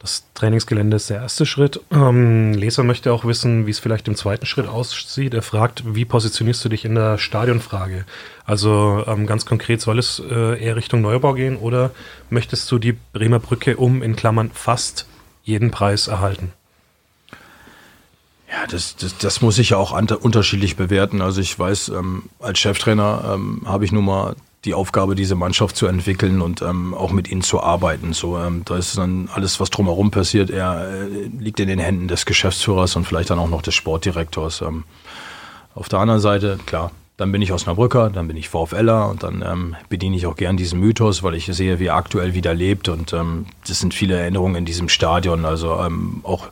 Das 0.00 0.24
Trainingsgelände 0.32 0.96
ist 0.96 1.10
der 1.10 1.18
erste 1.18 1.44
Schritt. 1.44 1.78
Ähm, 1.92 2.54
Leser 2.54 2.84
möchte 2.84 3.12
auch 3.12 3.26
wissen, 3.26 3.66
wie 3.66 3.70
es 3.70 3.78
vielleicht 3.78 4.08
im 4.08 4.16
zweiten 4.16 4.46
Schritt 4.46 4.66
aussieht. 4.66 5.34
Er 5.34 5.42
fragt, 5.42 5.94
wie 5.94 6.06
positionierst 6.06 6.64
du 6.64 6.70
dich 6.70 6.86
in 6.86 6.94
der 6.94 7.18
Stadionfrage? 7.18 8.06
Also 8.46 9.04
ähm, 9.06 9.26
ganz 9.26 9.44
konkret, 9.44 9.82
soll 9.82 9.98
es 9.98 10.18
äh, 10.18 10.58
eher 10.58 10.76
Richtung 10.76 11.02
Neubau 11.02 11.34
gehen 11.34 11.58
oder 11.58 11.90
möchtest 12.30 12.72
du 12.72 12.78
die 12.78 12.96
Bremer 13.12 13.40
Brücke 13.40 13.76
um 13.76 14.02
in 14.02 14.16
Klammern 14.16 14.50
fast 14.54 15.06
jeden 15.42 15.70
Preis 15.70 16.08
erhalten? 16.08 16.54
Ja, 18.50 18.66
das, 18.70 18.96
das, 18.96 19.18
das 19.18 19.42
muss 19.42 19.58
ich 19.58 19.70
ja 19.70 19.76
auch 19.76 19.92
unterschiedlich 19.92 20.76
bewerten. 20.76 21.20
Also 21.20 21.42
ich 21.42 21.58
weiß, 21.58 21.90
ähm, 21.90 22.22
als 22.38 22.58
Cheftrainer 22.58 23.34
ähm, 23.34 23.64
habe 23.66 23.84
ich 23.84 23.92
nun 23.92 24.06
mal 24.06 24.34
die 24.64 24.74
Aufgabe, 24.74 25.14
diese 25.14 25.34
Mannschaft 25.34 25.76
zu 25.76 25.86
entwickeln 25.86 26.42
und 26.42 26.60
ähm, 26.60 26.92
auch 26.94 27.12
mit 27.12 27.30
ihnen 27.30 27.42
zu 27.42 27.62
arbeiten. 27.62 28.12
So, 28.12 28.38
ähm, 28.38 28.62
da 28.64 28.76
ist 28.76 28.98
dann 28.98 29.28
alles, 29.32 29.58
was 29.58 29.70
drumherum 29.70 30.10
passiert, 30.10 30.50
er 30.50 30.88
äh, 30.88 31.06
liegt 31.38 31.60
in 31.60 31.68
den 31.68 31.78
Händen 31.78 32.08
des 32.08 32.26
Geschäftsführers 32.26 32.96
und 32.96 33.06
vielleicht 33.06 33.30
dann 33.30 33.38
auch 33.38 33.48
noch 33.48 33.62
des 33.62 33.74
Sportdirektors. 33.74 34.60
Ähm, 34.60 34.84
Auf 35.74 35.88
der 35.88 36.00
anderen 36.00 36.20
Seite, 36.20 36.58
klar, 36.66 36.90
dann 37.20 37.32
bin 37.32 37.42
ich 37.42 37.52
Osnabrücker, 37.52 38.08
dann 38.08 38.28
bin 38.28 38.36
ich 38.38 38.48
VfLer 38.48 39.10
und 39.10 39.22
dann 39.22 39.44
ähm, 39.46 39.76
bediene 39.90 40.16
ich 40.16 40.26
auch 40.26 40.36
gern 40.36 40.56
diesen 40.56 40.80
Mythos, 40.80 41.22
weil 41.22 41.34
ich 41.34 41.44
sehe, 41.44 41.78
wie 41.78 41.88
er 41.88 41.96
aktuell 41.96 42.32
wieder 42.32 42.54
lebt 42.54 42.88
und 42.88 43.12
ähm, 43.12 43.44
das 43.68 43.78
sind 43.78 43.92
viele 43.92 44.18
Erinnerungen 44.18 44.56
in 44.56 44.64
diesem 44.64 44.88
Stadion. 44.88 45.44
Also 45.44 45.78
ähm, 45.80 46.20
auch 46.22 46.48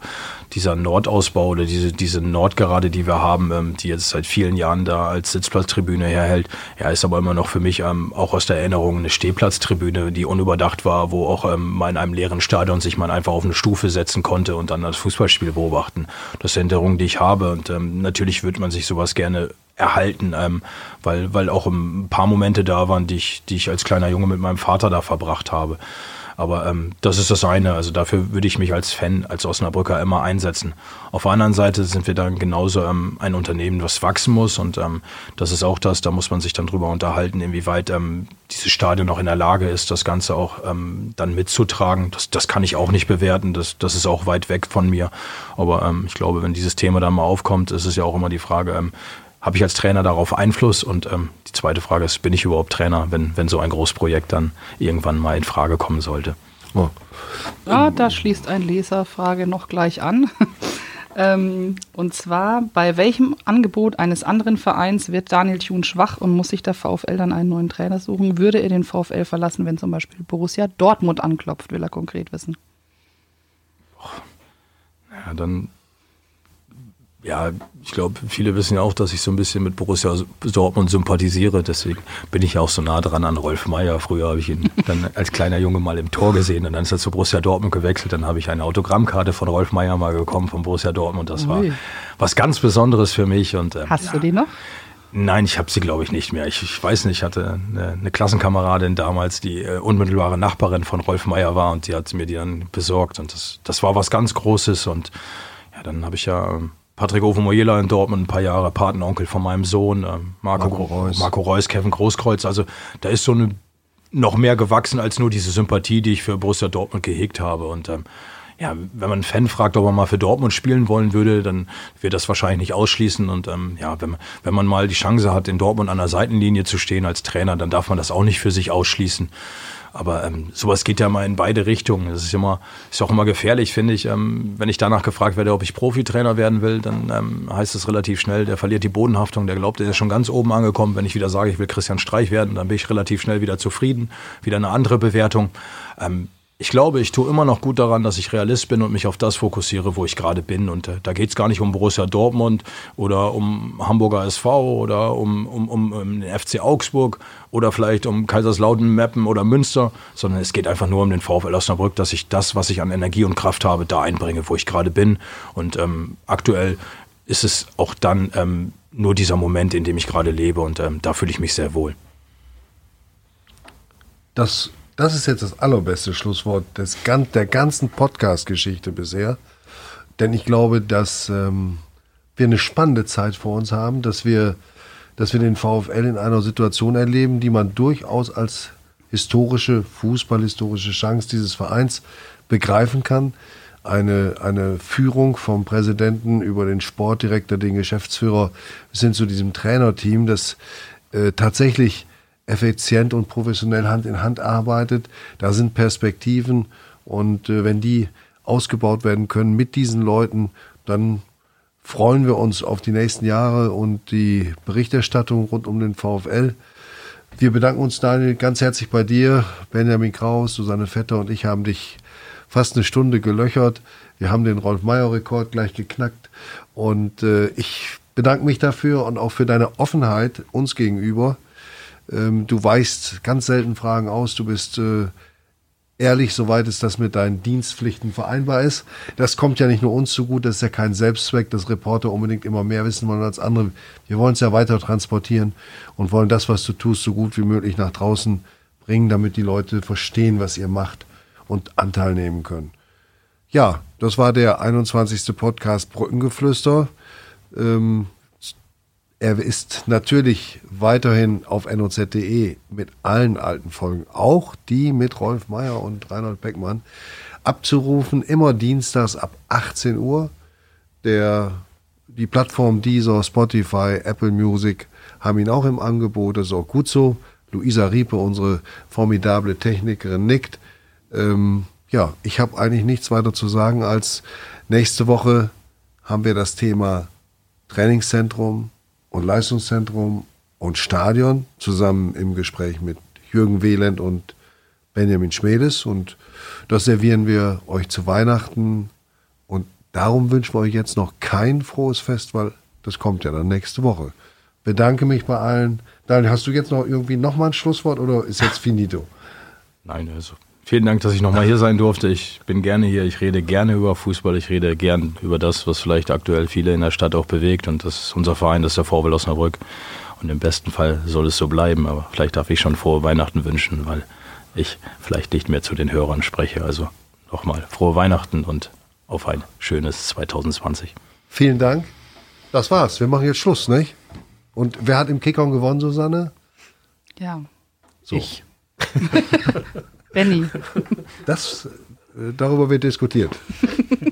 dieser 0.53 0.77
Nordausbau 0.77 1.49
oder 1.49 1.65
diese, 1.65 1.93
diese 1.93 2.21
Nordgerade, 2.21 2.91
die 2.91 3.07
wir 3.07 3.23
haben, 3.23 3.51
ähm, 3.51 3.77
die 3.79 3.89
jetzt 3.89 4.11
seit 4.11 4.27
vielen 4.27 4.57
Jahren 4.57 4.85
da 4.85 5.09
als 5.09 5.33
Sitzplatztribüne 5.33 6.05
herhält, 6.05 6.49
ja, 6.79 6.91
ist 6.91 7.03
aber 7.03 7.17
immer 7.17 7.33
noch 7.33 7.49
für 7.49 7.61
mich 7.61 7.81
ähm, 7.81 8.13
auch 8.13 8.35
aus 8.35 8.45
der 8.45 8.59
Erinnerung 8.59 8.99
eine 8.99 9.09
Stehplatztribüne, 9.09 10.13
die 10.13 10.27
unüberdacht 10.27 10.85
war, 10.85 11.11
wo 11.11 11.29
auch 11.29 11.51
ähm, 11.51 11.67
mal 11.71 11.89
in 11.89 11.97
einem 11.97 12.13
leeren 12.13 12.43
Stadion 12.43 12.83
sich 12.83 12.99
man 12.99 13.11
einfach 13.11 13.33
auf 13.33 13.45
eine 13.45 13.55
Stufe 13.55 13.89
setzen 13.89 14.23
konnte 14.23 14.55
und 14.55 14.71
dann 14.71 14.83
das 14.83 14.97
Fußballspiel 14.97 15.53
beobachten. 15.53 16.09
Das 16.41 16.53
sind 16.53 16.71
Erinnerungen, 16.73 16.99
die 16.99 17.07
ich 17.07 17.21
habe 17.21 17.53
und 17.53 17.71
natürlich 18.03 18.43
würde 18.43 18.61
man 18.61 18.71
sich 18.71 18.85
sowas 18.85 19.15
gerne 19.15 19.49
erhalten, 19.79 20.35
ähm, 20.37 20.63
weil, 21.03 21.33
weil 21.33 21.49
auch 21.49 21.67
ein 21.67 22.09
paar 22.09 22.27
Momente 22.27 22.65
da 22.65 22.89
waren, 22.89 23.07
die 23.07 23.17
ich, 23.17 23.43
die 23.49 23.57
ich 23.57 23.71
als 23.71 23.85
kleiner 23.85 24.09
Junge 24.09 24.27
mit 24.27 24.39
meinem 24.39 24.59
Vater 24.59 24.91
da 24.91 25.01
verbracht 25.01 25.53
habe. 25.53 25.79
Aber 26.39 26.67
ähm, 26.67 26.93
das 27.01 27.19
ist 27.19 27.33
das 27.33 27.45
eine. 27.45 27.75
Also 27.75 27.91
dafür 27.91 28.33
würde 28.33 28.47
ich 28.47 28.61
mich 28.61 28.73
als 28.73 28.93
Fan, 28.93 29.27
als 29.27 29.45
Osnabrücker 29.45 30.01
immer 30.01 30.23
einsetzen. 30.23 30.73
Auf 31.11 31.25
der 31.25 31.33
anderen 31.33 31.53
Seite 31.53 31.83
sind 31.83 32.07
wir 32.07 32.15
dann 32.15 32.39
genauso 32.39 32.85
ähm, 32.85 33.17
ein 33.19 33.35
Unternehmen, 33.35 33.83
was 33.83 34.05
wachsen 34.05 34.35
muss. 34.35 34.57
Und 34.57 34.79
ähm, 34.79 35.03
das 35.35 35.51
ist 35.51 35.65
auch 35.65 35.81
das, 35.81 36.01
da 36.01 36.13
muss 36.13 36.31
man 36.31 36.41
sich 36.41 36.53
dann 36.53 36.69
drüber 36.69 36.91
unterhalten, 36.91 37.41
inwieweit 37.41 37.91
ähm, 37.91 38.29
dieses 38.53 38.71
Stadion 38.71 39.09
noch 39.09 39.19
in 39.19 39.27
der 39.27 39.35
Lage 39.35 39.69
ist, 39.69 39.91
das 39.91 40.05
Ganze 40.05 40.37
auch 40.37 40.59
ähm, 40.65 41.13
dann 41.17 41.35
mitzutragen. 41.35 42.13
Das, 42.13 42.31
das 42.31 42.47
kann 42.47 42.63
ich 42.63 42.77
auch 42.77 42.93
nicht 42.93 43.09
bewerten. 43.09 43.53
Das, 43.53 43.77
das 43.77 43.97
ist 43.97 44.07
auch 44.07 44.27
weit 44.27 44.49
weg 44.49 44.69
von 44.71 44.89
mir. 44.89 45.11
Aber 45.57 45.83
ähm, 45.83 46.05
ich 46.07 46.15
glaube, 46.15 46.45
wenn 46.45 46.55
dieses 46.55 46.77
Thema 46.77 47.01
dann 47.01 47.15
mal 47.15 47.25
aufkommt, 47.25 47.73
ist 47.73 47.85
es 47.85 47.97
ja 47.97 48.05
auch 48.05 48.15
immer 48.15 48.29
die 48.29 48.39
Frage, 48.39 48.75
ähm, 48.75 48.93
habe 49.41 49.57
ich 49.57 49.63
als 49.63 49.75
Trainer 49.75 50.03
darauf 50.03 50.37
Einfluss? 50.37 50.83
Und 50.83 51.07
ähm, 51.07 51.31
die 51.47 51.53
zweite 51.53 51.81
Frage 51.81 52.05
ist, 52.05 52.19
bin 52.23 52.33
ich 52.33 52.45
überhaupt 52.45 52.73
Trainer, 52.73 53.07
wenn, 53.11 53.37
wenn 53.37 53.49
so 53.49 53.61
ein 53.61 53.71
Großprojekt 53.71 54.33
dann 54.33 54.53
irgendwann 54.79 55.19
mal 55.19 55.37
in 55.37 55.45
Frage 55.45 55.77
kommen 55.77 56.01
sollte? 56.01 56.35
Oh. 56.75 56.91
Ja, 57.67 57.91
da 57.91 58.11
schließt 58.11 58.49
ein 58.49 58.63
Leserfrage 58.63 59.47
noch 59.47 59.69
gleich 59.69 60.03
an. 60.03 60.31
ähm, 61.17 61.77
und 61.95 62.15
zwar, 62.15 62.63
bei 62.75 62.97
welchem 62.97 63.37
Angebot 63.45 63.99
eines 63.99 64.25
anderen 64.25 64.57
Vereins 64.57 65.11
wird 65.13 65.33
Daniel 65.33 65.59
Thun 65.59 65.85
schwach 65.85 66.19
und 66.19 66.33
muss 66.33 66.49
sich 66.49 66.63
der 66.63 66.75
VfL 66.75 67.17
dann 67.17 67.33
einen 67.33 67.49
neuen 67.49 67.69
Trainer 67.69 68.01
suchen? 68.01 68.39
Würde 68.39 68.59
er 68.59 68.69
den 68.69 68.85
VfL 68.85 69.25
verlassen, 69.25 69.65
wenn 69.67 69.79
zum 69.79 69.91
Beispiel 69.91 70.19
Borussia 70.27 70.67
Dortmund 70.79 71.23
anklopft, 71.23 71.73
will 71.73 71.83
er 71.83 71.89
konkret 71.89 72.33
wissen? 72.33 72.57
Ja, 75.11 75.35
dann 75.35 75.71
ja, 77.23 77.51
ich 77.83 77.91
glaube, 77.91 78.21
viele 78.29 78.55
wissen 78.55 78.75
ja 78.75 78.81
auch, 78.81 78.93
dass 78.93 79.13
ich 79.13 79.21
so 79.21 79.33
ein 79.33 79.37
bisschen 79.37 79.65
mit 79.65 79.75
Borussia 79.75 80.15
Dortmund 80.41 80.89
sympathisiere. 80.89 81.65
Deswegen 81.65 81.99
bin 82.31 82.43
ich 82.43 82.55
ja 82.55 82.61
auch 82.61 82.69
so 82.69 82.81
nah 82.81 83.01
dran 83.01 83.25
an 83.25 83.37
Rolf 83.37 83.67
Meyer. 83.67 83.99
Früher 83.99 84.29
habe 84.29 84.39
ich 84.39 84.49
ihn 84.49 84.71
dann 84.87 85.11
als 85.15 85.33
kleiner 85.33 85.59
Junge 85.59 85.81
mal 85.81 85.99
im 85.99 86.13
Tor 86.13 86.33
gesehen 86.33 86.65
und 86.65 86.75
dann 86.75 86.83
ist 86.83 86.93
er 86.93 86.99
zu 86.99 87.11
Borussia 87.11 87.41
Dortmund 87.41 87.73
gewechselt. 87.73 88.13
Dann 88.13 88.25
habe 88.25 88.39
ich 88.39 88.51
eine 88.51 88.63
Autogrammkarte 88.63 89.33
von 89.33 89.49
Rolf 89.49 89.73
Meyer 89.73 89.97
mal 89.97 90.15
bekommen 90.15 90.47
von 90.47 90.63
Borussia 90.63 90.93
Dortmund. 90.93 91.29
Das 91.29 91.49
war 91.49 91.65
was 92.19 92.37
ganz 92.37 92.61
Besonderes 92.61 93.13
für 93.13 93.27
mich. 93.27 93.57
Und, 93.57 93.75
ähm, 93.75 93.91
Hast 93.91 94.15
du 94.15 94.21
die 94.21 94.33
noch? 94.33 94.47
Nein, 95.11 95.45
ich 95.47 95.59
habe 95.59 95.71
sie, 95.71 95.81
glaube 95.81 96.05
ich, 96.05 96.13
nicht 96.13 96.33
mehr. 96.33 96.47
Ich, 96.47 96.63
ich, 96.63 96.83
weiß 96.83 97.07
nicht, 97.07 97.19
ich 97.19 97.23
hatte 97.25 97.59
eine, 97.73 97.93
eine 97.93 98.11
Klassenkameradin 98.11 98.95
damals, 98.95 99.41
die 99.41 99.63
äh, 99.63 99.79
unmittelbare 99.79 100.37
Nachbarin 100.37 100.85
von 100.85 101.01
Rolf 101.01 101.27
Meyer 101.27 101.57
war 101.57 101.73
und 101.73 101.87
die 101.89 101.95
hat 101.95 102.13
mir 102.15 102.27
die 102.27 102.35
dann 102.35 102.67
besorgt. 102.71 103.19
Und 103.19 103.33
das, 103.33 103.59
das 103.65 103.83
war 103.83 103.95
was 103.95 104.11
ganz 104.11 104.35
Großes. 104.35 104.87
Und 104.87 105.11
ja, 105.75 105.83
dann 105.83 106.05
habe 106.05 106.15
ich 106.15 106.27
ja 106.27 106.51
ähm, 106.51 106.73
Patrick 106.99 107.23
Ovomoyela 107.23 107.79
in 107.79 107.87
Dortmund 107.87 108.25
ein 108.25 108.27
paar 108.27 108.41
Jahre, 108.41 108.73
Patenonkel 108.73 109.27
von 109.27 109.41
meinem 109.41 109.65
Sohn, 109.65 110.03
äh, 110.03 110.19
Marco, 110.43 110.69
Marco, 110.69 110.83
Reus. 110.83 111.21
Marco 111.21 111.41
Reus, 111.43 111.69
Kevin 111.69 111.93
Großkreuz. 111.93 112.45
Also 112.45 112.65
da 113.01 113.09
ist 113.09 113.23
so 113.23 113.31
eine 113.31 113.51
noch 114.11 114.37
mehr 114.37 114.57
gewachsen 114.57 114.99
als 114.99 115.21
nur 115.21 115.31
diese 115.31 115.53
Sympathie, 115.53 116.03
die 116.03 116.13
ich 116.13 116.25
für 116.25 116.39
Borussia 116.39 116.67
Dortmund 116.67 117.05
gehegt 117.05 117.39
habe. 117.39 117.69
Und 117.69 117.89
ähm, 117.89 118.03
ja, 118.59 118.75
wenn 118.75 119.09
man 119.09 119.19
einen 119.19 119.23
Fan 119.23 119.47
fragt, 119.47 119.77
ob 119.77 119.85
er 119.85 119.93
mal 119.93 120.07
für 120.07 120.19
Dortmund 120.19 120.53
spielen 120.53 120.89
wollen 120.89 121.13
würde, 121.13 121.45
dann 121.45 121.69
wird 122.01 122.15
das 122.15 122.27
wahrscheinlich 122.27 122.59
nicht 122.59 122.75
ausschließen. 122.75 123.29
Und 123.29 123.47
ähm, 123.47 123.79
ja, 123.81 124.01
wenn, 124.01 124.17
wenn 124.43 124.55
man 124.55 124.67
mal 124.67 124.89
die 124.89 124.95
Chance 124.95 125.33
hat, 125.33 125.47
in 125.47 125.59
Dortmund 125.59 125.91
an 125.91 125.99
der 125.99 126.09
Seitenlinie 126.09 126.65
zu 126.65 126.79
stehen 126.79 127.07
als 127.07 127.23
Trainer, 127.23 127.57
dann 127.57 127.71
darf 127.71 127.91
man 127.91 127.99
das 127.99 128.11
auch 128.11 128.25
nicht 128.25 128.41
für 128.41 128.51
sich 128.51 128.73
ausschließen. 128.73 129.29
Aber 129.93 130.25
ähm, 130.25 130.49
sowas 130.53 130.85
geht 130.85 131.01
ja 131.01 131.09
mal 131.09 131.25
in 131.25 131.37
beide 131.37 131.67
Richtungen. 131.67 132.11
Das 132.11 132.25
ist 132.25 132.35
immer, 132.35 132.61
ist 132.91 133.03
auch 133.03 133.11
immer 133.11 133.25
gefährlich, 133.25 133.73
finde 133.73 133.95
ich. 133.95 134.07
Ähm, 134.07 134.55
wenn 134.57 134.69
ich 134.69 134.77
danach 134.77 135.03
gefragt 135.03 135.37
werde, 135.37 135.53
ob 135.53 135.63
ich 135.63 135.75
Profitrainer 135.75 136.37
werden 136.37 136.63
will, 136.63 136.81
dann 136.81 137.13
ähm, 137.15 137.49
heißt 137.53 137.75
es 137.75 137.89
relativ 137.89 138.21
schnell, 138.21 138.45
der 138.45 138.57
verliert 138.57 138.85
die 138.85 138.89
Bodenhaftung, 138.89 139.47
der 139.47 139.57
glaubt, 139.57 139.81
der 139.81 139.89
ist 139.89 139.97
schon 139.97 140.09
ganz 140.09 140.29
oben 140.31 140.53
angekommen. 140.53 140.97
Wenn 140.97 141.07
ich 141.07 141.15
wieder 141.15 141.29
sage, 141.29 141.51
ich 141.51 141.59
will 141.59 141.67
Christian 141.67 141.99
Streich 141.99 142.31
werden, 142.31 142.55
dann 142.55 142.69
bin 142.69 142.77
ich 142.77 142.89
relativ 142.91 143.23
schnell 143.23 143.41
wieder 143.41 143.59
zufrieden. 143.59 144.11
Wieder 144.43 144.57
eine 144.57 144.69
andere 144.69 144.99
Bewertung. 144.99 145.51
Ähm, 145.99 146.29
ich 146.61 146.71
glaube, 146.71 147.01
ich 147.01 147.13
tue 147.13 147.31
immer 147.31 147.45
noch 147.45 147.61
gut 147.61 147.79
daran, 147.79 148.03
dass 148.03 148.19
ich 148.19 148.33
Realist 148.33 148.67
bin 148.67 148.83
und 148.83 148.91
mich 148.91 149.07
auf 149.07 149.17
das 149.17 149.37
fokussiere, 149.37 149.95
wo 149.95 150.05
ich 150.05 150.17
gerade 150.17 150.43
bin. 150.43 150.69
Und 150.69 150.89
äh, 150.89 150.97
da 151.05 151.13
geht 151.13 151.29
es 151.29 151.37
gar 151.37 151.47
nicht 151.47 151.61
um 151.61 151.71
Borussia 151.71 152.05
Dortmund 152.07 152.65
oder 152.97 153.33
um 153.33 153.81
Hamburger 153.81 154.25
SV 154.25 154.81
oder 154.81 155.15
um, 155.15 155.47
um, 155.47 155.69
um, 155.69 155.93
um 155.93 156.21
den 156.21 156.37
FC 156.37 156.59
Augsburg 156.59 157.21
oder 157.53 157.71
vielleicht 157.71 158.07
um 158.07 158.27
Kaiserslautern, 158.27 158.89
Meppen 158.89 159.29
oder 159.29 159.45
Münster, 159.45 159.93
sondern 160.17 160.41
es 160.41 160.53
geht 160.53 160.67
einfach 160.67 160.89
nur 160.89 161.05
um 161.05 161.11
den 161.11 161.21
VfL 161.21 161.55
Osnabrück, 161.55 161.95
dass 161.95 162.13
ich 162.13 162.27
das, 162.27 162.57
was 162.57 162.71
ich 162.71 162.83
an 162.83 162.91
Energie 162.91 163.23
und 163.23 163.37
Kraft 163.37 163.65
habe, 163.65 163.87
da 163.87 164.01
einbringe, 164.01 164.49
wo 164.49 164.57
ich 164.57 164.67
gerade 164.67 164.91
bin. 164.91 165.21
Und 165.55 165.77
ähm, 165.77 166.17
aktuell 166.27 166.77
ist 167.27 167.45
es 167.45 167.69
auch 167.77 167.95
dann 167.95 168.33
ähm, 168.35 168.73
nur 168.91 169.15
dieser 169.15 169.37
Moment, 169.37 169.75
in 169.75 169.85
dem 169.85 169.97
ich 169.97 170.09
gerade 170.09 170.33
lebe 170.33 170.61
und 170.61 170.81
ähm, 170.81 170.99
da 171.03 171.13
fühle 171.13 171.31
ich 171.31 171.39
mich 171.39 171.55
sehr 171.55 171.73
wohl. 171.73 171.95
Das 174.35 174.71
das 174.99 175.15
ist 175.15 175.27
jetzt 175.27 175.43
das 175.43 175.61
allerbeste 175.61 176.13
Schlusswort 176.13 176.65
des, 176.77 176.99
der 177.33 177.47
ganzen 177.47 177.89
Podcast-Geschichte 177.89 178.91
bisher. 178.91 179.39
Denn 180.19 180.33
ich 180.33 180.45
glaube, 180.45 180.81
dass 180.81 181.29
ähm, 181.29 181.79
wir 182.35 182.47
eine 182.47 182.59
spannende 182.59 183.05
Zeit 183.05 183.37
vor 183.37 183.57
uns 183.57 183.71
haben, 183.71 184.03
dass 184.03 184.25
wir, 184.25 184.57
dass 185.15 185.33
wir 185.33 185.39
den 185.39 185.55
VfL 185.55 186.05
in 186.05 186.19
einer 186.19 186.43
Situation 186.43 186.97
erleben, 186.97 187.39
die 187.39 187.49
man 187.49 187.77
durchaus 187.77 188.29
als 188.29 188.71
historische, 189.13 189.85
fußballhistorische 189.85 190.91
Chance 190.91 191.29
dieses 191.29 191.55
Vereins 191.55 192.03
begreifen 192.49 193.05
kann. 193.05 193.35
Eine, 193.85 194.35
eine 194.41 194.81
Führung 194.81 195.37
vom 195.37 195.65
Präsidenten 195.65 196.43
über 196.43 196.67
den 196.67 196.81
Sportdirektor, 196.81 197.57
den 197.57 197.77
Geschäftsführer 197.77 198.51
bis 198.91 199.03
hin 199.03 199.15
zu 199.15 199.27
diesem 199.27 199.53
Trainerteam, 199.53 200.27
das 200.27 200.57
äh, 201.13 201.31
tatsächlich 201.31 202.08
effizient 202.49 203.15
und 203.15 203.29
professionell 203.29 203.85
Hand 203.85 204.07
in 204.07 204.23
Hand 204.23 204.41
arbeitet. 204.41 205.09
Da 205.39 205.53
sind 205.53 205.75
Perspektiven 205.75 206.67
und 207.05 207.49
äh, 207.49 207.65
wenn 207.65 207.81
die 207.81 208.09
ausgebaut 208.45 209.05
werden 209.05 209.29
können 209.29 209.55
mit 209.55 209.77
diesen 209.77 210.03
Leuten, 210.03 210.51
dann 210.87 211.23
freuen 211.83 212.27
wir 212.27 212.37
uns 212.37 212.63
auf 212.63 212.81
die 212.81 212.93
nächsten 212.93 213.27
Jahre 213.27 213.73
und 213.73 214.11
die 214.11 214.53
Berichterstattung 214.65 215.45
rund 215.45 215.67
um 215.67 215.81
den 215.81 215.95
VfL. 215.95 216.55
Wir 217.39 217.53
bedanken 217.53 217.81
uns, 217.81 218.01
Daniel, 218.01 218.35
ganz 218.35 218.61
herzlich 218.61 218.91
bei 218.91 219.05
dir. 219.05 219.45
Benjamin 219.71 220.13
Kraus, 220.13 220.55
Susanne 220.55 220.87
Vetter 220.87 221.21
und 221.21 221.31
ich 221.31 221.45
haben 221.45 221.65
dich 221.65 221.99
fast 222.49 222.75
eine 222.75 222.85
Stunde 222.85 223.21
gelöchert. 223.21 223.81
Wir 224.19 224.31
haben 224.31 224.45
den 224.45 224.59
Rolf-Meyer-Rekord 224.59 225.53
gleich 225.53 225.75
geknackt. 225.75 226.31
Und 226.75 227.23
äh, 227.23 227.49
ich 227.57 227.99
bedanke 228.15 228.45
mich 228.45 228.59
dafür 228.59 229.05
und 229.05 229.19
auch 229.19 229.31
für 229.31 229.47
deine 229.47 229.79
Offenheit 229.79 230.43
uns 230.51 230.75
gegenüber. 230.75 231.37
Ähm, 232.11 232.47
du 232.47 232.63
weichst 232.63 233.23
ganz 233.23 233.47
selten 233.47 233.77
Fragen 233.77 234.09
aus. 234.09 234.35
Du 234.35 234.45
bist 234.45 234.79
äh, 234.79 235.09
ehrlich, 235.99 236.33
soweit 236.33 236.69
es 236.69 236.79
das 236.79 236.99
mit 236.99 237.17
deinen 237.17 237.43
Dienstpflichten 237.43 238.13
vereinbar 238.13 238.63
ist. 238.63 238.85
Das 239.17 239.37
kommt 239.37 239.59
ja 239.59 239.67
nicht 239.67 239.83
nur 239.83 239.93
uns 239.93 240.13
zu 240.13 240.39
das 240.39 240.57
ist 240.57 240.63
ja 240.63 240.69
kein 240.69 240.95
Selbstzweck, 240.95 241.51
dass 241.51 241.69
Reporter 241.69 242.13
unbedingt 242.13 242.45
immer 242.45 242.65
mehr 242.65 242.85
wissen 242.85 243.09
wollen 243.09 243.23
als 243.23 243.39
andere. 243.39 243.73
Wir 244.07 244.19
wollen 244.19 244.35
es 244.35 244.41
ja 244.41 244.53
weiter 244.53 244.79
transportieren 244.79 245.53
und 245.97 246.13
wollen 246.13 246.29
das, 246.29 246.49
was 246.49 246.65
du 246.65 246.73
tust, 246.73 247.03
so 247.03 247.15
gut 247.15 247.37
wie 247.37 247.43
möglich 247.43 247.77
nach 247.77 247.91
draußen 247.91 248.45
bringen, 248.87 249.09
damit 249.09 249.37
die 249.37 249.43
Leute 249.43 249.83
verstehen, 249.83 250.41
was 250.41 250.57
ihr 250.57 250.69
macht 250.69 251.05
und 251.49 251.77
Anteil 251.77 252.15
nehmen 252.15 252.43
können. 252.43 252.71
Ja, 253.51 253.83
das 253.99 254.19
war 254.19 254.33
der 254.33 254.61
21. 254.61 255.37
Podcast 255.37 255.91
Brückengeflüster. 255.91 256.89
Ähm, 257.57 258.07
er 259.21 259.39
ist 259.39 259.85
natürlich 259.87 260.61
weiterhin 260.63 261.45
auf 261.47 261.67
noz.de 261.67 262.57
mit 262.71 262.89
allen 263.03 263.37
alten 263.37 263.71
Folgen, 263.71 264.07
auch 264.13 264.55
die 264.69 264.93
mit 264.93 265.21
Rolf 265.21 265.49
Meyer 265.49 265.83
und 265.83 266.11
Reinhold 266.11 266.41
Beckmann, 266.41 266.83
abzurufen, 267.43 268.23
immer 268.23 268.53
dienstags 268.53 269.17
ab 269.17 269.37
18 269.49 269.99
Uhr. 269.99 270.31
Der, 271.05 271.53
die 272.07 272.27
Plattform 272.27 272.81
Deezer, 272.81 273.23
Spotify, 273.23 274.01
Apple 274.05 274.31
Music 274.31 274.87
haben 275.21 275.39
ihn 275.39 275.49
auch 275.49 275.65
im 275.65 275.81
Angebot, 275.81 276.37
das 276.37 276.49
ist 276.49 276.53
auch 276.53 276.67
gut 276.67 276.89
so. 276.89 277.17
Luisa 277.51 277.87
Riepe, 277.87 278.17
unsere 278.17 278.61
formidable 278.89 279.57
Technikerin, 279.57 280.27
nickt. 280.27 280.59
Ähm, 281.13 281.65
ja, 281.89 282.13
ich 282.23 282.41
habe 282.41 282.59
eigentlich 282.59 282.85
nichts 282.85 283.11
weiter 283.11 283.33
zu 283.33 283.49
sagen, 283.49 283.83
als 283.83 284.23
nächste 284.69 285.07
Woche 285.07 285.51
haben 286.05 286.25
wir 286.25 286.35
das 286.35 286.55
Thema 286.55 287.09
Trainingszentrum, 287.69 288.71
und 289.11 289.25
Leistungszentrum 289.25 290.27
und 290.59 290.79
Stadion 290.79 291.47
zusammen 291.59 292.15
im 292.15 292.35
Gespräch 292.35 292.81
mit 292.81 292.99
Jürgen 293.33 293.63
Wehland 293.63 294.01
und 294.01 294.35
Benjamin 294.95 295.33
Schmedes. 295.33 295.87
Und 295.87 296.17
das 296.69 296.85
servieren 296.85 297.27
wir 297.27 297.61
euch 297.67 297.89
zu 297.89 298.07
Weihnachten. 298.07 298.91
Und 299.47 299.67
darum 299.93 300.31
wünschen 300.31 300.55
wir 300.55 300.61
euch 300.61 300.75
jetzt 300.75 300.97
noch 300.97 301.15
kein 301.21 301.63
frohes 301.63 301.99
Fest, 301.99 302.35
weil 302.35 302.53
das 302.83 302.99
kommt 302.99 303.25
ja 303.25 303.33
dann 303.33 303.49
nächste 303.49 303.83
Woche. 303.83 304.13
Bedanke 304.65 305.07
mich 305.07 305.25
bei 305.25 305.39
allen. 305.39 305.81
Daniel, 306.07 306.31
hast 306.31 306.47
du 306.47 306.51
jetzt 306.51 306.71
noch 306.71 306.87
irgendwie 306.87 307.17
nochmal 307.17 307.51
ein 307.51 307.53
Schlusswort 307.53 307.99
oder 307.99 308.25
ist 308.25 308.41
jetzt 308.41 308.59
finito? 308.59 309.07
Nein, 309.85 310.11
also 310.15 310.35
vielen 310.69 310.85
Dank, 310.85 311.01
dass 311.01 311.15
ich 311.15 311.23
nochmal 311.23 311.47
hier 311.47 311.57
sein 311.57 311.79
durfte. 311.79 312.09
Ich 312.09 312.43
bin 312.45 312.61
gerne 312.61 312.87
hier, 312.87 313.05
ich 313.05 313.23
rede 313.23 313.41
gerne 313.41 313.73
über 313.73 313.95
Fußball, 313.95 314.37
ich 314.37 314.51
rede 314.51 314.77
gern 314.77 315.17
über 315.23 315.39
das, 315.39 315.67
was 315.67 315.81
vielleicht 315.81 316.11
aktuell 316.11 316.47
viele 316.47 316.75
in 316.75 316.83
der 316.83 316.91
Stadt 316.91 317.15
auch 317.15 317.25
bewegt. 317.25 317.69
Und 317.69 317.87
das 317.87 317.99
ist 317.99 318.17
unser 318.17 318.35
Verein, 318.35 318.63
das 318.63 318.73
ist 318.73 318.77
der 318.77 318.85
Vorbild 318.85 319.15
Osnabrück. 319.15 319.59
Und 320.21 320.29
im 320.29 320.39
besten 320.39 320.71
Fall 320.71 321.01
soll 321.07 321.27
es 321.27 321.39
so 321.39 321.49
bleiben, 321.49 321.87
aber 321.87 322.07
vielleicht 322.13 322.37
darf 322.37 322.51
ich 322.51 322.61
schon 322.61 322.77
frohe 322.77 323.03
Weihnachten 323.03 323.47
wünschen, 323.47 323.87
weil 323.87 324.05
ich 324.55 324.79
vielleicht 325.01 325.33
nicht 325.33 325.49
mehr 325.49 325.63
zu 325.63 325.75
den 325.75 325.91
Hörern 325.91 326.23
spreche. 326.23 326.63
Also 326.63 326.89
nochmal 327.33 327.67
frohe 327.71 327.95
Weihnachten 327.95 328.45
und 328.45 328.71
auf 329.07 329.27
ein 329.27 329.45
schönes 329.59 330.09
2020. 330.09 330.95
Vielen 331.31 331.59
Dank. 331.59 331.87
Das 332.53 332.71
war's. 332.71 333.01
Wir 333.01 333.07
machen 333.07 333.25
jetzt 333.25 333.39
Schluss, 333.39 333.69
nicht? 333.69 333.95
Und 334.55 334.77
wer 334.83 334.99
hat 334.99 335.09
im 335.09 335.21
Kickern 335.21 335.51
gewonnen, 335.51 335.81
Susanne? 335.81 336.33
Ja. 337.19 337.41
So. 338.03 338.17
Ich. 338.17 338.45
Benny. 340.19 340.47
Das, 341.27 341.67
äh, 342.17 342.33
darüber 342.37 342.69
wird 342.71 342.83
diskutiert. 342.83 343.39